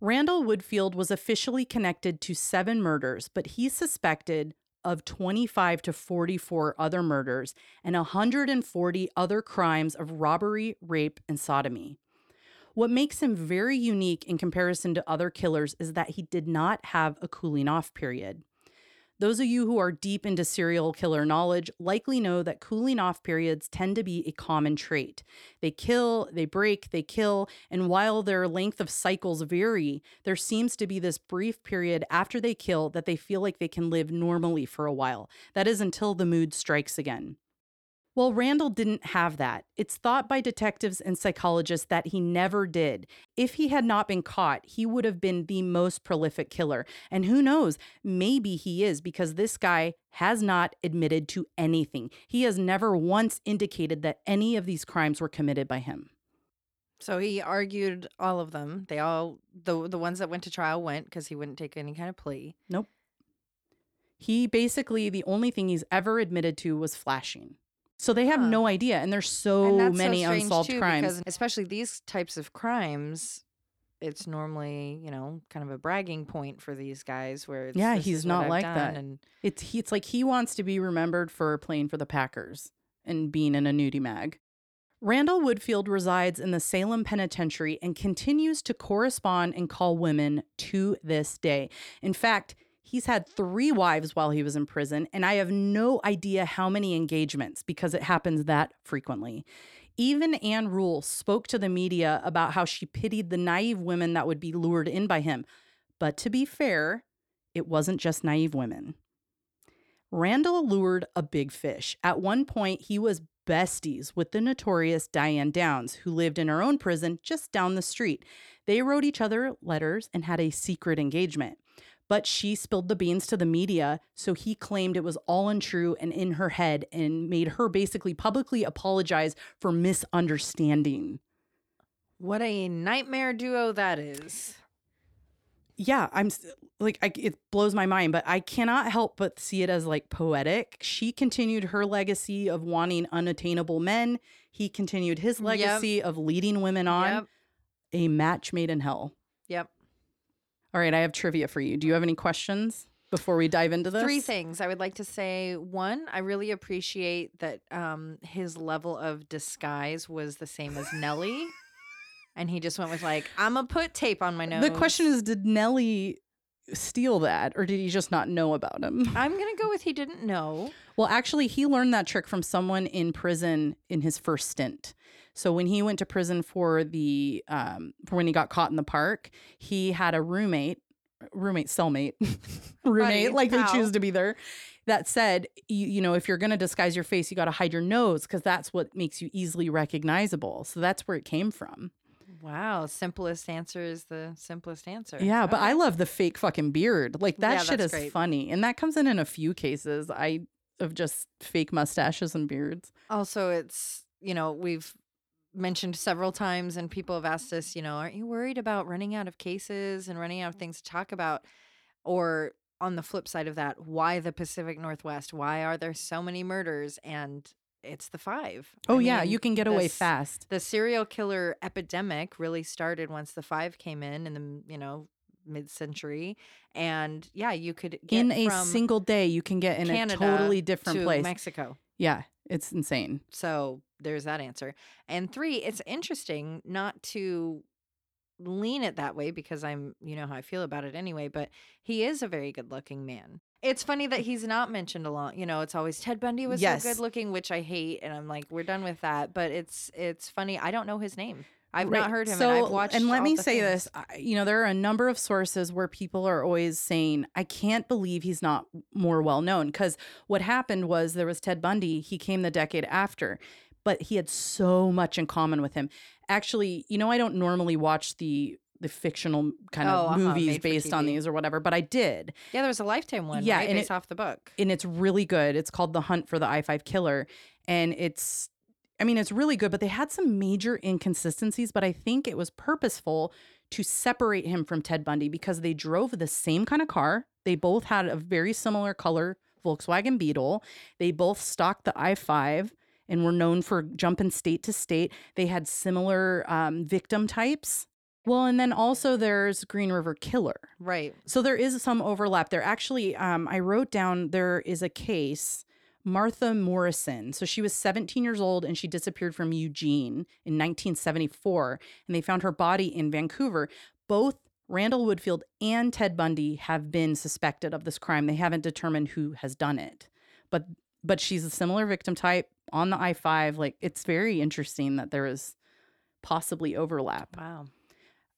Randall 0.00 0.42
Woodfield 0.42 0.94
was 0.96 1.12
officially 1.12 1.64
connected 1.64 2.20
to 2.22 2.34
seven 2.34 2.82
murders, 2.82 3.28
but 3.28 3.46
he's 3.46 3.72
suspected 3.72 4.54
of 4.84 5.04
25 5.04 5.80
to 5.82 5.92
44 5.92 6.74
other 6.76 7.02
murders 7.02 7.54
and 7.84 7.94
140 7.94 9.08
other 9.16 9.40
crimes 9.42 9.94
of 9.94 10.10
robbery, 10.20 10.76
rape, 10.80 11.20
and 11.28 11.38
sodomy. 11.38 11.98
What 12.74 12.90
makes 12.90 13.22
him 13.22 13.36
very 13.36 13.76
unique 13.76 14.24
in 14.24 14.38
comparison 14.38 14.94
to 14.94 15.04
other 15.08 15.30
killers 15.30 15.76
is 15.78 15.92
that 15.92 16.10
he 16.10 16.22
did 16.22 16.48
not 16.48 16.86
have 16.86 17.16
a 17.22 17.28
cooling 17.28 17.68
off 17.68 17.94
period. 17.94 18.42
Those 19.22 19.38
of 19.38 19.46
you 19.46 19.66
who 19.66 19.78
are 19.78 19.92
deep 19.92 20.26
into 20.26 20.44
serial 20.44 20.92
killer 20.92 21.24
knowledge 21.24 21.70
likely 21.78 22.18
know 22.18 22.42
that 22.42 22.58
cooling 22.58 22.98
off 22.98 23.22
periods 23.22 23.68
tend 23.68 23.94
to 23.94 24.02
be 24.02 24.24
a 24.26 24.32
common 24.32 24.74
trait. 24.74 25.22
They 25.60 25.70
kill, 25.70 26.28
they 26.32 26.44
break, 26.44 26.90
they 26.90 27.04
kill, 27.04 27.48
and 27.70 27.88
while 27.88 28.24
their 28.24 28.48
length 28.48 28.80
of 28.80 28.90
cycles 28.90 29.42
vary, 29.42 30.02
there 30.24 30.34
seems 30.34 30.74
to 30.74 30.88
be 30.88 30.98
this 30.98 31.18
brief 31.18 31.62
period 31.62 32.04
after 32.10 32.40
they 32.40 32.52
kill 32.52 32.90
that 32.90 33.06
they 33.06 33.14
feel 33.14 33.40
like 33.40 33.60
they 33.60 33.68
can 33.68 33.90
live 33.90 34.10
normally 34.10 34.66
for 34.66 34.86
a 34.86 34.92
while. 34.92 35.30
That 35.54 35.68
is 35.68 35.80
until 35.80 36.16
the 36.16 36.26
mood 36.26 36.52
strikes 36.52 36.98
again. 36.98 37.36
Well, 38.14 38.34
Randall 38.34 38.68
didn't 38.68 39.06
have 39.06 39.38
that. 39.38 39.64
It's 39.76 39.96
thought 39.96 40.28
by 40.28 40.42
detectives 40.42 41.00
and 41.00 41.16
psychologists 41.16 41.86
that 41.86 42.08
he 42.08 42.20
never 42.20 42.66
did. 42.66 43.06
If 43.38 43.54
he 43.54 43.68
had 43.68 43.86
not 43.86 44.06
been 44.06 44.22
caught, 44.22 44.66
he 44.66 44.84
would 44.84 45.06
have 45.06 45.18
been 45.18 45.46
the 45.46 45.62
most 45.62 46.04
prolific 46.04 46.50
killer. 46.50 46.84
And 47.10 47.24
who 47.24 47.40
knows, 47.40 47.78
maybe 48.04 48.56
he 48.56 48.84
is 48.84 49.00
because 49.00 49.34
this 49.34 49.56
guy 49.56 49.94
has 50.10 50.42
not 50.42 50.76
admitted 50.84 51.26
to 51.28 51.46
anything. 51.56 52.10
He 52.28 52.42
has 52.42 52.58
never 52.58 52.94
once 52.94 53.40
indicated 53.46 54.02
that 54.02 54.20
any 54.26 54.56
of 54.56 54.66
these 54.66 54.84
crimes 54.84 55.18
were 55.20 55.28
committed 55.28 55.66
by 55.66 55.78
him. 55.78 56.10
So 57.00 57.18
he 57.18 57.40
argued 57.40 58.08
all 58.18 58.40
of 58.40 58.50
them. 58.50 58.84
They 58.88 58.98
all 58.98 59.38
the 59.64 59.88
the 59.88 59.98
ones 59.98 60.20
that 60.20 60.28
went 60.28 60.44
to 60.44 60.50
trial 60.50 60.82
went 60.82 61.06
because 61.06 61.26
he 61.26 61.34
wouldn't 61.34 61.58
take 61.58 61.76
any 61.76 61.94
kind 61.94 62.08
of 62.08 62.16
plea. 62.16 62.54
Nope. 62.68 62.86
He 64.18 64.46
basically, 64.46 65.08
the 65.08 65.24
only 65.24 65.50
thing 65.50 65.68
he's 65.68 65.82
ever 65.90 66.20
admitted 66.20 66.56
to 66.58 66.76
was 66.76 66.94
flashing. 66.94 67.56
So 68.02 68.12
they 68.12 68.26
have 68.26 68.40
Huh. 68.40 68.48
no 68.48 68.66
idea. 68.66 68.98
And 68.98 69.12
there's 69.12 69.28
so 69.30 69.78
and 69.78 69.96
many 69.96 70.24
so 70.24 70.32
unsolved 70.32 70.70
too, 70.70 70.78
crimes. 70.80 71.22
especially 71.24 71.62
these 71.62 72.00
types 72.00 72.36
of 72.36 72.52
crimes. 72.52 73.44
It's 74.00 74.26
normally, 74.26 75.00
you 75.04 75.12
know, 75.12 75.40
kind 75.50 75.62
of 75.64 75.70
a 75.70 75.78
bragging 75.78 76.26
point 76.26 76.60
for 76.60 76.74
these 76.74 77.04
guys 77.04 77.46
where 77.46 77.68
it's, 77.68 77.76
Yeah, 77.78 77.94
he's 77.94 78.26
not 78.26 78.48
like 78.48 78.62
done," 78.64 78.74
that. 78.74 78.96
And 78.96 79.18
It's 79.44 79.62
he, 79.62 79.78
it's 79.78 79.92
like 79.92 80.06
he 80.06 80.24
wants 80.24 80.56
to 80.56 80.64
be 80.64 80.80
remembered 80.80 81.30
for 81.30 81.56
playing 81.58 81.88
for 81.90 81.96
the 81.96 82.04
Packers 82.04 82.72
and 83.04 83.30
being 83.30 83.54
in 83.54 83.68
a 83.68 83.70
nudie 83.70 84.00
mag. 84.00 84.40
Randall 85.00 85.40
Woodfield 85.40 85.86
resides 85.86 86.40
in 86.40 86.50
the 86.50 86.58
Salem 86.58 87.04
Penitentiary 87.04 87.78
and 87.80 87.94
continues 87.94 88.62
to 88.62 88.74
correspond 88.74 89.54
and 89.54 89.68
call 89.70 89.96
women 89.96 90.42
to 90.58 90.96
this 91.04 91.38
day. 91.38 91.70
In 92.02 92.12
fact, 92.12 92.56
he's 92.92 93.06
had 93.06 93.26
three 93.26 93.72
wives 93.72 94.14
while 94.14 94.30
he 94.30 94.42
was 94.42 94.54
in 94.54 94.66
prison, 94.66 95.08
and 95.14 95.24
I 95.24 95.34
have 95.34 95.50
no 95.50 95.98
idea 96.04 96.44
how 96.44 96.68
many 96.68 96.94
engagements 96.94 97.62
because 97.62 97.94
it 97.94 98.02
happens 98.02 98.44
that 98.44 98.74
frequently. 98.84 99.46
Even 99.96 100.34
Ann 100.34 100.68
Rule 100.68 101.00
spoke 101.00 101.46
to 101.48 101.58
the 101.58 101.70
media 101.70 102.20
about 102.22 102.52
how 102.52 102.66
she 102.66 102.84
pitied 102.84 103.30
the 103.30 103.38
naive 103.38 103.78
women 103.78 104.12
that 104.12 104.26
would 104.26 104.38
be 104.38 104.52
lured 104.52 104.88
in 104.88 105.06
by 105.06 105.20
him. 105.20 105.46
But 105.98 106.18
to 106.18 106.30
be 106.30 106.44
fair, 106.44 107.04
it 107.54 107.66
wasn't 107.66 108.00
just 108.00 108.24
naive 108.24 108.54
women. 108.54 108.94
Randall 110.10 110.66
lured 110.68 111.06
a 111.16 111.22
big 111.22 111.50
fish. 111.50 111.96
At 112.04 112.20
one 112.20 112.44
point, 112.44 112.82
he 112.82 112.98
was 112.98 113.22
besties 113.46 114.12
with 114.14 114.32
the 114.32 114.40
notorious 114.42 115.08
Diane 115.08 115.50
Downs, 115.50 115.94
who 115.94 116.10
lived 116.10 116.38
in 116.38 116.48
her 116.48 116.62
own 116.62 116.76
prison 116.76 117.18
just 117.22 117.52
down 117.52 117.74
the 117.74 117.82
street. 117.82 118.22
They 118.66 118.82
wrote 118.82 119.04
each 119.04 119.22
other 119.22 119.56
letters 119.62 120.10
and 120.12 120.26
had 120.26 120.40
a 120.40 120.50
secret 120.50 120.98
engagement. 120.98 121.56
But 122.12 122.26
she 122.26 122.54
spilled 122.54 122.88
the 122.88 122.94
beans 122.94 123.26
to 123.28 123.38
the 123.38 123.46
media, 123.46 123.98
so 124.14 124.34
he 124.34 124.54
claimed 124.54 124.98
it 124.98 125.02
was 125.02 125.16
all 125.26 125.48
untrue 125.48 125.96
and 125.98 126.12
in 126.12 126.32
her 126.32 126.50
head 126.50 126.84
and 126.92 127.30
made 127.30 127.48
her 127.56 127.70
basically 127.70 128.12
publicly 128.12 128.64
apologize 128.64 129.34
for 129.58 129.72
misunderstanding. 129.72 131.20
what 132.18 132.42
a 132.42 132.68
nightmare 132.68 133.32
duo 133.32 133.72
that 133.72 133.98
is. 133.98 134.56
yeah, 135.78 136.10
I'm 136.12 136.28
like, 136.78 136.98
I, 137.00 137.10
it 137.16 137.38
blows 137.50 137.74
my 137.74 137.86
mind, 137.86 138.12
but 138.12 138.24
I 138.26 138.40
cannot 138.40 138.92
help 138.92 139.16
but 139.16 139.40
see 139.40 139.62
it 139.62 139.70
as 139.70 139.86
like 139.86 140.10
poetic. 140.10 140.76
She 140.82 141.12
continued 141.12 141.64
her 141.72 141.86
legacy 141.86 142.46
of 142.46 142.62
wanting 142.62 143.06
unattainable 143.10 143.80
men. 143.80 144.18
He 144.50 144.68
continued 144.68 145.20
his 145.20 145.38
Yep. 145.40 145.46
legacy 145.46 146.02
of 146.02 146.18
leading 146.18 146.60
women 146.60 146.86
on. 146.86 147.10
Yep. 147.10 147.26
A 147.94 148.08
match 148.08 148.52
made 148.52 148.68
in 148.68 148.80
hell. 148.80 149.12
All 150.74 150.80
right, 150.80 150.92
I 150.92 151.00
have 151.00 151.12
trivia 151.12 151.48
for 151.48 151.60
you. 151.60 151.76
Do 151.76 151.86
you 151.86 151.92
have 151.92 152.02
any 152.02 152.14
questions 152.14 152.86
before 153.10 153.36
we 153.36 153.48
dive 153.48 153.72
into 153.72 153.90
this? 153.90 154.02
Three 154.02 154.20
things 154.20 154.60
I 154.60 154.66
would 154.66 154.80
like 154.80 154.94
to 154.94 155.04
say. 155.04 155.56
One, 155.56 156.06
I 156.10 156.20
really 156.20 156.50
appreciate 156.50 157.38
that 157.40 157.60
um, 157.70 158.18
his 158.22 158.56
level 158.56 158.96
of 158.96 159.28
disguise 159.28 160.08
was 160.08 160.36
the 160.36 160.46
same 160.46 160.76
as 160.78 160.90
Nelly. 160.94 161.46
and 162.36 162.48
he 162.48 162.60
just 162.60 162.78
went 162.78 162.90
with 162.90 163.02
like, 163.02 163.30
I'm 163.36 163.54
gonna 163.54 163.66
put 163.66 163.92
tape 163.94 164.22
on 164.22 164.36
my 164.36 164.46
nose. 164.46 164.62
The 164.62 164.70
question 164.70 165.06
is, 165.06 165.22
did 165.22 165.44
Nelly 165.44 166.18
steal 166.72 167.18
that, 167.20 167.52
or 167.56 167.66
did 167.66 167.78
he 167.78 167.88
just 167.88 168.10
not 168.10 168.28
know 168.28 168.54
about 168.54 168.82
him? 168.82 169.04
I'm 169.14 169.32
gonna 169.32 169.56
go 169.60 169.68
with 169.68 169.82
he 169.82 169.92
didn't 169.92 170.22
know. 170.24 170.70
Well, 170.96 171.08
actually, 171.08 171.46
he 171.46 171.66
learned 171.66 171.92
that 171.94 172.06
trick 172.06 172.26
from 172.26 172.42
someone 172.42 172.86
in 172.86 173.12
prison 173.12 173.76
in 173.88 174.00
his 174.02 174.18
first 174.18 174.48
stint. 174.48 174.94
So 175.34 175.52
when 175.52 175.66
he 175.66 175.82
went 175.82 175.98
to 176.00 176.06
prison 176.06 176.42
for 176.42 176.84
the 176.84 177.42
um, 177.48 177.94
for 178.06 178.16
when 178.16 178.26
he 178.26 178.32
got 178.32 178.50
caught 178.50 178.70
in 178.70 178.76
the 178.76 178.82
park, 178.82 179.30
he 179.58 179.92
had 179.92 180.14
a 180.14 180.20
roommate, 180.22 180.78
roommate, 181.32 181.68
cellmate, 181.68 182.14
roommate, 182.84 183.26
Buddy, 183.32 183.34
like 183.34 183.50
they 183.50 183.62
choose 183.64 183.92
to 183.92 184.00
be 184.00 184.10
there. 184.10 184.36
That 184.86 185.06
said, 185.08 185.46
you, 185.68 185.86
you 185.86 186.00
know, 186.00 186.14
if 186.14 186.26
you're 186.28 186.36
going 186.38 186.50
to 186.50 186.56
disguise 186.56 186.96
your 186.96 187.04
face, 187.04 187.30
you 187.30 187.36
got 187.36 187.44
to 187.44 187.50
hide 187.52 187.72
your 187.72 187.82
nose 187.82 188.22
because 188.22 188.42
that's 188.42 188.72
what 188.72 188.94
makes 188.96 189.22
you 189.22 189.30
easily 189.32 189.70
recognizable. 189.70 190.64
So 190.64 190.80
that's 190.80 191.06
where 191.06 191.16
it 191.16 191.24
came 191.24 191.50
from. 191.50 191.92
Wow, 192.40 192.86
simplest 192.86 193.48
answer 193.48 193.80
is 193.80 194.04
the 194.04 194.32
simplest 194.36 194.88
answer. 194.88 195.18
Yeah, 195.20 195.46
but 195.46 195.58
Okay. 195.58 195.66
I 195.66 195.72
love 195.74 195.96
the 195.98 196.06
fake 196.06 196.36
fucking 196.36 196.72
beard. 196.72 197.22
Like 197.22 197.36
that 197.38 197.52
Yeah, 197.52 197.62
shit 197.62 197.80
is 197.80 197.92
great. 197.92 198.10
funny, 198.12 198.50
and 198.50 198.64
that 198.64 198.76
comes 198.76 198.96
in 198.96 199.06
in 199.06 199.18
a 199.20 199.24
few 199.24 199.54
cases. 199.54 200.10
I 200.10 200.40
of 200.80 200.94
just 200.94 201.28
fake 201.40 201.72
mustaches 201.72 202.34
and 202.34 202.48
beards. 202.48 202.90
Also, 203.08 203.50
it's, 203.50 204.04
you 204.20 204.34
know, 204.34 204.50
we've 204.50 204.92
mentioned 205.54 205.96
several 205.96 206.32
times 206.32 206.76
and 206.76 206.90
people 206.90 207.14
have 207.14 207.24
asked 207.24 207.52
us, 207.52 207.76
you 207.76 207.82
know, 207.82 207.94
aren't 207.96 208.14
you 208.14 208.26
worried 208.26 208.58
about 208.58 208.86
running 208.86 209.14
out 209.14 209.28
of 209.28 209.38
cases 209.38 210.08
and 210.08 210.18
running 210.18 210.40
out 210.40 210.48
of 210.48 210.56
mm. 210.56 210.60
things 210.60 210.80
to 210.80 210.90
talk 210.90 211.12
about? 211.12 211.44
Or 212.04 212.52
on 212.80 212.96
the 212.96 213.02
flip 213.02 213.28
side 213.28 213.46
of 213.46 213.54
that, 213.54 213.86
why 213.86 214.18
the 214.18 214.32
Pacific 214.32 214.78
Northwest? 214.78 215.32
Why 215.32 215.64
are 215.64 215.76
there 215.76 215.94
so 215.94 216.22
many 216.22 216.42
murders? 216.42 216.98
And 217.04 217.48
it's 217.82 218.08
the 218.08 218.18
five. 218.18 218.70
I 218.88 218.92
Oh 218.92 218.98
yeah, 218.98 219.22
you 219.22 219.38
can 219.38 219.54
get 219.54 219.66
away 219.66 219.84
this- 219.84 219.96
fast. 219.96 220.48
The 220.48 220.60
serial 220.60 221.04
killer 221.04 221.56
epidemic 221.62 222.38
really 222.38 222.62
started 222.62 223.10
once 223.10 223.32
the 223.32 223.42
five 223.42 223.78
came 223.78 224.02
in 224.02 224.26
in 224.26 224.34
the, 224.34 224.72
you 224.72 224.78
know, 224.78 225.08
mid 225.46 225.70
century. 225.70 226.36
And 226.74 227.28
yeah, 227.34 227.52
you 227.52 227.74
could 227.74 227.98
get 228.06 228.20
in 228.20 228.32
a 228.32 228.50
single 228.64 229.00
day 229.00 229.26
you 229.26 229.42
can 229.42 229.60
get 229.60 229.78
in 229.78 229.86
Canada 229.86 230.14
a 230.24 230.28
totally 230.28 230.62
different 230.62 231.00
to 231.00 231.04
place 231.04 231.22
Mexico. 231.22 231.76
yeah 231.98 232.22
it's 232.48 232.72
insane 232.72 233.20
So 233.30 233.82
there's 234.02 234.24
that 234.24 234.40
answer. 234.40 234.74
And 235.08 235.32
three, 235.32 235.56
it's 235.56 235.80
interesting 235.86 236.62
not 236.64 237.02
to 237.04 237.62
lean 238.38 238.82
it 238.82 238.96
that 238.96 239.14
way 239.14 239.30
because 239.30 239.62
I'm, 239.62 239.94
you 240.00 240.16
know 240.16 240.26
how 240.26 240.34
I 240.34 240.42
feel 240.42 240.62
about 240.62 240.84
it 240.84 240.94
anyway, 240.94 241.28
but 241.28 241.48
he 241.82 242.04
is 242.04 242.22
a 242.22 242.28
very 242.28 242.50
good 242.52 242.70
looking 242.70 243.06
man. 243.06 243.40
It's 243.62 243.84
funny 243.84 244.08
that 244.08 244.20
he's 244.20 244.42
not 244.44 244.72
mentioned 244.72 245.06
a 245.06 245.10
lot. 245.10 245.36
You 245.36 245.46
know, 245.46 245.60
it's 245.60 245.76
always 245.76 246.00
Ted 246.00 246.18
Bundy 246.18 246.48
was 246.48 246.60
Yes. 246.60 246.82
so 246.82 246.88
good 246.90 246.98
looking, 246.98 247.30
which 247.30 247.52
I 247.52 247.60
hate, 247.60 248.00
and 248.02 248.12
I'm 248.12 248.26
like, 248.26 248.46
we're 248.50 248.64
done 248.64 248.82
with 248.82 249.00
that. 249.02 249.32
But 249.32 249.52
it's 249.52 249.88
it's 249.94 250.28
funny. 250.28 250.58
I 250.58 250.72
don't 250.72 250.86
know 250.88 250.98
his 250.98 251.16
name. 251.16 251.44
I've 251.72 251.88
Right. 251.88 252.00
not 252.00 252.10
heard 252.10 252.26
him. 252.28 252.38
So, 252.38 252.50
and 252.50 252.64
I've 252.66 252.72
watched. 252.72 252.94
and 252.96 253.08
let 253.08 253.22
me 253.22 253.36
say 253.36 253.60
things. 253.60 253.84
this: 253.84 254.18
you 254.18 254.34
know, 254.34 254.44
there 254.44 254.60
are 254.62 254.66
a 254.66 254.74
number 254.74 255.08
of 255.08 255.16
sources 255.16 255.72
where 255.72 255.86
people 255.86 256.26
are 256.26 256.42
always 256.42 256.80
saying, 256.80 257.26
"I 257.36 257.44
can't 257.44 257.86
believe 257.86 258.24
he's 258.24 258.42
not 258.42 258.66
more 258.92 259.22
well 259.22 259.40
known." 259.42 259.68
Because 259.68 259.96
what 260.26 260.42
happened 260.42 260.88
was 260.88 261.14
there 261.14 261.24
was 261.26 261.40
Ted 261.40 261.62
Bundy. 261.62 262.00
He 262.00 262.18
came 262.18 262.42
the 262.42 262.50
decade 262.50 262.84
after, 262.86 263.38
but 263.84 264.02
he 264.02 264.16
had 264.16 264.28
so 264.28 264.90
much 264.92 265.18
in 265.18 265.26
common 265.26 265.62
with 265.62 265.74
him. 265.74 265.88
Actually, 266.28 266.84
you 266.88 266.98
know, 266.98 267.10
I 267.10 267.18
don't 267.18 267.34
normally 267.36 267.76
watch 267.76 268.16
the 268.16 268.56
the 268.80 268.88
fictional 268.88 269.52
kind 269.70 269.88
Oh, 269.88 269.92
of 269.92 270.06
uh-huh, 270.10 270.18
movies 270.18 270.46
made 270.54 270.62
based 270.62 270.92
on 270.92 271.06
these 271.06 271.24
or 271.24 271.32
whatever, 271.32 271.60
but 271.60 271.72
I 271.72 271.80
did. 271.82 272.32
Yeah, 272.52 272.62
there 272.62 272.68
was 272.68 272.80
a 272.80 272.84
Lifetime 272.84 273.28
one, 273.28 273.44
Yeah, 273.44 273.58
right, 273.58 273.68
and 273.68 273.78
based 273.78 273.90
it- 273.90 273.94
off 273.94 274.08
the 274.08 274.16
book. 274.16 274.52
and 274.58 274.72
it's 274.72 274.84
really 274.84 275.24
good. 275.24 275.54
It's 275.54 275.70
called 275.70 275.92
The 275.92 276.00
Hunt 276.00 276.28
for 276.28 276.40
the 276.40 276.46
I5 276.46 276.84
Killer. 276.84 277.28
And 277.68 277.94
it's, 277.96 278.48
I 278.98 279.04
mean, 279.04 279.18
it's 279.18 279.30
really 279.30 279.56
good, 279.56 279.70
but 279.70 279.78
they 279.78 279.86
had 279.86 280.10
some 280.10 280.36
major 280.36 280.80
inconsistencies, 280.82 281.70
but 281.70 281.84
I 281.84 281.92
think 281.92 282.26
it 282.26 282.36
was 282.36 282.50
purposeful 282.50 283.32
to 283.70 283.84
separate 283.84 284.46
him 284.46 284.64
from 284.64 284.82
Ted 284.82 285.04
Bundy 285.04 285.28
because 285.28 285.60
they 285.60 285.74
drove 285.74 286.18
the 286.18 286.26
same 286.26 286.66
kind 286.66 286.82
of 286.82 286.88
car. 286.88 287.26
They 287.44 287.54
both 287.54 287.84
had 287.84 288.06
a 288.06 288.16
very 288.16 288.52
similar 288.52 288.94
color 288.94 289.36
Volkswagen 289.64 290.18
Beetle. 290.18 290.60
They 290.98 291.12
both 291.12 291.40
stocked 291.40 291.84
the 291.84 291.92
i5 291.92 292.70
and 293.08 293.24
were 293.24 293.32
known 293.32 293.62
for 293.62 293.82
jumping 293.82 294.30
state 294.30 294.62
to 294.64 294.72
state. 294.72 295.12
They 295.34 295.46
had 295.46 295.68
similar 295.68 296.44
um, 296.48 296.84
victim 296.84 297.26
types. 297.26 297.86
Well, 298.24 298.46
and 298.46 298.58
then 298.58 298.72
also 298.72 299.16
there's 299.16 299.64
Green 299.64 299.90
River 299.90 300.14
Killer. 300.14 300.60
Right. 300.78 301.14
So 301.26 301.42
there 301.42 301.56
is 301.56 301.80
some 301.82 302.00
overlap 302.00 302.50
there. 302.50 302.62
Actually, 302.62 303.16
um, 303.16 303.48
I 303.48 303.58
wrote 303.58 303.90
down 303.90 304.30
there 304.30 304.60
is 304.60 304.80
a 304.82 304.88
case, 304.88 305.64
Martha 306.04 306.54
Morrison. 306.54 307.32
So 307.32 307.44
she 307.44 307.60
was 307.60 307.72
17 307.72 308.22
years 308.22 308.40
old 308.40 308.64
and 308.64 308.78
she 308.78 308.86
disappeared 308.86 309.34
from 309.34 309.52
Eugene 309.52 310.26
in 310.44 310.56
1974, 310.56 311.80
and 312.06 312.14
they 312.14 312.20
found 312.20 312.42
her 312.42 312.52
body 312.52 312.86
in 312.86 313.10
Vancouver. 313.10 313.68
Both 314.08 314.36
Randall 314.68 315.06
Woodfield 315.06 315.42
and 315.60 315.92
Ted 315.92 316.16
Bundy 316.16 316.56
have 316.56 316.90
been 316.90 317.16
suspected 317.16 317.74
of 317.74 317.84
this 317.84 317.98
crime. 317.98 318.26
They 318.26 318.36
haven't 318.36 318.62
determined 318.62 319.08
who 319.08 319.32
has 319.32 319.54
done 319.54 319.78
it, 319.78 320.08
but 320.50 320.66
but 321.04 321.18
she's 321.18 321.44
a 321.44 321.50
similar 321.50 321.84
victim 321.84 322.14
type 322.14 322.48
on 322.72 322.90
the 322.90 323.00
I 323.00 323.12
five. 323.12 323.58
Like 323.58 323.76
it's 323.80 324.04
very 324.04 324.40
interesting 324.40 324.96
that 324.96 325.10
there 325.10 325.26
is 325.26 325.56
possibly 326.22 326.76
overlap. 326.76 327.36
Wow. 327.36 327.66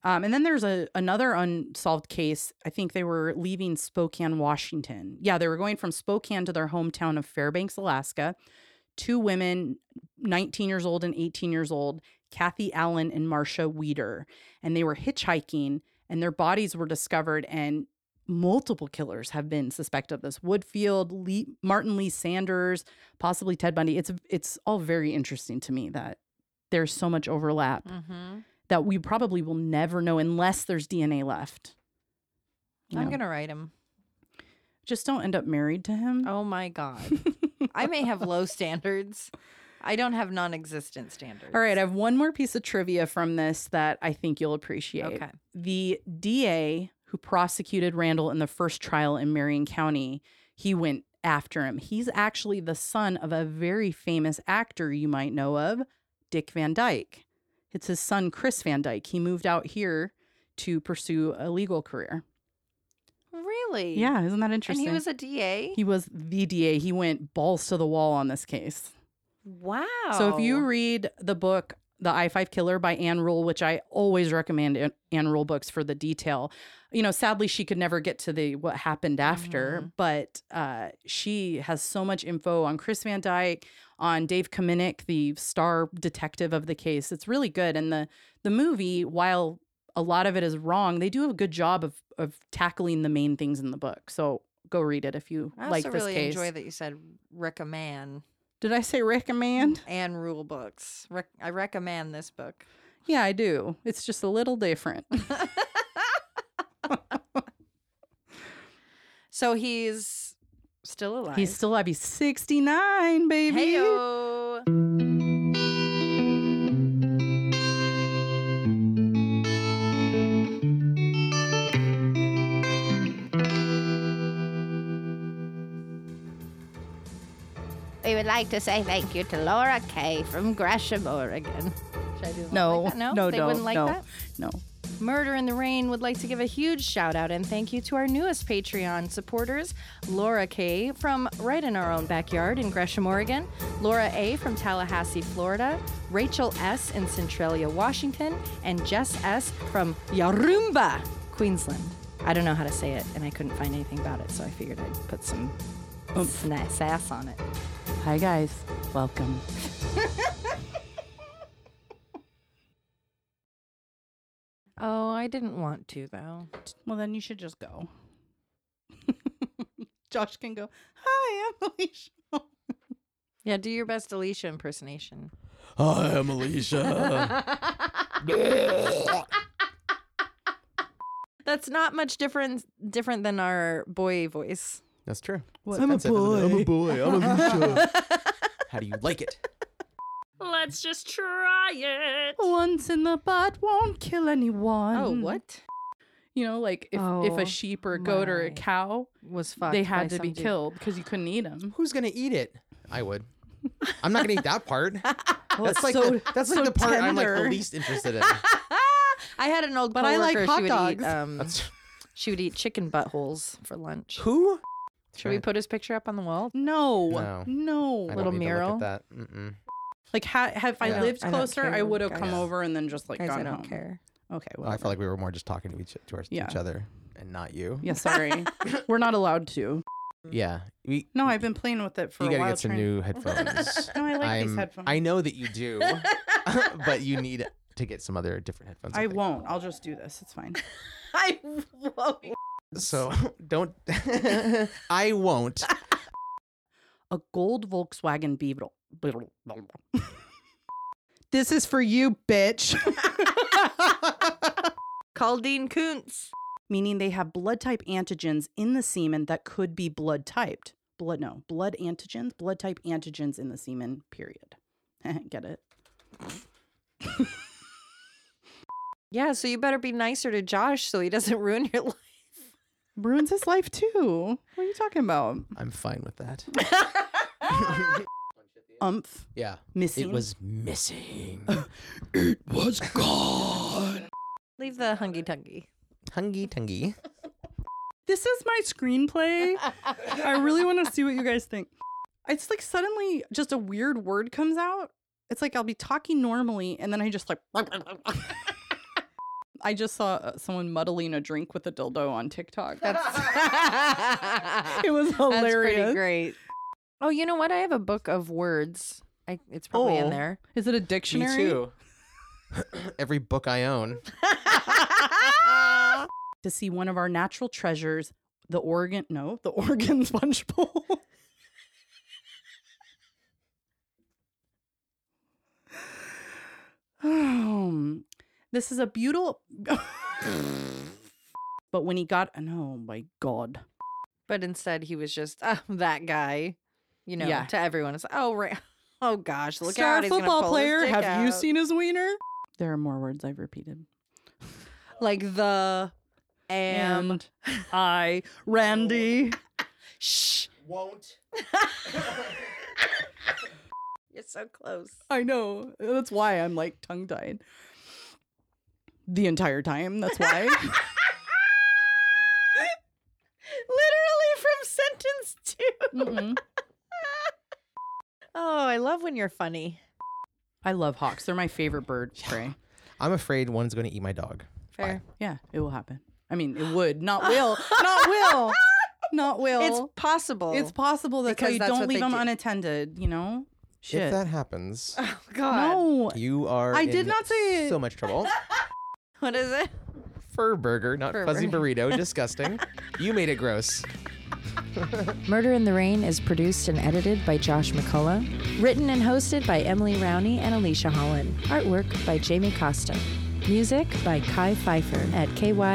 Um, 0.02 0.22
and 0.22 0.34
then 0.34 0.42
there's 0.42 0.64
a 0.64 0.86
another 0.94 1.32
unsolved 1.32 2.08
case. 2.08 2.52
I 2.66 2.70
think 2.70 2.92
they 2.92 3.04
were 3.04 3.32
leaving 3.36 3.76
Spokane, 3.76 4.38
Washington. 4.38 5.16
Yeah, 5.20 5.38
they 5.38 5.48
were 5.48 5.56
going 5.56 5.76
from 5.76 5.92
Spokane 5.92 6.44
to 6.44 6.52
their 6.52 6.68
hometown 6.68 7.18
of 7.18 7.24
Fairbanks, 7.24 7.76
Alaska. 7.76 8.36
Two 8.96 9.18
women, 9.18 9.78
19 10.20 10.68
years 10.68 10.86
old 10.86 11.02
and 11.02 11.14
18 11.16 11.50
years 11.50 11.72
old, 11.72 12.00
Kathy 12.30 12.72
Allen 12.72 13.10
and 13.10 13.28
Marcia 13.28 13.68
Weeder, 13.68 14.26
and 14.62 14.76
they 14.76 14.84
were 14.84 14.94
hitchhiking, 14.94 15.80
and 16.08 16.22
their 16.22 16.30
bodies 16.30 16.76
were 16.76 16.86
discovered. 16.86 17.44
And 17.48 17.86
multiple 18.26 18.86
killers 18.88 19.30
have 19.30 19.48
been 19.48 19.70
suspected 19.70 20.14
of 20.14 20.22
this. 20.22 20.38
Woodfield, 20.40 21.26
Lee, 21.26 21.46
Martin 21.62 21.96
Lee 21.96 22.08
Sanders, 22.10 22.84
possibly 23.18 23.56
Ted 23.56 23.74
Bundy. 23.74 23.98
It's 23.98 24.10
it's 24.30 24.58
all 24.66 24.78
very 24.78 25.14
interesting 25.14 25.60
to 25.60 25.72
me 25.72 25.88
that 25.90 26.18
there's 26.70 26.92
so 26.92 27.08
much 27.10 27.28
overlap 27.28 27.86
Mm-hmm. 27.86 28.38
that 28.68 28.84
we 28.84 28.98
probably 28.98 29.42
will 29.42 29.54
never 29.54 30.00
know 30.02 30.18
unless 30.18 30.64
there's 30.64 30.88
DNA 30.88 31.22
left. 31.24 31.74
You 32.88 32.98
I'm 32.98 33.04
know, 33.06 33.10
gonna 33.12 33.28
write 33.28 33.48
him. 33.50 33.72
just 34.86 35.06
don't 35.06 35.22
end 35.22 35.34
up 35.36 35.46
married 35.46 35.84
to 35.84 35.92
him. 35.92 36.26
Oh 36.28 36.44
my 36.44 36.68
god. 36.68 37.00
I 37.74 37.86
may 37.86 38.02
have 38.04 38.20
low 38.22 38.44
standards. 38.44 39.30
I 39.86 39.96
don't 39.96 40.14
have 40.14 40.32
non-existent 40.32 41.12
standards. 41.12 41.52
All 41.54 41.60
right, 41.60 41.76
I 41.76 41.80
have 41.80 41.92
one 41.92 42.16
more 42.16 42.32
piece 42.32 42.54
of 42.54 42.62
trivia 42.62 43.06
from 43.06 43.36
this 43.36 43.68
that 43.68 43.98
I 44.00 44.12
think 44.14 44.40
you'll 44.40 44.54
appreciate. 44.54 45.04
Okay. 45.14 45.30
The 45.54 46.00
DA 46.20 46.90
who 47.14 47.18
prosecuted 47.18 47.94
Randall 47.94 48.32
in 48.32 48.40
the 48.40 48.46
first 48.48 48.82
trial 48.82 49.16
in 49.16 49.32
Marion 49.32 49.66
County, 49.66 50.20
he 50.52 50.74
went 50.74 51.04
after 51.22 51.64
him. 51.64 51.78
He's 51.78 52.08
actually 52.12 52.58
the 52.58 52.74
son 52.74 53.16
of 53.18 53.32
a 53.32 53.44
very 53.44 53.92
famous 53.92 54.40
actor 54.48 54.92
you 54.92 55.06
might 55.06 55.32
know 55.32 55.56
of, 55.56 55.82
Dick 56.30 56.50
Van 56.50 56.74
Dyke. 56.74 57.24
It's 57.70 57.86
his 57.86 58.00
son, 58.00 58.32
Chris 58.32 58.64
Van 58.64 58.82
Dyke. 58.82 59.06
He 59.06 59.20
moved 59.20 59.46
out 59.46 59.68
here 59.68 60.12
to 60.56 60.80
pursue 60.80 61.36
a 61.38 61.50
legal 61.50 61.82
career. 61.82 62.24
Really? 63.32 63.96
Yeah, 63.96 64.24
isn't 64.24 64.40
that 64.40 64.50
interesting? 64.50 64.84
And 64.84 64.90
he 64.90 64.94
was 64.96 65.06
a 65.06 65.14
DA. 65.14 65.72
He 65.76 65.84
was 65.84 66.08
the 66.12 66.46
DA. 66.46 66.80
He 66.80 66.90
went 66.90 67.32
balls 67.32 67.64
to 67.68 67.76
the 67.76 67.86
wall 67.86 68.12
on 68.14 68.26
this 68.26 68.44
case. 68.44 68.90
wow. 69.44 69.84
So 70.18 70.34
if 70.34 70.40
you 70.40 70.64
read 70.66 71.10
the 71.20 71.36
book 71.36 71.74
The 72.00 72.10
I5 72.10 72.50
Killer 72.50 72.80
by 72.80 72.96
Ann 72.96 73.20
Rule, 73.20 73.44
which 73.44 73.62
I 73.62 73.82
always 73.88 74.32
recommend 74.32 74.90
Ann 75.12 75.28
Rule 75.28 75.44
books 75.44 75.70
for 75.70 75.82
the 75.84 75.94
detail. 75.94 76.50
You 76.94 77.02
know, 77.02 77.10
sadly 77.10 77.46
she 77.48 77.64
could 77.64 77.76
never 77.78 78.00
get 78.00 78.18
to 78.20 78.32
the 78.32 78.56
what 78.56 78.76
happened 78.76 79.20
after, 79.20 79.82
Mhm. 79.82 79.92
but 79.96 80.42
uh, 80.50 80.90
she 81.04 81.58
has 81.58 81.82
so 81.82 82.04
much 82.04 82.24
info 82.24 82.62
on 82.64 82.78
Chris 82.78 83.02
Van 83.02 83.20
Dyke, 83.20 83.66
on 83.98 84.26
Dave 84.26 84.50
Kamenick, 84.50 85.04
the 85.06 85.34
star 85.36 85.90
detective 85.94 86.52
of 86.52 86.66
the 86.66 86.74
case. 86.74 87.10
It's 87.12 87.26
really 87.28 87.48
good. 87.48 87.76
And 87.76 87.92
the 87.92 88.08
the 88.42 88.50
movie, 88.50 89.04
while 89.04 89.60
a 89.96 90.02
lot 90.02 90.26
of 90.26 90.36
it 90.36 90.42
is 90.42 90.56
wrong, 90.56 90.98
they 91.00 91.10
do 91.10 91.28
a 91.28 91.34
good 91.34 91.50
job 91.50 91.82
of 91.84 91.94
of 92.16 92.38
tackling 92.52 93.02
the 93.02 93.08
main 93.08 93.36
things 93.36 93.58
in 93.60 93.70
the 93.72 93.76
book. 93.76 94.08
So 94.08 94.42
go 94.70 94.80
read 94.80 95.04
it 95.04 95.14
if 95.14 95.30
you 95.30 95.52
I 95.58 95.68
like 95.68 95.84
this 95.84 95.92
really 95.92 96.14
case. 96.14 96.34
enjoy 96.34 96.50
that 96.52 96.64
you 96.64 96.70
said 96.70 96.94
recommend 97.32 98.22
Did 98.60 98.72
I 98.72 98.80
say 98.80 99.02
recommend? 99.02 99.80
Ann 99.86 100.14
Rule 100.16 100.42
books. 100.44 101.06
Rec- 101.10 101.28
I 101.42 101.50
recommend 101.50 102.14
this 102.14 102.30
book. 102.30 102.64
Yeah, 103.06 103.22
I 103.22 103.32
do. 103.32 103.76
It's 103.84 104.06
just 104.06 104.22
a 104.22 104.28
little 104.28 104.56
different. 104.56 105.06
So 109.34 109.54
he's 109.54 110.36
still 110.84 111.18
alive. 111.18 111.34
He's 111.34 111.52
still 111.56 111.70
alive. 111.70 111.86
He's 111.86 111.98
69, 111.98 113.26
baby. 113.26 113.74
Heyo. 113.74 114.62
We 128.04 128.14
would 128.14 128.26
like 128.26 128.50
to 128.50 128.60
say 128.60 128.84
thank 128.84 129.16
you 129.16 129.24
to 129.24 129.38
Laura 129.38 129.80
Kay 129.88 130.22
from 130.22 130.54
Gresham, 130.54 131.08
Oregon. 131.08 131.72
Should 132.20 132.28
I 132.28 132.32
do 132.34 132.42
one 132.42 132.54
No, 132.54 132.80
like 132.82 132.92
that? 132.92 132.98
no, 132.98 133.12
no, 133.14 133.30
they 133.32 133.38
don't, 133.38 133.46
wouldn't 133.48 133.64
like 133.64 133.74
no. 133.74 133.86
that. 133.86 134.04
No. 134.38 134.50
Murder 135.04 135.34
in 135.34 135.44
the 135.44 135.52
Rain 135.52 135.90
would 135.90 136.00
like 136.00 136.18
to 136.20 136.26
give 136.26 136.40
a 136.40 136.46
huge 136.46 136.82
shout 136.82 137.14
out 137.14 137.30
and 137.30 137.44
thank 137.44 137.74
you 137.74 137.82
to 137.82 137.96
our 137.96 138.06
newest 138.06 138.48
Patreon 138.48 139.10
supporters 139.10 139.74
Laura 140.08 140.46
K. 140.46 140.92
from 140.92 141.28
right 141.40 141.62
in 141.62 141.76
our 141.76 141.92
own 141.92 142.06
backyard 142.06 142.58
in 142.58 142.70
Gresham, 142.70 143.06
Oregon, 143.06 143.46
Laura 143.82 144.10
A. 144.14 144.36
from 144.36 144.54
Tallahassee, 144.54 145.20
Florida, 145.20 145.78
Rachel 146.10 146.54
S. 146.58 146.90
in 146.92 147.06
Centralia, 147.06 147.68
Washington, 147.68 148.34
and 148.62 148.84
Jess 148.86 149.22
S. 149.22 149.50
from 149.70 149.94
Yarumba, 150.08 151.06
Queensland. 151.32 151.84
I 152.20 152.32
don't 152.32 152.46
know 152.46 152.54
how 152.54 152.64
to 152.64 152.72
say 152.72 152.92
it 152.92 153.04
and 153.14 153.22
I 153.22 153.28
couldn't 153.28 153.52
find 153.56 153.74
anything 153.74 153.98
about 153.98 154.20
it, 154.20 154.30
so 154.30 154.42
I 154.42 154.48
figured 154.48 154.80
I'd 154.80 155.08
put 155.08 155.22
some 155.22 155.52
sna- 156.14 156.70
sass 156.70 157.10
on 157.10 157.28
it. 157.28 157.38
Hi, 158.04 158.16
guys. 158.16 158.54
Welcome. 158.94 159.38
Oh, 164.80 165.10
I 165.10 165.26
didn't 165.28 165.60
want 165.60 165.88
to 165.88 166.08
though. 166.10 166.48
Well, 166.86 166.96
then 166.96 167.14
you 167.14 167.20
should 167.20 167.38
just 167.38 167.58
go. 167.58 167.88
Josh 170.10 170.36
can 170.36 170.54
go, 170.54 170.68
Hi, 171.04 171.52
I'm 171.62 171.70
Alicia. 171.78 172.10
Yeah, 173.44 173.58
do 173.58 173.70
your 173.70 173.84
best 173.84 174.10
Alicia 174.12 174.48
impersonation. 174.48 175.30
Hi, 175.76 176.16
I'm 176.16 176.30
Alicia. 176.30 177.44
That's 181.44 181.68
not 181.68 181.94
much 181.94 182.16
different 182.16 182.64
different 182.90 183.22
than 183.22 183.38
our 183.38 183.84
boy 183.86 184.28
voice. 184.28 184.82
That's 185.04 185.20
true. 185.20 185.42
What? 185.64 185.80
I'm 185.80 185.90
a 185.90 185.98
boy. 185.98 186.44
I'm 186.44 186.58
a 186.58 186.64
boy. 186.64 187.06
I'm 187.06 187.22
Alicia. 187.22 187.90
How 188.70 188.78
do 188.78 188.86
you 188.86 188.94
like 189.02 189.20
it? 189.20 189.36
Let's 190.40 190.80
just 190.82 191.08
try 191.08 191.72
it. 191.74 192.34
Once 192.38 192.90
in 192.90 193.04
the 193.04 193.16
butt 193.16 193.58
won't 193.60 194.00
kill 194.00 194.28
anyone. 194.28 194.96
Oh, 194.96 195.10
what? 195.20 195.60
You 196.34 196.44
know, 196.46 196.58
like 196.60 196.86
if, 196.90 197.00
if 197.00 197.00
Oh, 197.00 197.38
a 197.38 197.46
sheep 197.46 197.86
or 197.86 197.94
a 197.94 198.02
goat 198.02 198.28
or 198.28 198.40
a 198.42 198.48
my. 198.48 198.54
cow, 198.54 199.08
Was 199.22 199.54
fucked. 199.54 199.72
they 199.72 199.82
by 199.82 199.88
had 199.88 200.10
to 200.10 200.16
some 200.16 200.22
be 200.22 200.32
dude. 200.32 200.42
killed 200.44 200.74
because 200.74 200.98
you 200.98 201.04
couldn't 201.04 201.28
eat 201.28 201.42
them. 201.42 201.72
Who's 201.76 201.92
gonna 201.92 202.10
eat 202.12 202.32
it? 202.32 202.54
I 202.90 203.02
would. 203.02 203.24
I'm 204.02 204.12
not 204.12 204.22
gonna 204.24 204.34
eat 204.34 204.44
that 204.44 204.66
part. 204.66 204.96
Well, 205.56 205.66
That's 205.66 205.78
it's 205.78 205.84
like 205.84 205.92
so- 205.92 206.10
the, 206.10 206.22
that's 206.34 206.48
so 206.48 206.56
like 206.56 206.64
the 206.64 206.72
part 206.72 206.94
I'm 206.94 207.14
like 207.14 207.28
the 207.28 207.34
tender. 207.34 207.48
least 207.48 207.74
interested 207.74 208.16
in. 208.16 208.22
I 209.38 209.46
had 209.46 209.62
an 209.62 209.76
old 209.76 209.92
But 209.94 210.04
I 210.04 210.16
like 210.16 210.34
coworker, 210.34 210.46
hot 210.50 210.56
she 210.56 210.62
would 210.62 210.68
dogs. 210.68 211.02
Eat, 211.02 211.06
um, 211.06 211.38
That's 211.38 211.70
she 212.12 212.30
would 212.32 212.40
eat 212.40 212.56
chicken 212.56 212.90
buttholes 212.90 213.56
for 213.64 213.76
lunch. 213.76 214.18
who? 214.22 214.58
Should 215.16 215.28
we 215.28 215.38
put 215.38 215.54
his 215.54 215.68
picture 215.68 215.94
up 215.94 216.08
on 216.08 216.16
the 216.16 216.22
wall? 216.22 216.50
No, 216.54 217.08
No. 217.08 217.44
no. 217.46 218.04
I 218.06 218.06
don't 218.08 218.16
Little 218.16 218.32
need 218.32 218.38
to 218.40 218.44
mural? 218.44 218.72
Look 218.74 218.82
at 218.82 219.02
that. 219.10 219.16
Mm-mm. 219.16 219.54
Like, 220.14 220.24
ha- 220.24 220.52
have 220.54 220.76
I 220.80 220.92
I 220.92 221.00
lived 221.00 221.20
closer, 221.22 221.66
I 221.66 221.70
care, 221.72 221.86
would 221.86 222.00
have 222.00 222.12
come 222.12 222.30
guys. 222.30 222.34
over 222.34 222.62
and 222.62 222.74
then 222.74 222.88
just 222.88 223.10
like 223.10 223.18
Guys, 223.18 223.28
gone 223.28 223.40
I 223.40 223.42
don't 223.42 223.54
home. 223.56 223.64
care. 223.64 224.00
Okay, 224.32 224.46
Well, 224.56 224.64
well, 224.66 224.72
I 224.72 224.76
felt 224.78 224.90
like 224.92 224.98
we 224.98 225.06
were 225.06 225.16
more 225.18 225.30
just 225.32 225.44
talking 225.46 225.72
to 225.72 225.80
each 225.80 225.96
to, 226.06 226.16
our, 226.16 226.24
Yeah. 226.30 226.46
each 226.48 226.56
other 226.56 226.86
and 227.16 227.32
not 227.32 227.52
you. 227.54 227.78
yeah, 227.82 227.92
sorry, 227.92 228.44
we're 228.88 228.98
not 228.98 229.14
allowed 229.14 229.46
to. 229.48 229.84
Yeah. 230.30 230.60
We, 230.86 231.08
No, 231.14 231.26
I've 231.26 231.42
been 231.42 231.52
playing 231.52 231.82
with 231.82 231.98
it 231.98 232.12
for 232.14 232.24
a 232.24 232.26
while. 232.26 232.30
you 232.32 232.36
a 232.36 232.38
gotta 232.38 232.44
while. 232.46 232.52
get 232.52 232.58
some 232.60 232.70
trying- 232.70 232.80
new 232.80 233.00
headphones. 233.02 233.90
No, 233.94 234.04
I 234.06 234.12
like 234.16 234.20
these 234.20 234.50
I'm- 234.50 234.56
headphones. 234.56 234.84
I 234.88 234.98
know 235.00 235.20
that 235.20 235.34
you 235.34 235.48
do, 235.48 235.80
but 236.86 237.02
you 237.02 237.20
need 237.20 237.46
to 237.76 237.84
get 237.86 238.00
some 238.00 238.16
other 238.16 238.40
different 238.40 238.68
headphones. 238.68 238.94
I 238.96 239.02
think. 239.02 239.14
won't. 239.14 239.44
I'll 239.48 239.60
just 239.60 239.82
do 239.82 239.94
this. 239.96 240.22
It's 240.22 240.32
fine. 240.32 240.54
I 241.12 241.40
won't. 241.96 242.18
So 242.76 243.12
don't. 243.46 243.72
I 244.88 245.12
won't. 245.12 245.62
A 247.10 247.20
gold 247.32 247.68
Volkswagen 247.70 248.38
Beetle. 248.38 248.72
This 251.30 251.52
is 251.52 251.66
for 251.66 251.80
you, 251.80 252.16
bitch. 252.28 252.74
Caldine 255.14 255.68
Kuntz. 255.68 256.30
Meaning 256.70 256.98
they 256.98 257.10
have 257.10 257.32
blood 257.32 257.60
type 257.60 257.82
antigens 257.86 258.48
in 258.56 258.72
the 258.72 258.82
semen 258.82 259.26
that 259.26 259.44
could 259.44 259.76
be 259.76 259.88
blood 259.88 260.24
typed. 260.24 260.72
Blood, 260.98 261.20
no, 261.20 261.42
blood 261.46 261.76
antigens, 261.80 262.36
blood 262.36 262.58
type 262.58 262.80
antigens 262.86 263.38
in 263.38 263.50
the 263.50 263.58
semen, 263.58 264.02
period. 264.10 264.56
Get 265.28 265.44
it? 265.44 265.60
Yeah, 269.14 269.30
so 269.30 269.46
you 269.46 269.58
better 269.58 269.78
be 269.78 269.92
nicer 269.92 270.32
to 270.32 270.42
Josh 270.42 270.86
so 270.86 270.98
he 270.98 271.08
doesn't 271.08 271.38
ruin 271.38 271.70
your 271.72 271.84
life. 271.84 271.94
Ruins 272.96 273.30
his 273.30 273.46
life 273.46 273.70
too. 273.70 274.40
What 274.56 274.64
are 274.64 274.66
you 274.66 274.74
talking 274.74 275.04
about? 275.04 275.36
I'm 275.56 275.70
fine 275.70 276.02
with 276.04 276.16
that. 276.16 276.44
Umph. 278.84 279.26
Yeah. 279.34 279.56
Missing. 279.74 280.10
It 280.10 280.12
was 280.12 280.36
missing. 280.40 281.40
It 282.12 282.38
was 282.48 282.78
gone. 282.80 284.08
Leave 284.58 284.76
the 284.76 284.96
hungy 285.00 285.24
tungy. 285.24 285.66
Hungy 286.12 286.48
tungy. 286.48 286.94
This 288.06 288.26
is 288.26 288.42
my 288.44 288.60
screenplay. 288.62 289.56
I 290.22 290.38
really 290.38 290.62
want 290.62 290.84
to 290.86 290.92
see 290.92 291.04
what 291.04 291.14
you 291.14 291.24
guys 291.24 291.46
think. 291.46 291.68
It's 292.28 292.50
like 292.50 292.60
suddenly 292.60 293.24
just 293.32 293.50
a 293.50 293.56
weird 293.56 294.04
word 294.04 294.30
comes 294.30 294.58
out. 294.58 294.90
It's 295.30 295.40
like 295.40 295.56
I'll 295.56 295.64
be 295.64 295.72
talking 295.72 296.20
normally 296.20 296.78
and 296.78 296.92
then 296.92 297.00
I 297.00 297.08
just 297.08 297.30
like. 297.30 297.38
I 299.62 299.72
just 299.72 299.96
saw 299.96 300.16
uh, 300.16 300.36
someone 300.36 300.70
muddling 300.70 301.14
a 301.14 301.20
drink 301.20 301.54
with 301.54 301.66
a 301.66 301.72
dildo 301.72 302.10
on 302.10 302.28
TikTok. 302.28 302.80
That's 302.80 303.02
it 304.84 304.92
was 304.92 305.08
That's 305.12 305.16
pretty 305.16 305.40
hilarious. 305.40 305.94
great. 305.94 306.34
Oh, 307.04 307.10
you 307.10 307.26
know 307.26 307.34
what? 307.34 307.52
I 307.52 307.56
have 307.56 307.70
a 307.70 307.78
book 307.78 308.08
of 308.08 308.30
words. 308.30 309.02
I, 309.28 309.38
it's 309.52 309.68
probably 309.68 309.98
Oh. 309.98 310.04
in 310.06 310.10
there. 310.10 310.38
Is 310.54 310.66
it 310.66 310.74
a 310.74 310.80
Me 310.80 310.86
dictionary? 310.86 311.36
too. 311.36 311.70
Every 312.98 313.18
book 313.18 313.46
I 313.46 313.64
own. 313.64 313.98
To 316.42 316.50
see 316.50 316.68
one 316.68 316.88
of 316.88 316.98
our 316.98 317.08
natural 317.08 317.48
treasures, 317.48 318.12
the 318.50 318.58
Oregon 318.58 319.06
no, 319.08 319.40
the 319.42 319.48
Oregon 319.48 320.04
sponge 320.04 320.46
bowl. 320.46 320.84
Um, 327.02 328.04
this 328.52 328.72
is 328.72 328.78
a 328.78 328.86
beautiful. 328.86 329.40
but 331.70 331.84
when 331.84 331.96
he 331.96 332.04
got, 332.04 332.30
oh 332.36 332.76
my 332.76 333.04
god, 333.20 333.60
But 334.26 334.42
instead, 334.42 334.84
he 334.84 334.96
was 334.96 335.14
just 335.14 335.42
uh, 335.42 335.56
that 335.68 336.06
guy. 336.06 336.56
You 337.06 337.16
know, 337.18 337.26
Yeah. 337.26 337.44
to 337.46 337.58
everyone, 337.58 337.94
it's 337.94 338.06
oh 338.12 338.32
right, 338.34 338.56
oh 339.02 339.16
gosh, 339.16 339.60
look 339.60 339.72
star 339.74 339.96
out, 339.98 340.04
he's 340.04 340.10
football 340.12 340.42
pull 340.42 340.50
player. 340.50 340.80
dick 340.82 340.90
Have 340.90 341.24
you 341.24 341.32
seen 341.32 341.56
his 341.56 341.72
wiener? 341.72 342.08
There 342.58 342.72
are 342.72 342.76
more 342.78 342.98
words 343.00 343.24
I've 343.24 343.38
repeated. 343.38 343.84
like 345.00 345.20
the 345.20 345.90
am? 346.48 347.10
And 347.10 347.26
I, 347.72 348.22
Randy. 348.46 349.32
Shh, 349.98 350.46
Won't. 350.66 351.18
you're 354.12 354.22
so 354.26 354.46
close. 354.52 354.90
I 355.10 355.22
know. 355.24 355.72
That's 355.78 356.10
why 356.12 356.34
I'm 356.40 356.54
like 356.54 356.80
tongue 356.80 357.06
tied. 357.06 357.42
The 359.08 359.26
entire 359.26 359.60
time. 359.62 360.00
That's 360.00 360.18
why. 360.18 360.48
Literally 363.68 364.34
from 364.38 364.58
sentence 364.64 365.36
two. 365.44 365.70
Mm-mm. 365.94 366.36
Oh, 368.34 368.58
I 368.66 368.78
love 368.78 369.02
when 369.02 369.16
you're 369.16 369.28
funny. 369.28 369.80
I 370.64 370.72
love 370.72 370.96
hawks. 370.96 371.26
They're 371.26 371.34
my 371.34 371.48
favorite 371.48 371.82
bird 371.82 372.12
prey. 372.26 372.54
I'm 373.00 373.12
afraid 373.12 373.50
one's 373.50 373.74
going 373.74 373.88
to 373.88 373.94
eat 373.94 374.02
my 374.02 374.12
dog. 374.12 374.44
Fair. 374.76 375.02
Yeah, 375.20 375.36
it 375.52 375.60
will 375.60 375.70
happen. 375.70 376.00
I 376.30 376.36
mean, 376.36 376.56
it 376.56 376.74
would, 376.74 377.02
not 377.02 377.22
will, 377.28 377.56
not 377.82 378.08
will, 378.08 378.52
not 379.12 379.38
will. 379.40 379.60
It's 379.60 379.92
possible. 379.94 380.52
it's 380.54 380.72
possible. 380.72 381.22
That's 381.22 381.40
why 381.40 381.46
Because 381.48 381.52
you 381.52 381.58
that's 381.58 381.68
don't 381.70 381.80
what 381.80 381.88
leave 381.88 381.96
they 381.98 382.00
them 382.00 382.12
do. 382.12 382.16
unattended. 382.18 382.98
You 382.98 383.08
know, 383.08 383.46
shit. 383.80 384.02
If 384.02 384.12
that 384.12 384.26
happens, 384.26 384.94
oh 384.98 385.18
God. 385.34 385.72
no, 385.74 386.10
you 386.16 386.48
are. 386.48 386.74
I 386.74 386.86
did 386.86 387.00
in 387.00 387.06
not 387.08 387.26
say 387.26 387.66
it. 387.66 387.68
so 387.68 387.78
much 387.78 387.96
trouble. 387.96 388.26
What 389.20 389.34
is 389.36 389.50
it? 389.52 389.68
Fur 390.36 390.56
burger, 390.56 390.96
not 390.98 391.12
Fur 391.12 391.24
fuzzy 391.24 391.46
burger. 391.46 391.74
burrito. 391.88 391.96
Disgusting. 391.96 392.58
you 392.98 393.12
made 393.14 393.28
it 393.30 393.36
gross. 393.36 393.82
Murder 395.28 395.52
in 395.52 395.64
the 395.64 395.72
Rain 395.72 396.04
is 396.04 396.20
produced 396.20 396.68
and 396.68 396.78
edited 396.78 397.24
by 397.24 397.38
Josh 397.38 397.72
McCullough. 397.72 398.62
Written 398.62 398.90
and 398.90 399.02
hosted 399.02 399.46
by 399.46 399.60
Emily 399.60 399.94
Rowney 399.94 400.38
and 400.38 400.54
Alicia 400.54 400.90
Holland. 400.90 401.36
Artwork 401.44 402.06
by 402.06 402.18
Jamie 402.18 402.52
Costa. 402.52 402.96
Music 403.48 403.86
by 404.04 404.20
Kai 404.20 404.54
Pfeiffer 404.54 405.06
at 405.14 405.28
kyfifer.com. 405.30 405.74